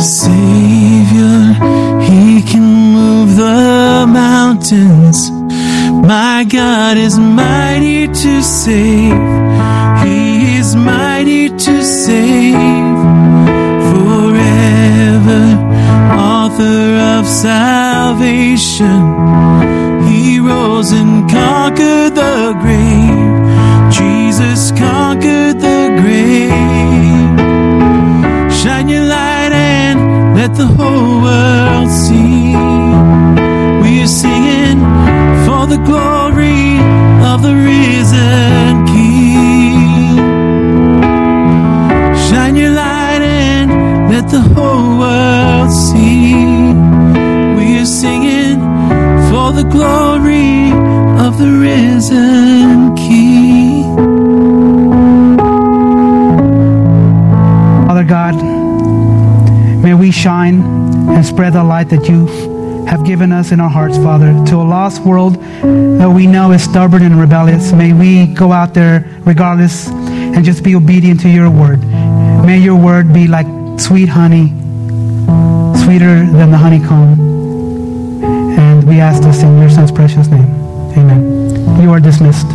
Savior, 0.00 1.54
He 2.04 2.40
can 2.42 2.92
move 2.92 3.34
the 3.34 4.06
mountains. 4.08 5.28
My 6.06 6.46
God 6.48 6.96
is 6.96 7.18
mighty 7.18 8.06
to 8.06 8.42
save. 8.44 9.47
Is 10.68 10.76
mighty 10.76 11.48
to 11.48 11.82
save 11.82 12.98
forever. 13.90 15.44
Author 16.12 16.84
of 17.16 17.26
salvation. 17.26 19.00
He 20.08 20.38
rose 20.40 20.92
and 20.92 21.30
conquered 21.30 22.14
the 22.14 22.52
grave. 22.60 23.36
Jesus 23.98 24.70
conquered 24.72 25.58
the 25.58 25.80
grave. 26.02 27.38
Shine 28.60 28.90
your 28.90 29.06
light 29.06 29.52
and 29.52 30.36
let 30.36 30.54
the 30.54 30.66
whole 30.66 31.07
glory 49.78 50.72
of 51.24 51.38
the 51.38 51.48
risen 51.60 52.96
King. 52.96 53.94
Father 57.86 58.02
God, 58.02 58.34
may 59.80 59.94
we 59.94 60.10
shine 60.10 60.62
and 61.14 61.24
spread 61.24 61.52
the 61.52 61.62
light 61.62 61.90
that 61.90 62.08
you 62.08 62.26
have 62.88 63.04
given 63.04 63.30
us 63.30 63.52
in 63.52 63.60
our 63.60 63.70
hearts, 63.70 63.96
Father, 63.98 64.32
to 64.46 64.56
a 64.56 64.66
lost 64.66 65.02
world 65.02 65.36
that 66.00 66.10
we 66.10 66.26
know 66.26 66.50
is 66.50 66.64
stubborn 66.64 67.04
and 67.04 67.20
rebellious. 67.20 67.72
May 67.72 67.92
we 67.92 68.26
go 68.26 68.50
out 68.50 68.74
there 68.74 69.06
regardless 69.20 69.86
and 69.86 70.44
just 70.44 70.64
be 70.64 70.74
obedient 70.74 71.20
to 71.20 71.28
your 71.28 71.50
word. 71.50 71.80
May 72.44 72.58
your 72.58 72.74
word 72.74 73.12
be 73.12 73.28
like 73.28 73.46
sweet 73.78 74.08
honey, 74.08 74.48
sweeter 75.84 76.26
than 76.26 76.50
the 76.50 76.58
honeycomb. 76.58 77.27
And 78.78 78.86
we 78.86 79.00
ask 79.00 79.20
this 79.24 79.42
in 79.42 79.58
your 79.58 79.70
son's 79.70 79.90
precious 79.90 80.28
name. 80.28 80.44
Amen. 80.96 81.82
You 81.82 81.90
are 81.90 81.98
dismissed. 81.98 82.46